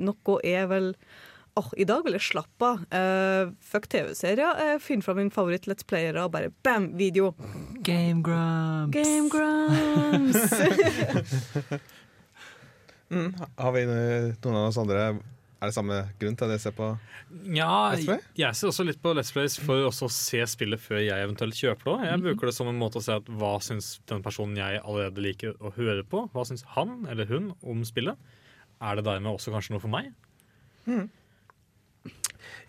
noe 0.00 0.38
er 0.46 0.70
vel 0.70 0.94
Åh, 1.58 1.66
I 1.82 1.84
dag 1.84 2.04
vil 2.06 2.14
jeg 2.14 2.22
slappe 2.22 2.62
av. 2.62 2.82
Uh, 2.94 3.50
fuck 3.58 3.88
TV-serier. 3.90 4.54
Uh, 4.54 4.76
Finn 4.80 5.02
fram 5.02 5.18
min 5.18 5.32
favoritt-Let's 5.34 5.82
Playere 5.84 6.22
og 6.22 6.30
bare 6.36 6.52
bam, 6.62 6.92
video. 6.96 7.32
Game 7.82 8.22
Grumps. 8.22 8.94
Game 8.94 9.28
Grumps. 9.28 10.54
Mm. 13.10 13.32
Har 13.58 13.72
vi 13.74 13.80
noen 13.90 14.54
av 14.54 14.68
oss 14.68 14.76
andre 14.78 15.16
Er 15.60 15.68
det 15.68 15.74
samme 15.76 15.96
grunn 16.20 16.36
til 16.40 16.46
at 16.48 16.54
jeg 16.56 16.62
ser 16.62 16.72
på 16.76 16.86
Ja, 17.52 17.92
Let's 17.92 18.06
Play? 18.08 18.22
jeg 18.40 18.56
ser 18.56 18.70
også 18.70 18.84
litt 18.88 19.00
på 19.04 19.12
Let's 19.12 19.32
Plays 19.34 19.58
for 19.60 19.84
også 19.90 20.08
å 20.08 20.12
se 20.14 20.40
spillet 20.48 20.80
før 20.80 21.02
jeg 21.04 21.26
eventuelt 21.26 21.58
kjøper 21.58 21.90
det. 22.00 22.08
Jeg 22.08 22.22
bruker 22.24 22.48
det 22.48 22.54
som 22.56 22.70
en 22.70 22.78
måte 22.80 22.96
å 22.96 23.04
se 23.04 23.12
at 23.20 23.28
hva 23.28 23.52
syns 23.60 23.90
den 24.08 24.24
personen 24.24 24.56
jeg 24.56 24.80
allerede 24.80 25.20
liker 25.20 25.52
å 25.60 25.72
høre 25.76 26.02
på, 26.08 26.24
hva 26.32 26.46
syns 26.48 26.64
han 26.76 27.02
eller 27.12 27.28
hun 27.28 27.50
om 27.60 27.84
spillet? 27.84 28.16
Er 28.80 28.96
det 28.96 29.04
dermed 29.04 29.34
også 29.34 29.52
kanskje 29.52 29.74
noe 29.76 29.84
for 29.84 29.92
meg? 29.92 30.08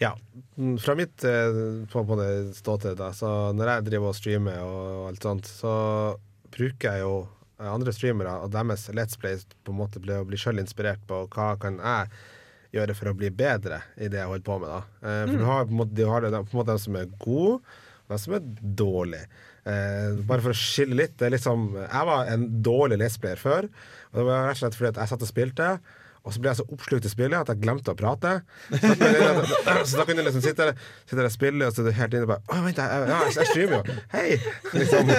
Ja. 0.01 0.17
mm, 0.57 0.77
Fra 0.83 0.95
mitt 0.99 1.23
eh, 1.23 1.85
på, 1.91 2.03
på 2.07 2.15
det 2.19 2.31
ståsted, 2.57 2.97
da, 2.99 3.11
så 3.15 3.29
når 3.55 3.75
jeg 3.75 3.85
driver 3.87 4.11
og 4.11 4.17
streamer 4.17 4.59
og 4.65 5.07
alt 5.11 5.27
sånt, 5.27 5.47
så 5.47 5.73
bruker 6.51 6.97
jeg 6.97 7.05
jo 7.05 7.13
andre 7.61 7.93
streamere 7.93 8.33
og 8.41 8.51
deres 8.55 8.87
Let's 8.97 9.19
Plays 9.21 9.45
på 9.63 9.71
en 9.73 9.77
måte 9.83 10.01
blir 10.01 10.23
å 10.23 10.27
bli 10.27 10.39
sjøl 10.41 10.59
inspirert 10.59 11.03
på 11.07 11.23
hva 11.31 11.51
kan 11.61 11.77
jeg 11.77 12.09
gjøre 12.74 12.95
for 12.95 13.11
å 13.11 13.15
bli 13.17 13.30
bedre 13.30 13.82
i 13.97 14.07
det 14.07 14.19
jeg 14.22 14.28
holder 14.30 14.45
på 14.47 14.59
med. 14.61 14.69
da. 14.69 14.82
Eh, 15.01 15.26
for 15.28 15.34
Mm. 15.34 15.39
du 15.39 15.45
har 15.45 15.65
på 15.65 15.72
en 15.72 15.78
måte, 15.82 15.93
du 15.95 16.05
har 16.07 16.22
på 16.22 16.28
en 16.36 16.59
måte 16.61 16.65
dem 16.72 16.78
som 16.80 16.95
er 16.95 17.05
gode, 17.19 17.61
og 17.61 18.09
dem 18.09 18.17
som 18.17 18.34
er 18.34 18.39
dårlige. 18.84 19.26
Eh, 19.65 20.15
bare 20.26 20.41
for 20.41 20.49
å 20.51 20.57
skille 20.57 20.95
litt. 20.95 21.17
Det 21.17 21.28
er 21.28 21.38
liksom, 21.38 21.74
jeg 21.76 22.05
var 22.05 22.26
en 22.32 22.47
dårlig 22.63 22.97
lesplayer 22.97 23.38
før, 23.38 23.67
og 24.11 24.15
det 24.17 24.26
var 24.26 24.47
rett 24.47 24.55
og 24.57 24.61
slett 24.63 24.76
fordi 24.80 24.89
at 24.89 25.01
jeg 25.03 25.09
satt 25.11 25.22
og 25.22 25.30
spilte. 25.30 25.80
Og 26.22 26.36
så 26.36 26.41
ble 26.41 26.51
jeg 26.51 26.59
så 26.59 26.65
oppslukt 26.69 27.05
i 27.07 27.09
spillet 27.09 27.34
at 27.39 27.49
jeg 27.49 27.61
glemte 27.63 27.93
å 27.93 27.97
prate. 27.97 28.34
Så 28.72 29.97
da 29.97 30.05
kunne 30.05 30.22
jeg, 30.22 30.28
liksom 30.28 30.43
sitte 30.43 30.67
der, 30.69 30.82
sitte 31.01 31.17
der 31.17 31.30
og 31.30 31.34
spille, 31.34 31.65
og 31.65 31.74
så 31.74 31.82
er 31.82 31.88
du 31.89 31.97
helt 31.97 32.17
inne 32.17 32.28
og 32.28 32.34
bare 32.36 32.43
Å, 32.45 32.59
vent, 32.65 32.82
jeg, 32.82 33.07
jeg, 33.09 33.32
jeg 33.39 33.49
streamer 33.49 33.78
jo! 33.78 33.95
Hei! 34.13 34.28
Liksom. 34.76 35.11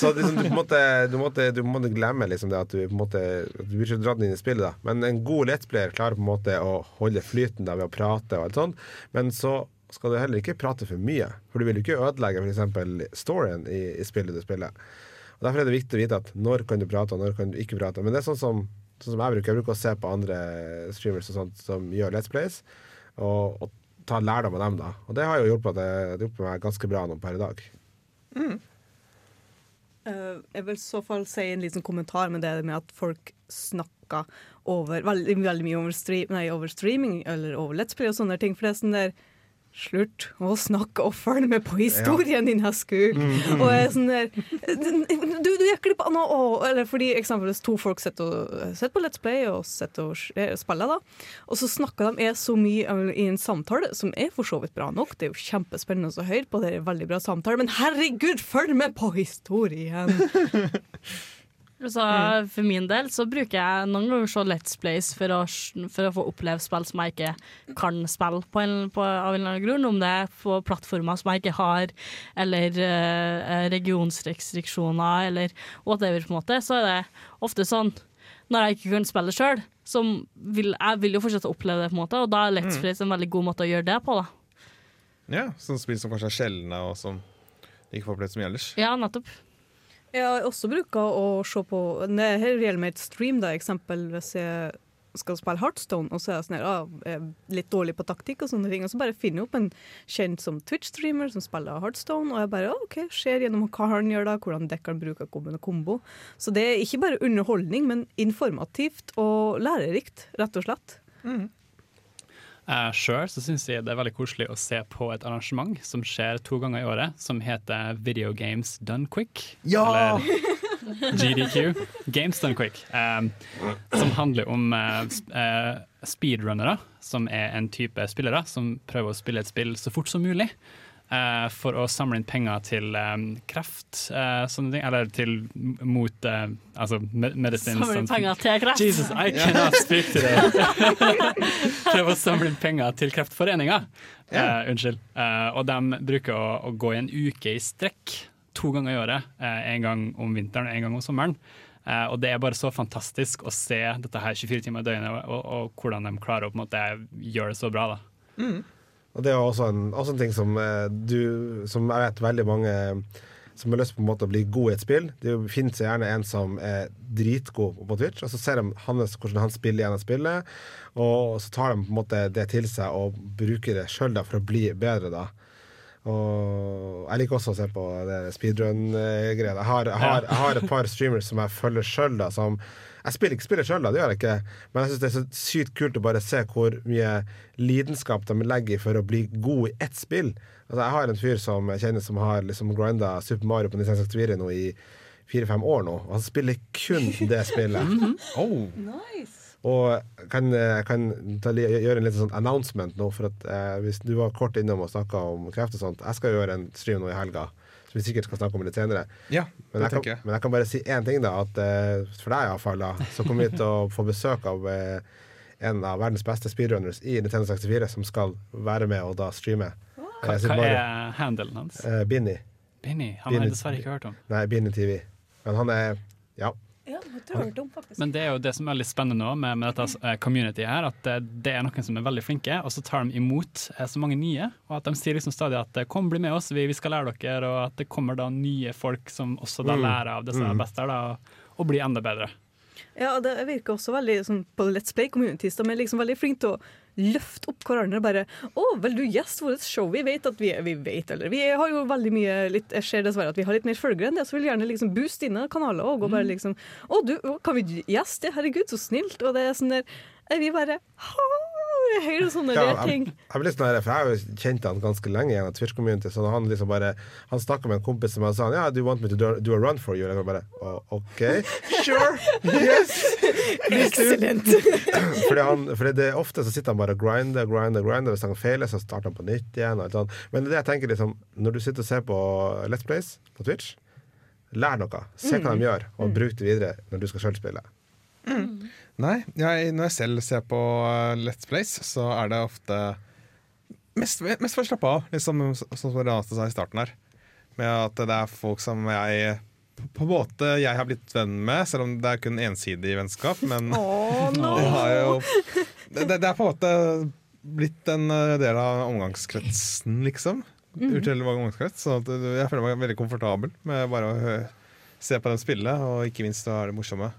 Så 0.00 0.12
liksom, 0.18 0.40
du, 0.42 0.48
måte, 0.52 0.80
du, 1.08 1.16
måtte, 1.20 1.46
du 1.56 1.62
måtte 1.64 1.92
glemme 1.94 2.28
liksom 2.28 2.52
det 2.52 2.60
at 2.60 2.74
du 2.74 2.82
på 2.82 2.90
en 2.90 3.00
måte 3.00 3.22
Du 3.56 3.76
blir 3.78 3.86
ikke 3.86 4.02
dratt 4.04 4.20
inn 4.20 4.34
i 4.34 4.40
spillet, 4.40 4.64
da. 4.66 4.74
Men 4.84 5.06
en 5.08 5.22
god 5.24 5.52
lettspiller 5.54 5.94
klarer 5.96 6.18
på 6.18 6.24
en 6.24 6.30
måte 6.34 6.58
å 6.60 6.82
holde 7.00 7.24
flyten 7.24 7.68
da 7.68 7.78
ved 7.78 7.88
å 7.88 7.94
prate 7.94 8.38
og 8.38 8.50
alt 8.50 8.60
sånt. 8.60 8.84
Men 9.16 9.32
så 9.34 9.62
skal 9.92 10.12
du 10.12 10.20
heller 10.20 10.40
ikke 10.40 10.56
prate 10.60 10.88
for 10.88 11.00
mye, 11.00 11.28
for 11.52 11.60
du 11.60 11.68
vil 11.68 11.80
jo 11.80 11.84
ikke 11.84 11.98
ødelegge 12.00 12.44
f.eks. 12.44 13.24
storyen 13.24 13.66
i, 13.68 13.82
i 14.00 14.06
spillet 14.08 14.36
du 14.36 14.40
spiller. 14.44 14.72
Og 15.38 15.48
Derfor 15.48 15.62
er 15.62 15.68
det 15.68 15.74
viktig 15.74 15.98
å 15.98 16.02
vite 16.04 16.20
at 16.22 16.30
når 16.38 16.64
kan 16.70 16.80
du 16.80 16.86
prate, 16.88 17.16
og 17.16 17.24
når 17.24 17.36
kan 17.36 17.52
du 17.52 17.58
ikke 17.60 17.80
prate. 17.80 18.04
Men 18.04 18.14
det 18.14 18.22
er 18.22 18.28
sånn 18.30 18.40
som, 18.40 18.62
sånn 19.04 19.16
som 19.16 19.22
jeg 19.24 19.36
bruker. 19.36 19.52
Jeg 19.52 19.60
bruker 19.60 19.74
å 19.74 19.82
se 19.82 19.94
på 19.98 20.10
andre 20.16 20.40
streamers 20.96 21.30
og 21.32 21.38
sånt 21.38 21.62
som 21.62 21.86
gjør 21.94 22.14
Let's 22.14 22.30
Plays, 22.32 22.60
og, 23.18 23.62
og 23.62 23.72
ta 24.08 24.20
lærdom 24.22 24.56
av 24.58 24.64
dem. 24.64 24.76
da 24.80 24.92
Og 25.06 25.16
det 25.18 25.26
har 25.28 25.40
jo 25.40 25.52
hjulpet, 25.52 25.78
det, 25.78 25.88
det 26.18 26.28
hjulpet 26.28 26.46
meg 26.46 26.62
ganske 26.66 26.90
bra 26.90 27.06
nå 27.08 27.18
per 27.22 27.38
i 27.38 27.42
dag. 27.42 27.64
Eh, 30.02 30.38
jeg 30.56 30.66
vil 30.66 30.78
i 30.78 30.82
så 30.82 31.02
fall 31.06 31.26
si 31.30 31.44
en 31.52 31.62
liten 31.62 31.84
kommentar 31.86 32.32
med 32.32 32.42
det 32.42 32.56
med 32.66 32.80
at 32.80 32.94
folk 32.94 33.34
snakker 33.52 34.26
over 34.68 35.04
veldig, 35.06 35.36
veldig 35.42 35.66
mye 35.66 35.78
over, 35.78 35.94
stream, 35.96 36.32
nei, 36.34 36.46
over 36.52 36.70
streaming 36.70 37.22
eller 37.26 37.54
over 37.58 37.78
Let's 37.78 37.96
Play 37.98 38.10
og 38.10 38.18
sånne 38.18 38.38
ting. 38.42 38.56
For 38.56 38.66
det 38.66 38.72
er 38.72 38.80
sånn 38.80 38.96
der 38.96 39.14
Slutt 39.72 40.26
å 40.36 40.52
snakke 40.60 41.04
og 41.06 41.14
følge 41.16 41.48
med 41.48 41.64
på 41.64 41.78
historien 41.78 42.44
din, 42.44 42.60
heskuk. 42.60 43.16
Mm, 43.16 43.30
mm. 43.32 43.62
Og 43.62 43.70
jeg 43.72 43.86
er 43.86 43.94
sånn 43.94 44.10
der 44.10 44.28
Du, 45.40 45.48
du 45.48 45.64
gikk 45.64 45.80
glipp 45.86 46.04
av 46.04 46.12
noe! 46.12 46.40
Eller 46.68 46.84
fordi 46.88 47.12
eksempelvis 47.16 47.62
to 47.64 47.78
folk 47.80 48.02
sitter, 48.02 48.50
på 48.92 49.00
Let's 49.02 49.22
Play 49.22 49.46
og 49.48 49.64
og 50.02 50.12
eh, 50.36 50.52
spiller, 50.60 50.92
da. 50.92 50.98
Og 51.48 51.58
så 51.60 51.70
snakker 51.70 52.12
de 52.18 52.28
så 52.36 52.54
mye 52.58 52.84
eh, 52.84 53.12
i 53.24 53.28
en 53.30 53.40
samtale, 53.40 53.94
som 53.96 54.12
er 54.12 54.28
for 54.34 54.44
så 54.48 54.60
vidt 54.62 54.76
bra 54.76 54.90
nok. 54.92 55.16
Det 55.16 55.28
er 55.28 55.32
jo 55.32 55.46
kjempespennende 55.48 56.12
å 56.12 56.28
høre 56.28 56.48
på, 56.50 56.60
det 56.60 56.72
er 56.72 56.80
en 56.82 56.88
veldig 56.90 57.08
bra 57.08 57.22
samtale, 57.22 57.62
men 57.62 57.72
herregud, 57.80 58.44
følg 58.44 58.76
med 58.76 58.98
på 58.98 59.14
historien! 59.16 60.12
Så 61.90 62.02
For 62.52 62.62
min 62.66 62.86
del 62.86 63.08
så 63.10 63.24
bruker 63.26 63.58
jeg 63.58 63.88
noen 63.90 64.06
ganger 64.10 64.30
så 64.30 64.44
Let's 64.46 64.76
Plays 64.78 65.10
for 65.18 65.32
å, 65.34 65.40
for 65.90 66.06
å 66.08 66.12
få 66.14 66.24
oppleve 66.30 66.62
spill 66.62 66.86
som 66.86 67.02
jeg 67.02 67.14
ikke 67.14 67.32
kan 67.78 67.98
spille 68.10 68.42
på, 68.52 68.62
en, 68.62 68.90
på 68.94 69.02
av 69.02 69.34
en 69.34 69.40
eller 69.40 69.56
annen 69.56 69.64
grunn. 69.64 69.88
Om 69.88 69.98
det 70.02 70.12
er 70.22 70.30
på 70.42 70.60
plattformer 70.68 71.18
som 71.18 71.32
jeg 71.32 71.42
ikke 71.42 71.56
har, 71.58 71.92
eller 72.44 72.78
uh, 72.78 73.68
regionsrestriksjoner, 73.72 75.28
eller 75.32 75.52
whatever, 75.84 76.20
på 76.22 76.32
en 76.34 76.38
måte. 76.38 76.60
Så 76.64 76.78
er 76.78 76.88
det 76.88 76.98
ofte 77.42 77.66
sånn 77.68 77.92
når 78.52 78.66
jeg 78.66 78.76
ikke 78.78 78.92
kan 78.98 79.06
spille 79.08 79.32
sjøl, 79.34 79.62
vil, 80.52 80.74
jeg 80.76 81.00
vil 81.02 81.16
jo 81.16 81.22
fortsette 81.24 81.48
å 81.48 81.54
oppleve 81.54 81.82
det, 81.82 81.90
på 81.90 81.96
en 81.96 82.02
måte, 82.02 82.20
og 82.20 82.30
da 82.30 82.46
er 82.46 82.56
Let's 82.58 82.76
Mm. 82.76 82.82
Plays 82.84 83.00
en 83.00 83.12
veldig 83.14 83.30
god 83.32 83.44
måte 83.48 83.64
å 83.64 83.70
gjøre 83.70 83.86
det 83.88 83.98
på. 84.04 84.14
da. 84.20 84.26
Ja, 85.32 85.44
Sånne 85.58 85.80
spill 85.80 85.98
som 85.98 86.12
kanskje 86.12 86.28
er 86.28 86.36
sjeldne, 86.36 86.82
og 86.90 86.96
som 87.00 87.22
ikke 87.92 88.04
får 88.04 88.14
opplevd 88.16 88.34
så 88.34 88.40
mye 88.40 88.48
ellers. 88.50 88.66
Ja, 88.76 88.92
nettopp. 88.96 89.26
Jeg 90.12 90.24
har 90.28 90.46
også 90.46 90.68
bruker 90.68 91.18
å 91.18 91.26
se 91.46 91.62
på 91.64 91.78
Når 92.10 92.34
jeg 92.34 92.56
gjelder 92.60 92.80
med 92.82 92.94
et 92.94 93.00
stream, 93.02 93.38
da, 93.40 93.54
eksempel 93.56 94.10
hvis 94.12 94.34
jeg 94.36 94.72
skal 95.18 95.36
spille 95.36 95.60
Heartstone, 95.60 96.08
og 96.08 96.22
så 96.22 96.30
er 96.30 96.38
jeg 96.38 96.46
sånn 96.46 96.56
her, 96.56 96.64
ah, 96.64 97.24
litt 97.52 97.68
dårlig 97.72 97.92
på 97.98 98.06
taktikk, 98.08 98.44
og 98.44 98.52
sånne 98.52 98.70
ting, 98.72 98.84
og 98.84 98.92
så 98.92 99.00
bare 99.00 99.16
finner 99.16 99.42
jeg 99.42 99.48
opp 99.48 99.58
en 99.58 99.66
kjent 100.14 100.40
som 100.40 100.60
Twitch-streamer 100.68 101.32
som 101.34 101.44
spiller 101.44 101.82
Heartstone, 101.84 102.32
og 102.32 102.40
jeg 102.40 102.52
bare 102.54 102.70
ah, 102.72 102.84
OK, 102.86 102.98
ser 103.12 103.44
gjennom 103.44 103.66
hva 103.68 103.90
han 103.92 104.08
gjør 104.12 104.28
da, 104.30 104.38
hvordan 104.40 104.70
dekker 104.72 104.96
bruker 105.02 105.28
kommende 105.32 105.60
kombo. 105.60 105.98
Så 106.40 106.54
det 106.56 106.64
er 106.64 106.84
ikke 106.84 107.02
bare 107.04 107.20
underholdning, 107.24 107.88
men 107.90 108.06
informativt 108.20 109.12
og 109.20 109.60
lærerikt, 109.60 110.30
rett 110.40 110.56
og 110.60 110.68
slett. 110.68 110.96
Uh, 112.62 112.92
Sjøl 112.94 113.26
syns 113.26 113.64
jeg 113.66 113.82
det 113.82 113.90
er 113.90 113.98
veldig 113.98 114.14
koselig 114.14 114.46
å 114.52 114.56
se 114.58 114.78
på 114.92 115.08
et 115.14 115.24
arrangement 115.26 115.74
som 115.82 116.04
skjer 116.06 116.38
to 116.46 116.60
ganger 116.62 116.84
i 116.84 116.86
året, 116.86 117.16
som 117.18 117.40
heter 117.42 117.98
Video 118.06 118.30
Games 118.36 118.76
Done 118.78 119.08
Quick. 119.10 119.56
Ja! 119.66 119.86
Eller 119.90 120.52
GDQ. 121.18 121.80
Games 122.14 122.38
Done 122.40 122.54
Quick. 122.58 122.84
um, 122.94 123.32
som 123.96 124.14
handler 124.18 124.48
om 124.50 124.70
uh, 124.72 125.02
uh, 125.34 125.82
speedrunnere, 126.06 126.76
som 127.02 127.26
er 127.30 127.50
en 127.58 127.68
type 127.72 128.06
spillere 128.10 128.44
som 128.46 128.76
prøver 128.90 129.10
å 129.10 129.18
spille 129.18 129.42
et 129.42 129.50
spill 129.50 129.74
så 129.78 129.90
fort 129.94 130.10
som 130.10 130.22
mulig. 130.22 130.48
Uh, 131.12 131.46
for 131.52 131.76
å 131.76 131.84
samle 131.90 132.18
inn 132.20 132.26
penger 132.28 132.62
til 132.66 132.96
eh, 132.96 133.12
kreft, 133.50 134.06
eh, 134.10 134.44
sånne 134.50 134.74
ting. 134.74 134.84
Eller 134.88 135.10
til 135.12 135.34
mot 135.84 136.28
eh, 136.28 136.46
altså 136.74 137.00
med, 137.12 137.36
medisin. 137.36 137.80
Samle 137.80 138.02
inn 138.02 138.10
penger 138.10 138.40
til 138.40 138.60
kreft. 138.64 138.82
Jesus, 138.82 139.12
I 139.12 139.30
cannot 139.36 139.76
speak 139.82 140.12
to 140.14 140.24
that! 140.24 140.56
Prøve 141.92 142.14
å 142.14 142.18
samle 142.18 142.50
inn 142.50 142.58
penger 142.60 142.96
til 142.98 143.14
Kreftforeninga. 143.14 143.82
Eh, 144.32 144.70
unnskyld. 144.72 145.00
Eh, 145.14 145.48
og 145.58 145.66
de 145.68 146.04
bruker 146.12 146.36
å, 146.36 146.46
å 146.70 146.76
gå 146.76 146.94
i 146.94 147.02
en 147.02 147.10
uke 147.12 147.56
i 147.56 147.60
strekk 147.62 148.16
to 148.56 148.72
ganger 148.74 148.94
i 148.94 149.00
året. 149.00 149.28
eh, 149.40 149.60
en 149.74 149.84
gang 149.84 150.06
om 150.20 150.32
vinteren 150.36 150.70
og 150.70 150.76
en 150.76 150.88
gang 150.88 150.96
om 150.96 151.04
sommeren. 151.04 151.36
Uh, 151.82 152.12
og 152.14 152.20
det 152.22 152.28
er 152.30 152.38
bare 152.38 152.54
så 152.54 152.68
fantastisk 152.70 153.40
å 153.42 153.50
se 153.50 153.80
dette 154.04 154.20
her 154.22 154.36
24 154.38 154.62
timer 154.68 154.84
i 154.84 154.86
døgnet, 154.86 155.24
og, 155.26 155.40
og 155.42 155.80
hvordan 155.82 156.06
de 156.06 156.12
klarer 156.22 156.46
å 156.46 156.52
på 156.52 156.54
en 156.54 156.60
måte 156.60 156.82
gjøre 157.34 157.56
det 157.56 157.58
så 157.58 157.72
bra. 157.74 157.88
da. 157.96 158.44
Og 159.12 159.22
det 159.26 159.32
er 159.34 159.40
også 159.42 159.66
en, 159.72 159.90
også 159.92 160.14
en 160.14 160.20
ting 160.22 160.32
som 160.32 160.54
eh, 160.56 160.86
du 160.88 161.64
Som 161.68 161.90
jeg 161.92 162.06
vet 162.06 162.22
veldig 162.24 162.46
mange 162.48 162.72
som 163.62 163.68
har 163.74 163.82
lyst 163.82 163.92
på 163.94 164.00
en 164.00 164.06
måte 164.08 164.24
å 164.24 164.30
bli 164.32 164.40
god 164.48 164.70
i 164.70 164.74
et 164.74 164.80
spill. 164.82 165.10
Det 165.20 165.34
finnes 165.52 165.76
jo 165.78 165.84
gjerne 165.84 166.06
en 166.08 166.22
som 166.24 166.54
er 166.64 166.86
dritgod 167.14 167.76
på 167.86 167.98
Twitch, 168.00 168.22
og 168.24 168.30
så 168.32 168.38
ser 168.40 168.56
de 168.58 168.72
hans, 168.86 169.12
hvordan 169.20 169.42
han 169.44 169.52
spiller 169.52 169.84
gjennom 169.84 170.00
spillet, 170.00 170.48
og 170.96 171.36
så 171.44 171.52
tar 171.52 171.74
de 171.76 171.84
på 171.84 171.92
en 171.92 171.98
måte 171.98 172.22
det 172.32 172.46
til 172.50 172.64
seg 172.66 172.96
og 172.96 173.18
bruker 173.38 173.76
det 173.76 173.84
sjøl 173.92 174.16
for 174.24 174.40
å 174.40 174.46
bli 174.48 174.64
bedre, 174.72 175.12
da. 175.12 175.26
Og 176.08 177.04
jeg 177.12 177.20
liker 177.22 177.36
også 177.38 177.52
å 177.52 177.58
se 177.60 177.68
på 177.76 177.84
speedrun-greia. 178.38 179.52
Jeg, 179.52 179.68
har- 179.68 179.92
jeg, 179.92 180.24
jeg 180.26 180.40
har 180.40 180.58
et 180.62 180.68
par 180.72 180.88
streamers 180.90 181.28
som 181.30 181.44
jeg 181.44 181.54
følger 181.60 181.86
sjøl, 181.86 182.18
som 182.34 182.56
jeg 183.02 183.16
spiller 183.16 183.36
ikke 183.36 183.46
spillet 183.48 183.68
sjøl, 183.68 183.84
det 183.84 184.00
gjør 184.00 184.12
jeg 184.12 184.20
ikke, 184.20 184.38
men 184.72 184.84
jeg 184.84 184.92
syns 184.92 185.02
det 185.02 185.08
er 185.08 185.14
så 185.16 185.24
sykt 185.42 185.74
kult 185.78 185.98
å 185.98 186.04
bare 186.04 186.22
se 186.22 186.42
hvor 186.52 186.78
mye 186.86 187.12
lidenskap 187.58 188.26
de 188.28 188.36
legger 188.42 188.76
i 188.76 188.82
for 188.82 188.98
å 188.98 189.04
bli 189.06 189.24
god 189.32 189.70
i 189.70 189.76
ett 189.88 189.98
spill. 189.98 190.32
Altså, 190.68 190.80
jeg 190.80 190.94
har 190.96 191.12
en 191.12 191.22
fyr 191.22 191.40
som 191.42 191.70
jeg 191.74 191.84
kjenner 191.84 192.04
som 192.04 192.20
har 192.22 192.46
liksom 192.46 192.74
grinda 192.78 193.16
Super 193.24 193.50
Mario 193.50 193.72
på 193.72 193.80
Nintendo 193.80 194.04
64 194.04 194.38
nå 194.40 194.50
i 194.54 194.64
fire-fem 195.32 195.64
år 195.64 195.86
nå, 195.86 195.96
og 196.06 196.16
han 196.16 196.24
spiller 196.24 196.58
kun 196.76 197.10
det 197.30 197.42
spillet. 197.48 197.94
oh. 198.40 198.66
Og 199.62 199.84
jeg 199.94 200.28
kan, 200.32 200.48
kan 200.86 201.10
ta, 201.42 201.52
gjøre 201.54 202.00
en 202.00 202.06
liten 202.06 202.24
sånn 202.24 202.34
announcement 202.38 202.96
nå, 202.98 203.10
for 203.14 203.30
at 203.30 203.44
eh, 203.46 203.76
hvis 203.84 204.02
du 204.02 204.16
var 204.18 204.34
kort 204.36 204.58
innom 204.58 204.82
og 204.82 204.90
snakka 204.90 205.20
om 205.34 205.46
kreft 205.54 205.76
og 205.78 205.84
sånt 205.84 206.02
Jeg 206.02 206.18
skal 206.18 206.34
gjøre 206.34 206.56
en 206.58 206.64
stream 206.74 207.04
nå 207.04 207.12
i 207.12 207.14
helga, 207.14 207.46
som 207.92 207.98
vi 208.00 208.04
sikkert 208.06 208.24
skal 208.30 208.40
snakke 208.40 208.56
om 208.56 208.64
litt 208.64 208.78
senere. 208.78 209.04
Ja, 209.28 209.44
Men 209.74 209.82
jeg, 209.84 209.90
kan, 209.92 210.02
jeg. 210.08 210.18
men 210.24 210.32
jeg 210.32 210.42
kan 210.46 210.52
bare 210.54 210.66
si 210.70 210.80
én 210.82 211.04
ting, 211.04 211.20
da. 211.22 211.34
At 211.44 211.58
eh, 211.60 212.06
for 212.22 212.32
deg 212.32 212.48
iallfall, 212.48 212.80
da, 212.80 212.94
så 213.12 213.26
kommer 213.28 213.44
vi 213.50 213.56
til 213.58 213.66
å 213.68 213.90
få 213.92 214.06
besøk 214.08 214.46
av 214.48 214.64
eh, 214.72 215.20
en 215.62 215.84
av 215.86 216.00
verdens 216.00 216.24
beste 216.26 216.48
speedrunners 216.50 217.02
i 217.04 217.20
Nintendo 217.20 217.46
64, 217.52 217.88
som 217.92 218.02
skal 218.08 218.32
være 218.50 218.88
med 218.90 219.04
og 219.04 219.14
da 219.20 219.28
streame. 219.36 219.70
Hva, 219.98 220.08
Eh, 220.22 220.38
hva 220.48 220.64
er 220.64 221.14
handelen 221.18 221.56
hans? 221.58 221.80
Eh, 221.84 222.04
Binni? 222.06 222.36
Han 222.86 222.98
Han 223.24 223.34
har 223.34 223.40
jeg 223.44 223.50
dessverre 223.52 223.78
ikke 223.78 223.90
hørt 223.94 224.04
om. 224.08 224.16
Nei, 224.30 224.46
Binni 224.50 224.70
TV. 224.74 225.00
Men 225.44 225.54
han 225.60 225.70
er 225.70 225.96
Ja. 226.38 226.52
Ja, 226.92 227.00
det 227.02 227.34
har 227.38 227.44
jeg 227.48 227.58
om, 227.62 227.70
faktisk. 227.72 227.98
Men 228.02 228.12
det 228.14 228.20
er 228.22 228.30
jo 228.34 228.40
det 228.44 228.52
som 228.58 228.68
er 228.68 228.76
litt 228.78 228.90
spennende 228.90 229.24
nå 229.24 229.32
med, 229.40 229.58
med 229.62 229.72
dette 229.72 229.86
community 230.20 230.20
communityet 230.32 230.68
her, 230.68 230.86
at 230.90 231.06
eh, 231.08 231.20
det 231.44 231.52
er 231.56 231.64
noen 231.66 231.84
som 231.86 231.96
er 231.98 232.04
veldig 232.06 232.24
flinke, 232.24 232.58
og 232.64 232.72
så 232.74 232.82
tar 232.84 233.04
de 233.08 233.16
imot 233.20 233.64
eh, 233.78 233.86
så 233.88 234.00
mange 234.02 234.16
nye. 234.20 234.50
Og 234.68 234.76
at 234.78 234.84
de 234.90 234.94
sier 234.98 235.16
liksom 235.16 235.34
stadig 235.34 235.58
at 235.60 235.76
eh, 235.80 235.88
kom, 235.88 236.10
bli 236.12 236.20
med 236.22 236.34
oss, 236.36 236.50
vi, 236.52 236.66
vi 236.70 236.76
skal 236.76 236.94
lære 236.96 237.14
dere, 237.22 237.48
og 237.48 237.58
at 237.70 237.76
det 237.80 237.88
kommer 237.92 238.18
da 238.18 238.28
nye 238.32 238.72
folk 238.76 239.10
som 239.12 239.38
også 239.42 239.64
da 239.66 239.76
Mm. 239.76 239.82
lærer 239.86 240.12
av 240.18 240.24
det 240.24 240.34
som 240.36 240.44
er 240.46 240.52
Mm. 240.54 240.58
best 240.64 240.76
der, 240.76 240.86
da, 240.92 241.00
og, 241.12 241.34
og 241.58 241.66
blir 241.70 241.82
enda 241.84 242.00
bedre. 242.04 242.28
Ja, 242.98 243.16
og 243.16 243.22
det 243.24 243.38
virker 243.48 243.74
også 243.76 243.92
veldig 243.94 244.18
sånn, 244.26 244.44
på 244.56 244.66
Let's 244.72 244.92
Play 244.94 245.08
Communities. 245.08 245.56
De 245.56 245.64
er 245.64 245.76
liksom 245.80 245.98
veldig 246.02 246.16
flinke 246.18 246.40
til 246.44 246.56
å 246.56 246.60
løfte 246.98 247.48
opp 247.52 247.64
hverandre. 247.64 247.96
og 248.00 248.02
Bare 248.02 248.24
'Å, 248.56 248.80
vel, 248.82 248.96
du 248.96 249.04
gjest 249.04 249.42
vårt 249.42 249.64
show?' 249.64 249.90
Vi 249.92 250.02
vet 250.02 250.26
at 250.26 250.38
vi 250.38 250.52
Vi 250.62 250.74
vet, 250.74 251.10
eller 251.10 251.28
Vi 251.28 251.40
har 251.48 251.68
jo 251.68 251.84
veldig 251.84 252.12
mye 252.12 252.50
litt, 252.50 252.72
Jeg 252.72 252.84
ser 252.84 253.02
dessverre 253.02 253.28
at 253.28 253.36
vi 253.36 253.44
har 253.44 253.54
litt 253.54 253.64
mer 253.64 253.74
følgere 253.74 254.08
enn 254.08 254.16
det, 254.16 254.26
så 254.26 254.36
vil 254.36 254.48
gjerne 254.50 254.68
liksom 254.68 254.94
booste 254.94 255.28
dine 255.28 255.48
kanaler 255.48 255.84
òg. 255.84 256.02
Og 256.02 256.10
bare 256.10 256.24
liksom 256.24 256.56
'Å, 256.88 257.04
du, 257.06 257.18
kan 257.42 257.54
vi 257.54 257.82
gjeste? 257.86 258.32
Herregud, 258.32 258.68
så 258.68 258.78
snilt.' 258.78 259.22
Og 259.22 259.34
det 259.34 259.42
er 259.48 259.54
sånn 259.54 259.70
der 259.70 259.84
er 260.30 260.38
Vi 260.38 260.50
bare 260.50 260.78
ha, 260.96 261.28
hører 262.06 262.28
sånne 262.32 262.54
Ja, 262.56 262.84
ting. 262.86 263.04
jeg, 263.06 263.16
jeg, 263.34 263.42
litt 263.46 263.56
sånn 263.58 263.68
for 263.82 263.90
jeg 263.92 263.96
har 263.98 264.10
jo 264.10 264.36
kjent 264.42 264.64
han 264.68 264.80
ganske 264.82 265.12
lenge 265.12 265.34
gjennom 265.34 265.54
Twitch-community. 265.56 266.10
Så 266.14 266.24
han 266.32 266.48
liksom 266.50 266.68
bare 266.70 266.94
Han 267.30 267.40
snakka 267.42 267.68
med 267.70 267.78
en 267.80 267.84
kompis 267.86 268.14
som 268.16 268.26
sa 268.34 268.48
Ja, 268.54 268.70
do 268.70 268.80
you 268.80 268.86
want 268.86 269.00
me 269.04 269.08
to 269.12 269.16
do, 269.16 269.32
do 269.40 269.54
a 269.54 269.58
run 269.60 269.78
for 269.78 269.94
you? 269.98 270.06
Og 270.08 270.16
jeg 270.16 270.26
bare 270.28 270.42
oh, 270.60 270.80
OK, 270.98 271.22
sure, 271.84 272.18
yes! 272.44 272.96
Excellent. 273.70 274.46
fordi, 275.28 275.40
han, 275.40 275.68
fordi 275.76 275.92
det 275.98 276.08
er 276.10 276.18
ofte 276.20 276.44
så 276.44 276.50
sitter 276.54 276.72
han 276.72 276.80
bare 276.82 276.96
og 276.96 277.00
grinder, 277.02 277.46
grinder, 277.50 277.82
grinder. 277.86 278.12
Hvis 278.16 278.24
han 278.26 278.34
feiler, 278.38 278.70
så 278.70 278.80
starter 278.82 279.10
han 279.10 279.16
på 279.18 279.26
nytt 279.28 279.56
igjen. 279.58 279.78
Og 279.80 279.86
alt 279.88 279.96
sånt. 280.00 280.18
Men 280.34 280.46
det 280.48 280.58
jeg 280.58 280.68
tenker 280.68 280.90
liksom 280.92 281.14
Når 281.36 281.56
du 281.56 281.60
sitter 281.64 281.84
og 281.84 281.88
ser 281.88 282.04
på 282.08 282.18
Let's 282.72 282.86
Plays 282.86 283.14
på 283.36 283.46
Twitch, 283.46 283.74
lær 284.52 284.76
noe. 284.80 285.04
Se 285.16 285.38
hva 285.38 285.54
Mm. 285.54 285.58
de 285.60 285.64
gjør, 285.64 285.84
og 285.98 286.10
bruk 286.12 286.34
det 286.36 286.44
videre 286.44 286.74
når 286.92 287.00
du 287.00 287.06
skal 287.08 287.22
sjøl 287.26 287.36
spille. 287.38 287.62
Nei, 289.00 289.22
jeg, 289.38 289.70
når 289.72 289.88
jeg 289.88 289.96
selv 289.96 290.24
ser 290.24 290.42
på 290.44 290.58
uh, 290.58 291.14
Let's 291.16 291.48
Plays, 291.48 291.72
så 291.86 292.10
er 292.14 292.32
det 292.32 292.42
ofte 292.44 292.80
mest, 293.98 294.20
mest 294.20 294.52
for 294.52 294.64
å 294.64 294.68
slappe 294.68 294.90
av, 294.98 295.06
liksom, 295.14 295.40
som 295.56 295.96
Renate 295.96 296.36
sa 296.36 296.48
i 296.48 296.52
starten 296.52 296.82
her. 296.82 296.92
Med 297.58 297.68
at 297.68 298.04
det 298.08 298.18
er 298.18 298.30
folk 298.30 298.60
som 298.64 298.84
jeg 298.88 299.40
på 299.96 300.04
en 300.04 300.10
måte 300.12 300.48
jeg 300.60 300.76
har 300.78 300.86
blitt 300.86 301.14
venn 301.16 301.38
med, 301.46 301.64
selv 301.68 301.86
om 301.86 301.96
det 302.02 302.10
er 302.12 302.20
kun 302.22 302.38
ensidig 302.42 302.94
vennskap. 302.98 303.40
Men 303.48 303.72
Åh, 303.76 304.28
no. 304.36 304.54
jo, 304.92 305.18
det, 305.90 306.06
det 306.12 306.20
er 306.20 306.36
på 306.38 306.46
en 306.46 306.52
måte 306.52 306.72
blitt 307.42 307.88
en 307.90 308.06
uh, 308.12 308.38
del 308.40 308.58
av 308.60 308.84
omgangskretsen, 308.90 310.02
liksom. 310.06 310.44
Mm. 310.76 310.92
Utrolig 311.00 311.24
mange 311.26 311.40
omgangskrets. 311.40 311.82
Så 311.84 311.98
uh, 311.98 312.28
jeg 312.36 312.48
føler 312.52 312.68
meg 312.68 312.84
veldig 312.84 312.98
komfortabel 313.00 313.52
med 313.68 313.90
bare 313.92 314.12
å 314.12 314.38
se 315.02 315.18
på 315.18 315.32
dem 315.32 315.40
spille, 315.40 315.74
og 315.82 316.06
ikke 316.06 316.28
minst 316.28 316.46
å 316.46 316.60
ha 316.60 316.68
det 316.68 316.76
morsomme. 316.76 317.10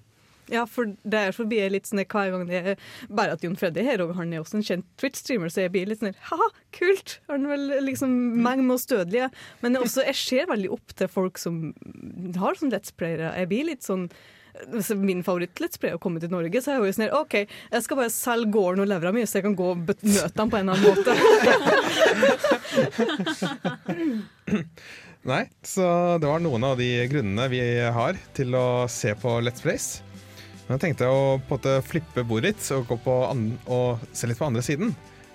Ja, 0.51 0.65
for 0.67 0.91
derfor 1.07 1.47
blir 1.47 1.63
jeg 1.63 1.75
litt 1.75 1.87
sånn 1.87 2.03
hver 2.03 2.33
gang 2.33 2.43
det 2.49 2.59
er 2.59 2.81
Bare 3.07 3.37
at 3.37 3.43
Jon 3.45 3.55
Freddy 3.59 3.79
er 3.83 3.93
her, 3.93 4.03
og 4.03 4.15
han 4.17 4.33
er 4.33 4.43
også 4.43 4.59
en 4.59 4.65
kjent 4.67 4.87
Twitch-streamer, 4.99 5.51
så 5.53 5.63
jeg 5.63 5.73
blir 5.75 5.89
litt 5.89 6.03
sånn 6.03 6.15
ha 6.29 6.49
kult! 6.75 7.17
Han 7.31 7.47
vel 7.47 7.69
liksom 7.85 8.13
mange 8.43 8.65
med 8.65 8.75
oss 8.75 8.89
dødelige? 8.91 9.31
Men 9.63 9.79
også, 9.79 10.03
jeg 10.09 10.19
ser 10.19 10.51
veldig 10.51 10.71
opp 10.75 10.95
til 10.99 11.11
folk 11.11 11.41
som 11.41 11.65
har 12.39 12.59
sånn 12.59 12.73
Let's 12.73 12.91
Playere. 12.95 13.31
Jeg 13.39 13.51
blir 13.51 13.69
litt 13.71 13.85
sånn 13.87 14.09
hvis 14.69 14.91
Min 14.95 15.23
favoritt-Let's 15.25 15.79
Play 15.81 15.89
er 15.89 15.97
å 15.97 16.01
komme 16.01 16.19
til 16.21 16.29
Norge, 16.29 16.61
så 16.61 16.69
er 16.71 16.75
jeg 16.77 16.85
jo 16.85 16.95
sånn 16.97 17.15
OK, 17.17 17.33
jeg 17.73 17.85
skal 17.85 17.97
bare 17.99 18.13
selge 18.13 18.53
gården 18.53 18.83
og 18.83 18.89
levra 18.91 19.09
mi, 19.15 19.25
så 19.25 19.39
jeg 19.39 19.47
kan 19.47 19.57
gå 19.57 19.67
og 19.73 19.77
møte 19.89 20.29
dem 20.37 20.49
på 20.51 20.57
en 20.59 20.69
eller 20.69 20.77
annen 20.77 20.87
måte. 20.93 21.13
Nei, 25.33 25.43
så 25.65 25.83
det 26.19 26.27
var 26.27 26.39
noen 26.43 26.63
av 26.67 26.77
de 26.77 27.07
grunnene 27.09 27.45
vi 27.49 27.61
har 27.97 28.13
til 28.37 28.49
å 28.59 28.85
se 28.91 29.15
på 29.17 29.39
Let's 29.41 29.63
Plays. 29.63 30.03
Men 30.67 30.77
jeg 30.77 30.83
tenkte 30.85 31.09
å 31.11 31.39
på 31.43 31.57
en 31.57 31.57
måte 31.57 31.73
flippe 31.85 32.23
bordet 32.27 32.53
litt 32.53 32.67
og, 32.75 32.85
gå 32.87 32.97
på 33.03 33.17
an 33.27 33.49
og 33.67 34.03
se 34.15 34.29
litt 34.29 34.39
på 34.39 34.47
andre 34.47 34.63
siden. 34.65 34.93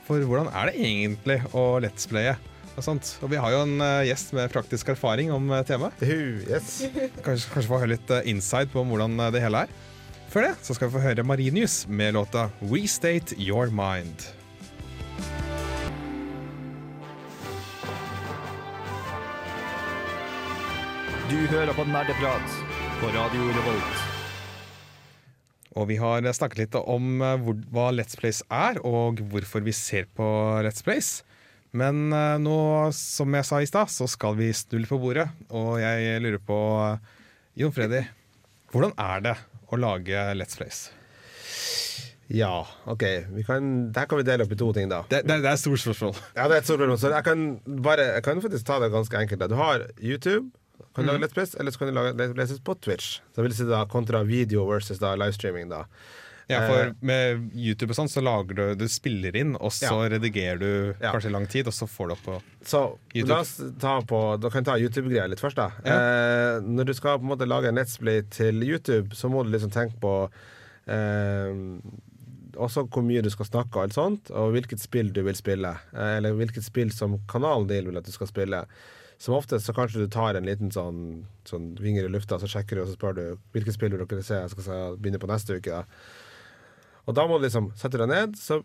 For 0.08 0.24
hvordan 0.24 0.48
er 0.56 0.70
det 0.70 0.80
egentlig 0.80 1.42
å 1.52 1.74
Let's 1.84 2.08
Playe? 2.08 2.38
Og, 2.78 2.84
sånt? 2.86 3.10
og 3.26 3.32
vi 3.32 3.40
har 3.42 3.52
jo 3.52 3.60
en 3.64 3.82
eh, 3.82 4.06
gjest 4.06 4.32
med 4.36 4.52
praktisk 4.54 4.92
erfaring 4.94 5.32
om 5.34 5.50
uh, 5.50 5.64
temaet. 5.66 5.98
yes. 6.06 6.84
Kanskje, 7.26 7.50
kanskje 7.50 7.66
få 7.66 7.80
høre 7.82 7.96
litt 7.96 8.06
insight 8.06 8.30
inside 8.30 8.72
på 8.72 8.84
hvordan 8.86 9.18
eh, 9.18 9.32
det 9.34 9.42
hele 9.42 9.66
er. 9.66 9.78
Før 10.30 10.46
det 10.46 10.54
så 10.62 10.76
skal 10.76 10.88
vi 10.88 10.96
få 10.96 11.02
høre 11.02 11.24
Marinius 11.26 11.82
med 11.88 12.14
låta 12.14 12.48
We 12.60 12.86
State 12.86 13.34
Your 13.36 13.72
Mind. 13.74 14.28
Du 21.28 21.36
hører 21.50 21.74
på 21.76 21.84
Nerdeprat 21.84 22.54
på 23.00 23.10
Radio 23.16 23.50
Revolt. 23.58 24.17
Og 25.76 25.88
vi 25.90 25.98
har 26.00 26.24
snakket 26.32 26.62
litt 26.62 26.78
om 26.80 27.22
eh, 27.22 27.36
hvor, 27.44 27.58
hva 27.74 27.88
Let's 27.94 28.16
Plays 28.18 28.42
er, 28.48 28.80
og 28.86 29.20
hvorfor 29.32 29.64
vi 29.66 29.74
ser 29.76 30.08
på 30.16 30.26
Let's 30.64 30.84
Plays. 30.84 31.18
Men 31.76 32.08
eh, 32.14 32.36
nå, 32.40 32.58
som 32.96 33.34
jeg 33.36 33.48
sa 33.48 33.60
i 33.60 33.68
stad, 33.68 33.92
så 33.92 34.08
skal 34.08 34.38
vi 34.38 34.52
snu 34.56 34.78
litt 34.80 34.92
på 34.92 35.00
bordet. 35.02 35.28
Og 35.52 35.76
jeg 35.82 36.22
lurer 36.24 36.40
på, 36.40 36.60
eh, 36.86 37.18
Jon 37.60 37.74
Freddy, 37.74 38.04
hvordan 38.72 38.94
er 39.02 39.26
det 39.28 39.36
å 39.68 39.80
lage 39.80 40.30
Let's 40.38 40.56
Plays? 40.58 40.86
Ja, 42.28 42.66
OK. 42.84 43.04
Vi 43.32 43.42
kan, 43.44 43.88
der 43.92 44.04
kan 44.08 44.20
vi 44.20 44.24
dele 44.28 44.44
opp 44.44 44.52
i 44.52 44.58
to 44.60 44.68
ting, 44.76 44.90
da. 44.90 45.00
Det, 45.08 45.22
det, 45.24 45.38
det 45.40 45.48
er 45.48 45.54
et 45.56 45.62
stort 45.62 45.80
spørsmål. 45.80 46.18
Ja, 46.36 46.44
det 46.44 46.58
er 46.58 46.60
et 46.60 46.68
stort 46.68 46.82
spørsmål. 46.82 46.98
Så 47.00 47.12
jeg 47.14 47.24
kan, 47.24 47.44
bare, 47.84 48.04
jeg 48.18 48.24
kan 48.26 48.42
faktisk 48.44 48.66
ta 48.68 48.76
det 48.82 48.90
ganske 48.92 49.22
enkelt. 49.22 49.46
Du 49.48 49.56
har 49.56 49.86
YouTube, 49.96 50.50
kan 50.94 51.04
du 51.06 51.12
lage 51.12 51.20
Mhm. 51.20 51.30
Let's 51.36 51.56
eller 51.60 51.70
så 51.70 51.78
kan 51.78 51.88
du 51.88 51.94
lage 51.94 52.14
Let's 52.16 52.34
Plays 52.34 52.60
på 52.60 52.74
Twitch. 52.80 53.20
Så 53.34 53.42
vil 53.42 53.52
si 53.54 53.64
da 53.64 53.84
kontra 53.86 54.22
video 54.24 54.64
versus 54.66 54.98
da 54.98 55.14
livestreaming, 55.16 55.68
da. 55.68 55.84
Ja, 56.50 56.62
Eh, 56.62 56.68
for 56.68 56.94
Med 57.02 57.50
YouTube 57.54 57.90
og 57.90 57.96
sånn 57.96 58.08
så 58.08 58.22
lager 58.24 58.54
du 58.56 58.74
Du 58.74 58.88
spiller 58.88 59.36
inn, 59.36 59.54
og 59.60 59.70
så 59.70 60.08
Ja. 60.08 60.08
redigerer 60.18 60.58
du 60.58 60.94
Ja. 61.00 61.12
kanskje 61.12 61.30
lang 61.30 61.46
tid, 61.46 61.66
og 61.66 61.74
så 61.74 61.86
får 61.86 62.06
du 62.08 62.12
opp 62.12 62.22
på 62.24 62.42
Så 62.64 62.98
YouTube. 63.14 63.28
la 63.28 63.40
oss 63.40 63.60
ta 63.78 64.00
på 64.00 64.40
Da 64.40 64.48
kan 64.48 64.64
jeg 64.64 64.64
ta 64.64 64.78
YouTube-greia 64.78 65.28
litt 65.28 65.40
først, 65.40 65.56
da. 65.56 65.70
Ja. 65.84 65.92
Eh, 66.56 66.60
når 66.60 66.86
du 66.86 66.94
skal 66.94 67.18
på 67.18 67.22
en 67.30 67.36
måte 67.38 67.46
lage 67.46 67.68
en 67.68 67.74
Let's 67.76 67.98
Play 67.98 68.22
til 68.22 68.62
YouTube, 68.62 69.10
så 69.14 69.28
må 69.30 69.44
du 69.44 69.50
liksom 69.50 69.70
tenke 69.70 69.98
på 70.00 70.30
eh, 70.88 71.80
også 72.58 72.88
hvor 72.88 73.04
mye 73.04 73.22
du 73.22 73.28
skal 73.30 73.46
snakke 73.46 73.76
og 73.84 73.90
sånt, 73.94 74.30
og 74.34 74.54
hvilket 74.54 74.80
spill 74.80 75.12
du 75.12 75.22
vil 75.22 75.34
spille. 75.34 75.74
Eh, 75.94 76.16
eller 76.16 76.32
hvilket 76.32 76.64
spill 76.64 76.90
som 76.94 77.18
kanalen 77.28 77.68
din 77.68 77.84
vil 77.90 77.98
at 78.00 78.04
du 78.08 78.10
skal 78.14 78.26
spille. 78.30 78.64
Som 79.18 79.34
oftest 79.34 79.66
så 79.66 79.74
kanskje 79.74 80.04
du 80.04 80.08
tar 80.14 80.36
en 80.38 80.46
liten 80.46 80.70
sånn, 80.70 81.24
sånn 81.48 81.72
vinger 81.82 82.06
i 82.06 82.10
lufta, 82.14 82.38
så 82.38 82.46
sjekker 82.46 82.78
du 82.78 82.82
og 82.84 82.88
så 82.90 82.94
spør 82.94 83.16
du 83.16 83.22
hvilket 83.54 83.74
spill 83.74 83.90
vil 83.96 84.06
dere 84.06 84.22
se. 84.22 84.36
Jeg 84.44 84.52
skal 84.54 84.62
se- 84.68 84.96
begynne 85.02 85.18
på 85.18 85.26
neste 85.30 85.56
uke. 85.58 85.70
da 85.70 85.82
Og 87.08 87.14
da 87.16 87.24
må 87.26 87.38
du 87.40 87.46
liksom 87.48 87.70
sette 87.74 87.98
deg 87.98 88.06
ned, 88.10 88.36
så 88.38 88.60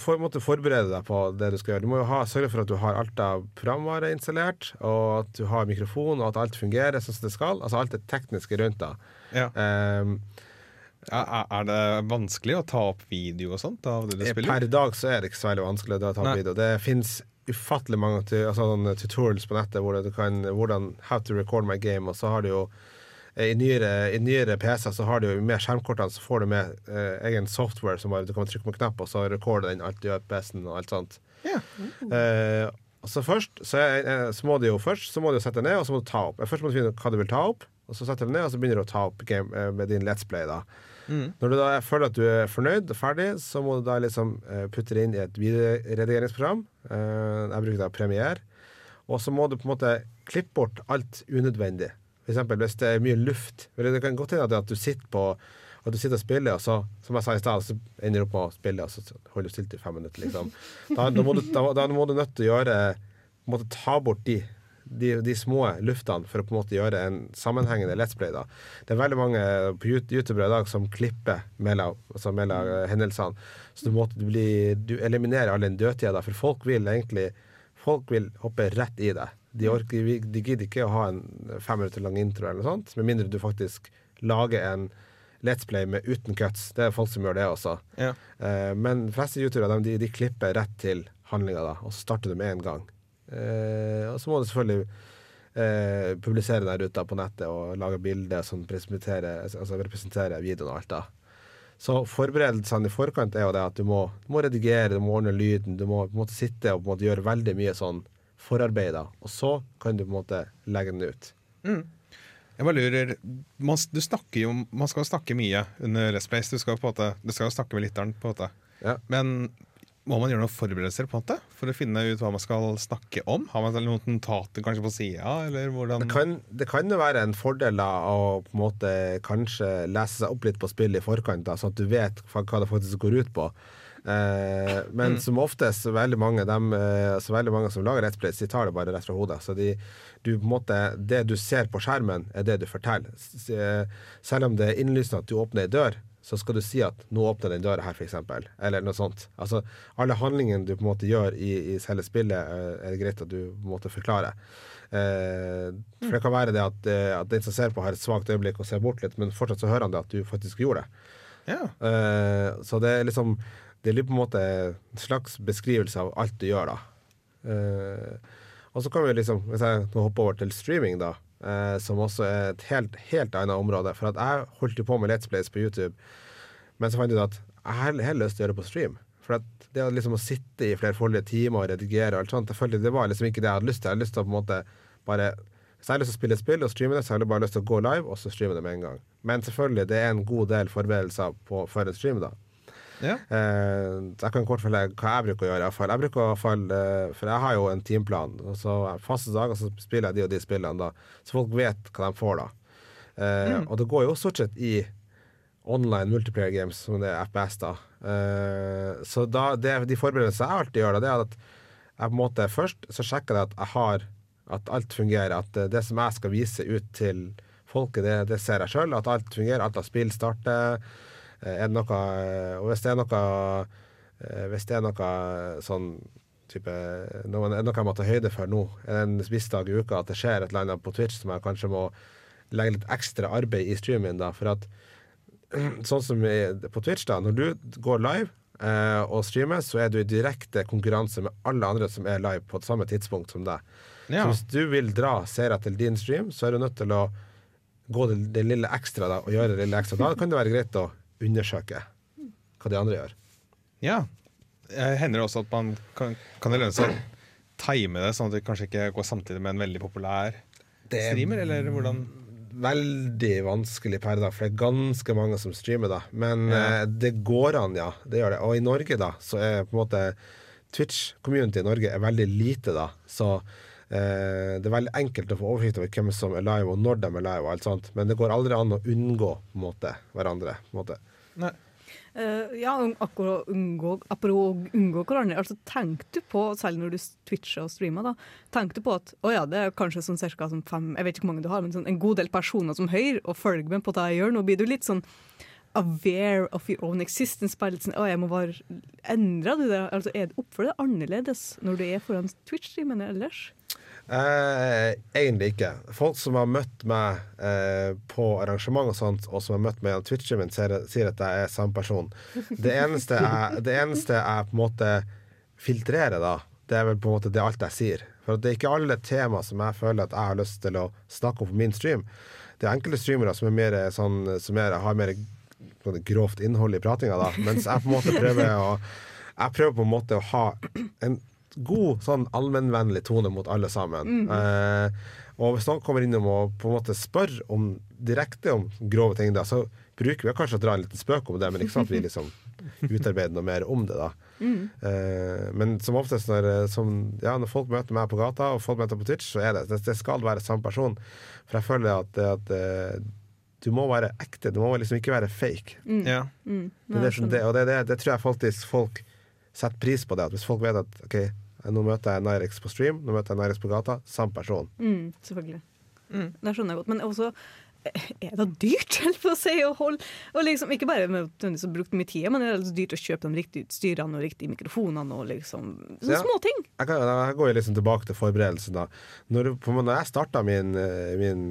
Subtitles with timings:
[0.00, 1.82] for, måtte forberede deg på det du skal gjøre.
[1.84, 5.32] Du må jo ha, sørge for at du har alt av programvare installert, og at
[5.38, 7.62] du har mikrofon, og at alt fungerer sånn som det skal.
[7.62, 8.94] Altså alt det tekniske rundt da.
[9.32, 9.48] Ja.
[9.54, 10.18] Um,
[11.12, 14.48] Er, det vanskelig å ta opp video og sånt av det du spiller?
[14.54, 16.36] Per dag så er det ikke så veldig vanskelig å ta opp Nei.
[16.40, 16.54] video.
[16.56, 17.18] Det fins
[17.50, 18.66] ufattelig mange altså,
[19.00, 22.44] tutorials på nettet hvor du kan hvordan How to record my game, og så har
[22.44, 22.62] du jo
[23.34, 26.52] eh, i nyere, i nyere PC så har du jo med skjermkortene så får du
[26.54, 29.72] med eh, egen software som bare du kan trykke på en knapp, og så recorder
[29.72, 31.20] den alt du gjør på PC-en og alt sånt.
[32.08, 32.70] Eh,
[33.04, 35.60] og så først så, er, eh, så må du jo først Så må du sette
[35.60, 36.40] ned, og så må du ta opp.
[36.48, 38.46] Først må du finne ut hva du vil ta opp, og så setter du ned,
[38.46, 40.48] og så begynner du å ta opp game eh, med din Let's Play.
[40.48, 40.62] da
[41.08, 41.34] Mm.
[41.40, 44.38] når du da føler at du er fornøyd og ferdig, så må du da liksom
[44.48, 46.64] eh, putte det inn i et videoredigeringsprogram.
[46.88, 48.40] Eh, jeg bruker da Premiere.
[49.04, 49.92] Og så må du på en måte
[50.28, 51.90] klippe bort alt unødvendig.
[52.24, 53.68] For eksempel hvis det er mye luft.
[53.76, 55.28] Det kan godt hende at du sitter på
[55.84, 58.24] at du sitter og spiller, og så, som jeg sa i sted, så ender du
[58.24, 60.48] opp med å spille, og så holder du stilt i fem minutter, liksom.
[60.88, 62.76] Da, da, må, du, da, da må du nødt til å gjøre
[63.52, 64.38] måtte Ta bort de
[64.84, 68.32] de, de små luftene for å på en måte gjøre en sammenhengende Let's Play.
[68.34, 68.44] da.
[68.84, 69.44] Det er veldig mange
[69.80, 73.48] på YouTube i dag som klipper mellom, altså mellom eh, hendelsene.
[73.74, 77.32] Så du, måtte bli, du eliminerer all den dødtida, da, for folk vil egentlig
[77.84, 79.26] Folk vil hoppe rett i det.
[79.52, 81.18] De, orker, de gidder ikke å ha en
[81.60, 83.90] fem minutter lang intro, eller noe sånt, med mindre du faktisk
[84.24, 84.86] lager en
[85.44, 86.70] Let's Play med uten cuts.
[86.72, 87.74] Det er folk som gjør det også.
[88.00, 88.14] Ja.
[88.38, 92.54] Eh, men fleste youtubere de, de klipper rett til handlinga, og så starter du med
[92.54, 92.86] en gang.
[93.32, 94.86] Eh, og så må du selvfølgelig
[95.54, 100.90] eh, publisere den ruta på nettet og lage bilder som altså representerer videoen og alt.
[100.90, 101.02] da.
[101.78, 105.18] Så forberedelsene i forkant er jo det at du må, du må redigere, du må
[105.18, 107.74] ordne lyden, du må på en måte sitte og på en måte gjøre veldig mye
[107.76, 108.04] sånn
[108.44, 109.06] forarbeid, da.
[109.24, 111.30] og så kan du på en måte legge den ut.
[111.64, 111.82] Mm.
[112.54, 113.14] Jeg bare lurer
[113.66, 116.28] man, du snakker jo, man skal snakke mye under Let's.
[116.52, 118.12] Du skal, jo på en måte, du skal snakke med lytteren.
[118.14, 118.50] på en måte.
[119.10, 119.32] Men
[120.04, 122.74] må man gjøre noen forberedelser på en måte for å finne ut hva man skal
[122.82, 123.46] snakke om?
[123.54, 125.36] Har man noen notater kanskje på sida,
[126.04, 128.90] Det kan, det kan jo være en fordel da, å på en måte
[129.24, 132.44] kanskje lese seg opp litt på spillet i forkant, da, sånn at du vet hva,
[132.60, 133.48] det faktisk går ut på.
[134.04, 135.20] Eh, men Mm.
[135.24, 138.46] som oftest, så veldig mange, dem, eh, så veldig mange som lager Let's Plays, de
[138.46, 139.40] tar det bare rett fra hodet.
[139.40, 139.70] Så de,
[140.22, 143.08] du, måte, det du ser på skjermen, er det du forteller.
[143.48, 143.86] Eh,
[144.20, 147.04] Selv om det er innlysende at du åpner ei dør, så skal du si at
[147.12, 148.14] 'nå åpner den døra her', f.eks.
[148.58, 149.26] Eller noe sånt.
[149.36, 149.60] Altså,
[150.00, 153.20] alle handlingene du på en måte gjør i, i selve spillet, eh, er det greit
[153.20, 154.32] at du på en måte forklarer.
[154.94, 155.68] Eh,
[156.00, 158.30] for det kan være det at, eh, at den som ser på, har et svakt
[158.32, 160.84] øyeblikk og ser bort litt, men fortsatt så hører han det at du faktisk gjorde
[160.84, 160.88] det.
[161.84, 163.36] Eh, så det er liksom
[163.84, 166.78] Det litt på en måte en slags beskrivelse av alt du gjør, da.
[167.44, 168.14] Eh,
[168.72, 171.10] og så kan vi liksom, hvis jeg nå hopper over til streaming, da,
[171.44, 173.94] eh, som også er et helt, helt annet område.
[173.96, 175.94] For at jeg holdt jo på med Let's Plays på YouTube,
[176.78, 178.68] men så fant jeg ut at jeg har heller lyst til å gjøre det på
[178.68, 178.98] stream.
[179.24, 182.82] For at det liksom å sitte i flerfoldige timer og redigere og alt sånt, følte
[182.82, 183.88] det var liksom ikke det jeg hadde lyst til.
[183.88, 184.62] Jeg hadde lyst til å på en måte
[185.08, 185.34] bare
[185.78, 187.28] Hvis jeg har lyst til å spille et spill og streame det, så har jeg
[187.28, 189.00] bare lyst til å gå live og så streame det med en gang.
[189.20, 192.30] Men selvfølgelig, det er en god del forberedelser på, for en stream, da.
[193.04, 193.16] Ja.
[193.36, 195.70] Eh, jeg kan kort fortelle hva jeg bruker å gjøre.
[195.92, 196.80] Jeg bruker å falle,
[197.18, 198.36] For jeg har jo en timeplan.
[198.44, 198.74] Og så
[199.04, 200.90] Faste dager så spiller jeg de og de spillene, da.
[201.22, 202.48] Så folk vet hva de får, da.
[203.16, 203.66] Eh, Mm.
[203.68, 204.78] Og det går jo stort sett i
[205.64, 207.74] online multiplayer games, som det er FPS, da.
[208.04, 211.36] Eh, så da, det, de forberedelsene jeg alltid gjør, da, det er at
[211.94, 214.06] jeg på en måte først så sjekker jeg at jeg har
[214.52, 215.32] at alt fungerer.
[215.38, 217.20] At det som jeg skal vise ut til
[217.70, 218.92] folket, det, det ser jeg sjøl.
[218.98, 219.62] At alt fungerer.
[219.64, 220.82] Alt av spill starter.
[221.44, 225.08] Eh, Er det noe eh, Og hvis det er noe eh, Hvis det er noe
[225.64, 225.88] sånn
[226.50, 226.72] type
[227.32, 230.16] noe, noe jeg må ta høyde for nå, en viss dag i uka, at det
[230.20, 231.86] skjer et eller annet på Twitch som jeg kanskje må
[232.54, 234.28] legge litt ekstra arbeid i streamen da.
[234.36, 234.66] For at
[235.88, 238.28] sånn som på Twitch, da, når du går live
[238.60, 242.44] eh, og streamer, så er du i direkte konkurranse med alle andre som er live
[242.50, 243.64] på et samme tidspunkt som deg.
[244.12, 244.26] Ja.
[244.26, 247.06] Så hvis du vil dra seere til din stream, så er du nødt til å
[247.88, 249.98] gå det, det lille ekstra da, og gjøre det lille ekstra.
[250.00, 250.90] Da kan det være greit å
[251.22, 251.82] undersøke
[252.64, 253.14] hva de andre gjør.
[253.84, 253.98] Ja.
[254.72, 257.00] Hender det også at man kan, kan det lønne seg å
[257.60, 261.42] time det, sånn at det kanskje ikke går samtidig med en veldig populær er streamer,
[261.44, 262.00] eller hvordan?
[262.64, 266.00] Veldig vanskelig per dag, for det er ganske mange som streamer, da.
[266.12, 266.82] Men Ja.
[266.82, 267.90] eh, det går an, ja.
[268.06, 268.40] Det gjør det.
[268.46, 270.02] Og i Norge, da, så er på en måte
[270.74, 272.88] Twitch-community i Norge er veldig lite, da.
[273.06, 273.40] Så
[273.94, 277.02] eh, det er veldig enkelt å få oversikt over hvem som er live, og når
[277.04, 277.92] de er live, og alt sånt.
[277.98, 280.58] Men det går aldri an å unngå på en måte, hverandre.
[280.70, 280.98] På en måte.
[282.14, 285.38] Eh, ja, akkurat unngå, apropos unngå hverandre.
[285.40, 288.12] Altså, tenk du på, selv når du twitcher og streamer, da,
[288.54, 291.18] tenk du på at å ja, det er kanskje sånn cirka sånn fem Jeg vet
[291.18, 293.66] ikke hvor mange du har, men sånn en god del personer som hører og følger
[293.72, 294.36] med på det jeg gjør.
[294.36, 295.02] Nå blir du litt sånn
[295.74, 297.58] aware of your own existence.
[297.58, 298.54] Bare litt sånn, å, jeg må bare
[299.10, 299.82] endre du det?
[299.90, 303.48] Altså, er det Oppfører du deg annerledes når du er foran Twitch-streamen ellers?
[304.08, 305.70] Eh, egentlig ikke.
[305.96, 309.94] Folk som har møtt meg eh, på arrangement og sånt, og som har møtt meg
[309.94, 312.10] gjennom Twitchen min, sier, sier at jeg er samme person.
[312.50, 314.90] Det eneste jeg, det eneste jeg på en måte
[315.64, 316.36] filtrerer, da,
[316.68, 318.06] det er vel på en måte det alt jeg sier.
[318.24, 320.88] For det er ikke alle tema som jeg føler at jeg har lyst til å
[321.12, 322.04] snakke om på min stream.
[322.60, 325.14] Det er enkelte streamere som, er mer sånn, som er, har mer
[325.84, 327.32] sånn grovt innhold i pratinga, da.
[327.44, 328.76] Mens jeg på en måte prøver å
[329.34, 330.44] Jeg prøver på en måte å ha
[331.02, 331.16] en
[331.56, 334.24] god sånn allmennvennlig tone mot alle sammen.
[334.24, 334.32] Mhm.
[334.34, 339.16] Eh, og hvis noen kommer innom og på en måte spør om, direkte om grove
[339.18, 339.64] ting, da, så
[339.98, 342.28] bruker vi kanskje å dra en liten spøk om det, men ikke sant vi liksom
[342.86, 344.12] utarbeider noe mer om det, da.
[344.38, 344.70] Mm.
[344.78, 348.62] Eh, men som oftest når, eh, som, ja, når folk møter meg på gata, og
[348.62, 350.96] folk møter på Twitch, så er det det, det skal være samme person.
[351.48, 353.02] For jeg føler at, at eh,
[353.64, 354.52] du må være ekte.
[354.54, 355.78] Du må liksom ikke være fake.
[355.86, 356.02] Mm.
[356.06, 356.24] Ja.
[356.44, 356.66] Mm.
[356.90, 359.00] Det, det, det, og det, det, det tror jeg faktisk folk
[359.54, 360.18] setter pris på.
[360.18, 361.16] det At Hvis folk vet at OK,
[361.72, 364.68] nå møter jeg Nirix på stream, nå møter jeg Nirix på gata, samme person.
[364.78, 365.62] Mm, selvfølgelig.
[366.14, 366.88] Det skjønner jeg godt.
[366.92, 367.30] Men også
[367.88, 370.04] eh, er det dyrt, for å si, å holde
[370.36, 373.00] og liksom, Ikke bare med nødvendigvis å bruke mye tid, men det er dyrt å
[373.00, 376.20] kjøpe de riktige utstyrene og riktige mikrofonene og liksom sånne Ja.
[376.22, 376.60] små ting.
[376.78, 378.76] Jeg, kan, jeg går liksom tilbake til forberedelsen.
[378.78, 378.86] da
[379.34, 381.42] Når, på, når jeg starta min, eh, min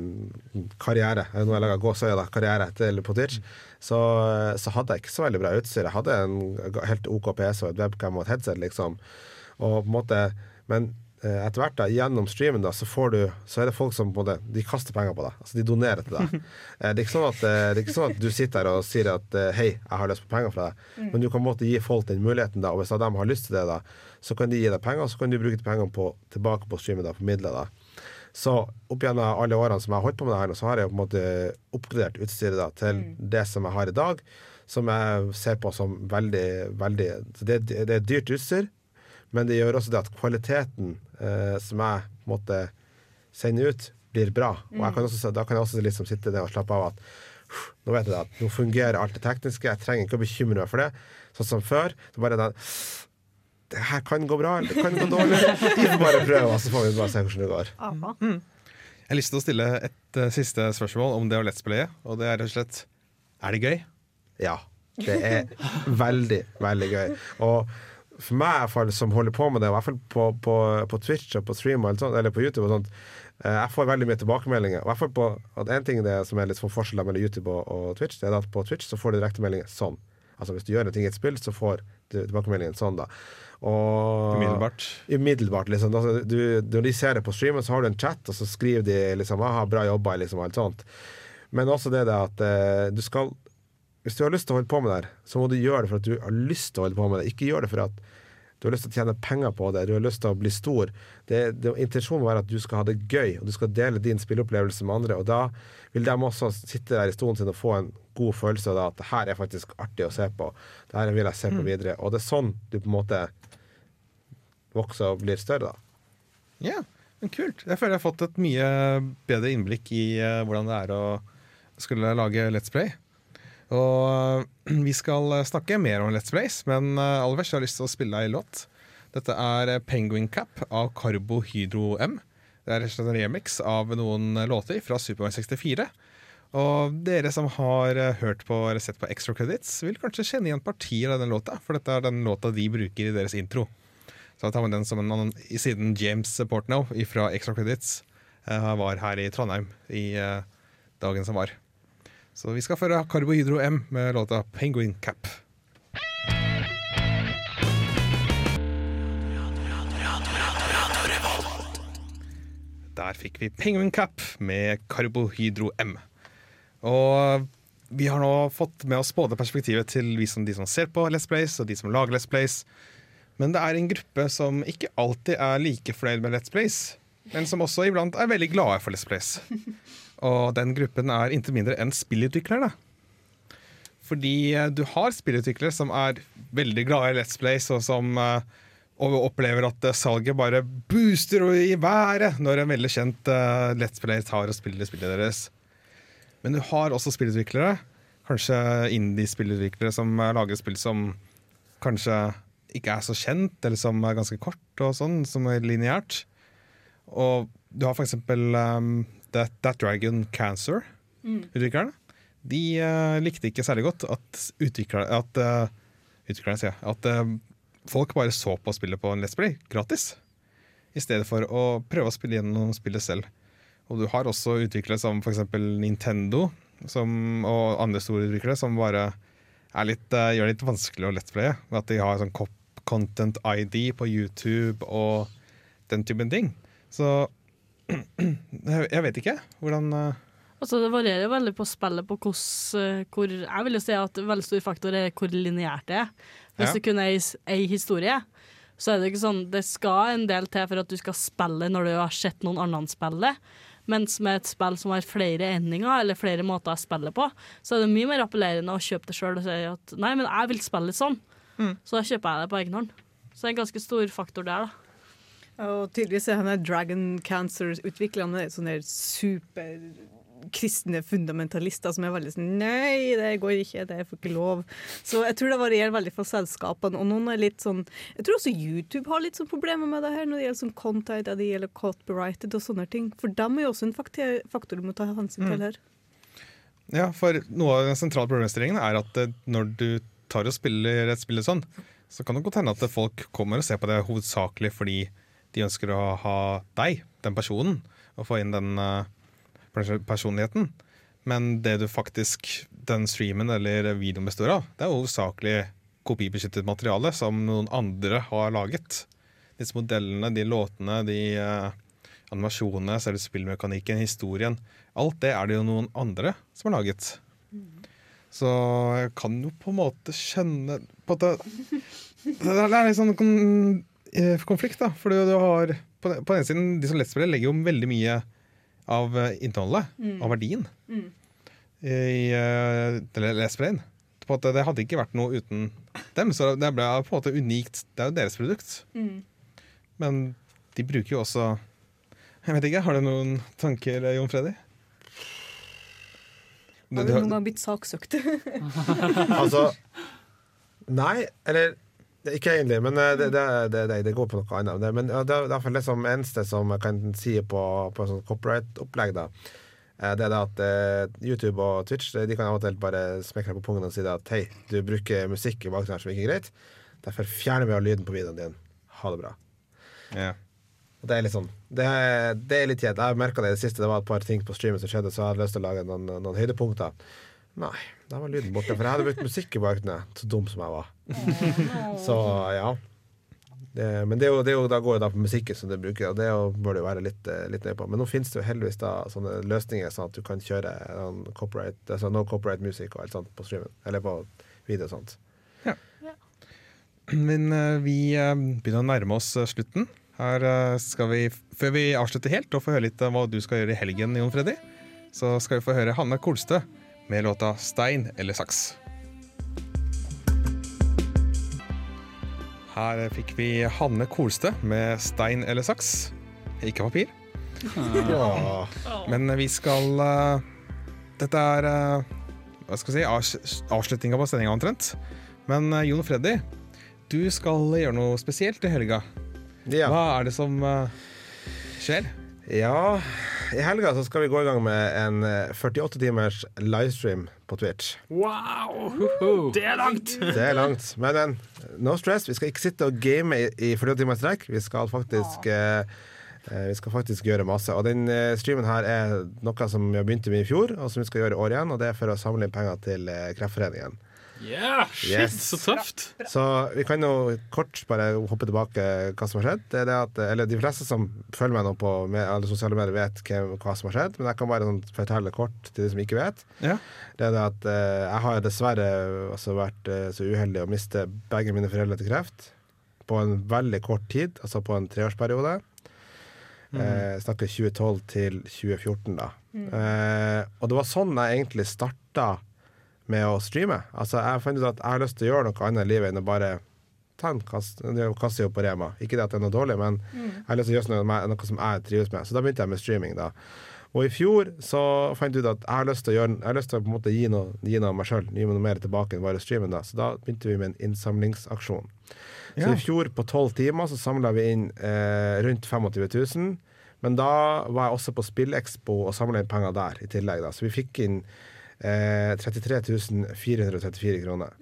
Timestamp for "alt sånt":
90.43-90.83, 393.07-393.31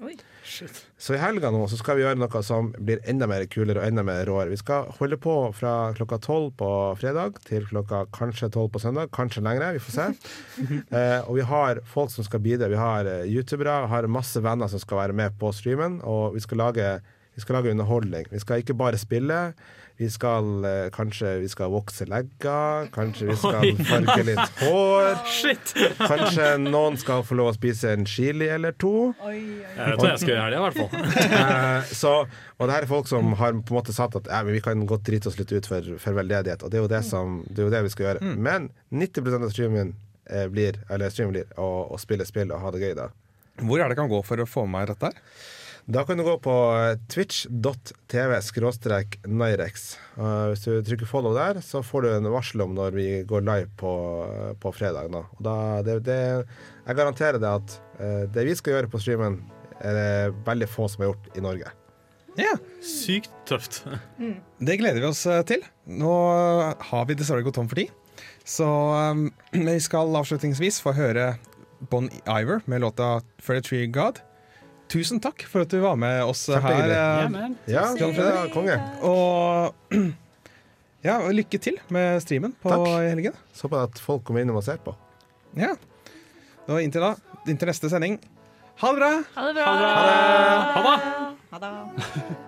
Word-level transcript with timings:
Så 0.98 1.14
i 1.16 1.20
helga 1.22 1.52
nå 1.54 1.62
så 1.70 1.78
skal 1.80 1.98
vi 1.98 2.04
gjøre 2.04 2.20
noe 2.20 2.42
som 2.46 2.72
blir 2.76 3.02
enda 3.10 3.28
mer 3.30 3.46
kulere 3.52 3.82
og 3.82 3.88
enda 3.88 4.04
mer 4.06 4.24
råere. 4.28 4.52
Vi 4.52 4.60
skal 4.60 4.90
holde 4.98 5.20
på 5.22 5.36
fra 5.56 5.74
klokka 5.98 6.20
tolv 6.24 6.52
på 6.60 6.70
fredag 7.00 7.40
til 7.48 7.68
klokka 7.70 8.04
kanskje 8.16 8.52
tolv 8.54 8.72
på 8.74 8.82
søndag. 8.84 9.12
Kanskje 9.16 9.44
lengre, 9.46 9.72
vi 9.78 9.84
får 9.84 9.96
se. 9.98 10.08
eh, 10.98 11.20
og 11.22 11.38
vi 11.40 11.48
har 11.48 11.84
folk 11.94 12.14
som 12.14 12.28
skal 12.28 12.44
bidra. 12.44 12.72
Vi 12.72 12.80
har 12.80 13.10
eh, 13.10 13.28
youtubere, 13.32 13.86
har 13.92 14.10
masse 14.12 14.42
venner 14.44 14.72
som 14.72 14.82
skal 14.82 15.06
være 15.06 15.18
med 15.22 15.38
på 15.42 15.54
streamen. 15.56 16.02
Og 16.08 16.36
vi 16.36 16.44
skal 16.44 16.64
lage, 16.66 16.90
vi 17.36 17.46
skal 17.46 17.60
lage 17.60 17.76
underholdning. 17.76 18.28
Vi 18.32 18.44
skal 18.44 18.66
ikke 18.66 18.78
bare 18.78 19.02
spille. 19.02 19.44
Vi 20.02 20.10
skal 20.10 20.66
eh, 20.66 20.88
kanskje 20.90 21.36
vi 21.44 21.50
skal 21.50 21.70
vokse 21.70 22.08
legger. 22.10 22.88
Kanskje 22.94 23.28
vi 23.28 23.36
skal 23.38 23.84
farge 23.86 24.24
litt 24.26 24.56
hår. 24.64 25.10
Shit! 25.30 25.74
Kanskje 26.00 26.48
noen 26.64 26.98
skal 26.98 27.22
få 27.28 27.38
lov 27.38 27.52
å 27.52 27.54
spise 27.54 27.92
en 27.94 28.08
chili 28.10 28.48
eller 28.50 28.74
to. 28.82 29.12
Jeg 29.28 29.78
vet 29.78 30.02
hva 30.02 30.10
jeg 30.10 30.24
skal 30.24 30.34
gjøre 30.34 30.42
i 30.42 30.46
helga, 30.48 30.58
i 30.58 30.66
hvert 30.66 30.82
fall. 30.82 31.30
Eh, 31.42 31.92
så, 31.96 32.12
og 32.58 32.68
det 32.68 32.74
her 32.74 32.86
er 32.86 32.90
folk 32.90 33.08
som 33.10 33.32
har 33.40 33.54
på 33.54 33.74
en 33.74 33.78
måte 33.78 33.94
sagt 33.96 34.18
at 34.18 34.28
eh, 34.30 34.42
men 34.46 34.56
vi 34.58 34.64
kan 34.64 34.82
godt 34.90 35.06
drite 35.08 35.30
oss 35.30 35.38
litt 35.40 35.54
ut 35.54 35.70
for, 35.70 35.94
for 36.02 36.18
veldedighet, 36.18 36.66
og 36.66 36.74
det 36.74 36.80
er 36.80 36.84
jo 36.84 36.92
det, 36.92 37.02
som, 37.08 37.40
det, 37.48 37.62
er 37.62 37.68
jo 37.68 37.74
det 37.74 37.82
vi 37.86 37.94
skal 37.94 38.08
gjøre. 38.08 38.34
Men 38.50 38.70
90% 38.90 39.48
av 39.48 39.54
streamen 39.54 39.96
eh, 40.30 40.48
blir, 40.52 40.82
eller 40.90 41.14
streamen 41.14 41.38
blir 41.38 41.58
å, 41.62 41.70
å 41.94 42.02
spille 42.02 42.26
spill 42.28 42.54
og 42.54 42.66
ha 42.66 42.74
det 42.74 42.84
gøy, 42.84 42.94
da. 42.98 43.12
Hvor 43.62 43.84
er 43.84 43.92
det 43.92 44.00
kan 44.00 44.10
gå 44.10 44.22
for 44.26 44.42
å 44.42 44.50
få 44.50 44.66
med 44.66 44.80
meg 44.80 44.94
dette 44.96 45.12
her? 45.12 45.42
Da 45.92 46.06
kan 46.08 46.18
du 46.18 46.24
gå 46.24 46.38
på 46.40 46.52
eh, 46.78 46.94
twitch.tv 47.12 48.38
skråstrek 48.46 49.18
Nyrex. 49.28 49.98
Uh, 50.16 50.52
hvis 50.52 50.64
du 50.64 50.78
trykker 50.88 51.10
follow 51.10 51.34
der, 51.36 51.60
så 51.66 51.82
får 51.84 52.06
du 52.06 52.10
en 52.14 52.30
varsel 52.32 52.64
om 52.64 52.78
når 52.78 52.96
vi 52.96 53.08
går 53.28 53.44
live 53.44 53.68
på, 53.80 53.92
på 54.62 54.72
fredag. 54.72 55.10
Da. 55.12 55.26
Og 55.36 55.42
da, 55.44 55.56
det, 55.84 55.98
det, 56.08 56.20
jeg 56.86 57.00
garanterer 57.02 57.42
deg 57.42 57.60
at 57.60 57.76
eh, 58.00 58.24
det 58.32 58.48
vi 58.48 58.56
skal 58.56 58.78
gjøre 58.78 58.92
på 58.94 59.04
streamen, 59.04 59.42
er 59.82 59.98
det 59.98 60.40
veldig 60.48 60.72
få 60.72 60.88
som 60.88 61.04
har 61.04 61.12
gjort 61.12 61.36
i 61.36 61.44
Norge. 61.44 61.76
Ja. 62.40 62.56
Sykt 62.86 63.36
tøft. 63.50 63.82
Det 64.64 64.80
gleder 64.80 65.04
vi 65.04 65.12
oss 65.12 65.26
eh, 65.28 65.44
til. 65.50 65.68
Nå 65.92 66.16
har 66.88 67.08
vi 67.10 67.20
dessverre 67.20 67.44
gått 67.44 67.60
tom 67.60 67.68
for 67.68 67.84
tid. 67.84 67.92
Så 68.48 68.70
vi 69.52 69.80
skal 69.84 70.16
avslutningsvis 70.24 70.80
få 70.86 70.96
høre 70.96 71.34
Bon 71.92 72.08
Iver 72.24 72.64
med 72.64 72.86
låta 72.86 73.18
'Tree 73.44 73.92
God'. 73.92 74.24
Tusen 74.92 75.22
takk 75.24 75.46
for 75.48 75.64
at 75.64 75.72
du 75.72 75.78
var 75.80 75.96
med 76.00 76.20
oss 76.28 76.42
her. 76.52 76.60
Kjempehyggelig. 76.60 76.98
eh, 76.98 77.72
Ja. 77.72 77.84
Ja, 77.96 78.42
konge. 78.52 78.76
Og 79.08 79.96
ja, 81.08 81.16
lykke 81.32 81.60
til 81.64 81.80
med 81.96 82.20
streamen 82.26 82.52
på 82.62 82.74
Takk. 82.74 82.90
helgen. 83.08 83.38
Så 83.56 83.72
på 83.72 83.80
at 83.80 84.02
folk 84.04 84.26
kommer 84.28 84.44
innom 84.44 84.60
og 84.60 84.66
ser 84.68 84.82
på. 84.84 84.94
Ja. 85.56 85.72
Og 86.68 86.82
inntil 86.84 87.04
da, 87.08 87.14
inntil 87.50 87.72
neste 87.72 87.90
sending, 87.92 88.20
ha 88.84 88.92
det 88.92 89.00
bra! 89.02 89.12
Ha 89.36 89.48
det 89.48 89.56
bra! 89.58 89.72
Ha 90.76 90.82
det! 90.86 90.98
Ha 91.52 91.64
det. 91.64 91.72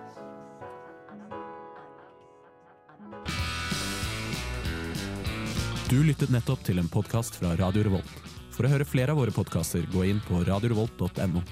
Du 5.90 6.00
lyttet 6.04 6.30
nettopp 6.32 6.62
til 6.66 6.80
en 6.80 6.88
podkast 6.90 7.36
fra 7.38 7.52
Radio 7.60 7.84
Revolt. 7.86 8.14
For 8.54 8.66
å 8.66 8.70
høre 8.70 8.86
flere 8.86 9.12
av 9.14 9.18
våre 9.20 9.34
podkaster, 9.34 9.84
gå 9.92 10.04
inn 10.08 10.20
på 10.26 10.40
radiorevolt.no. 10.46 11.42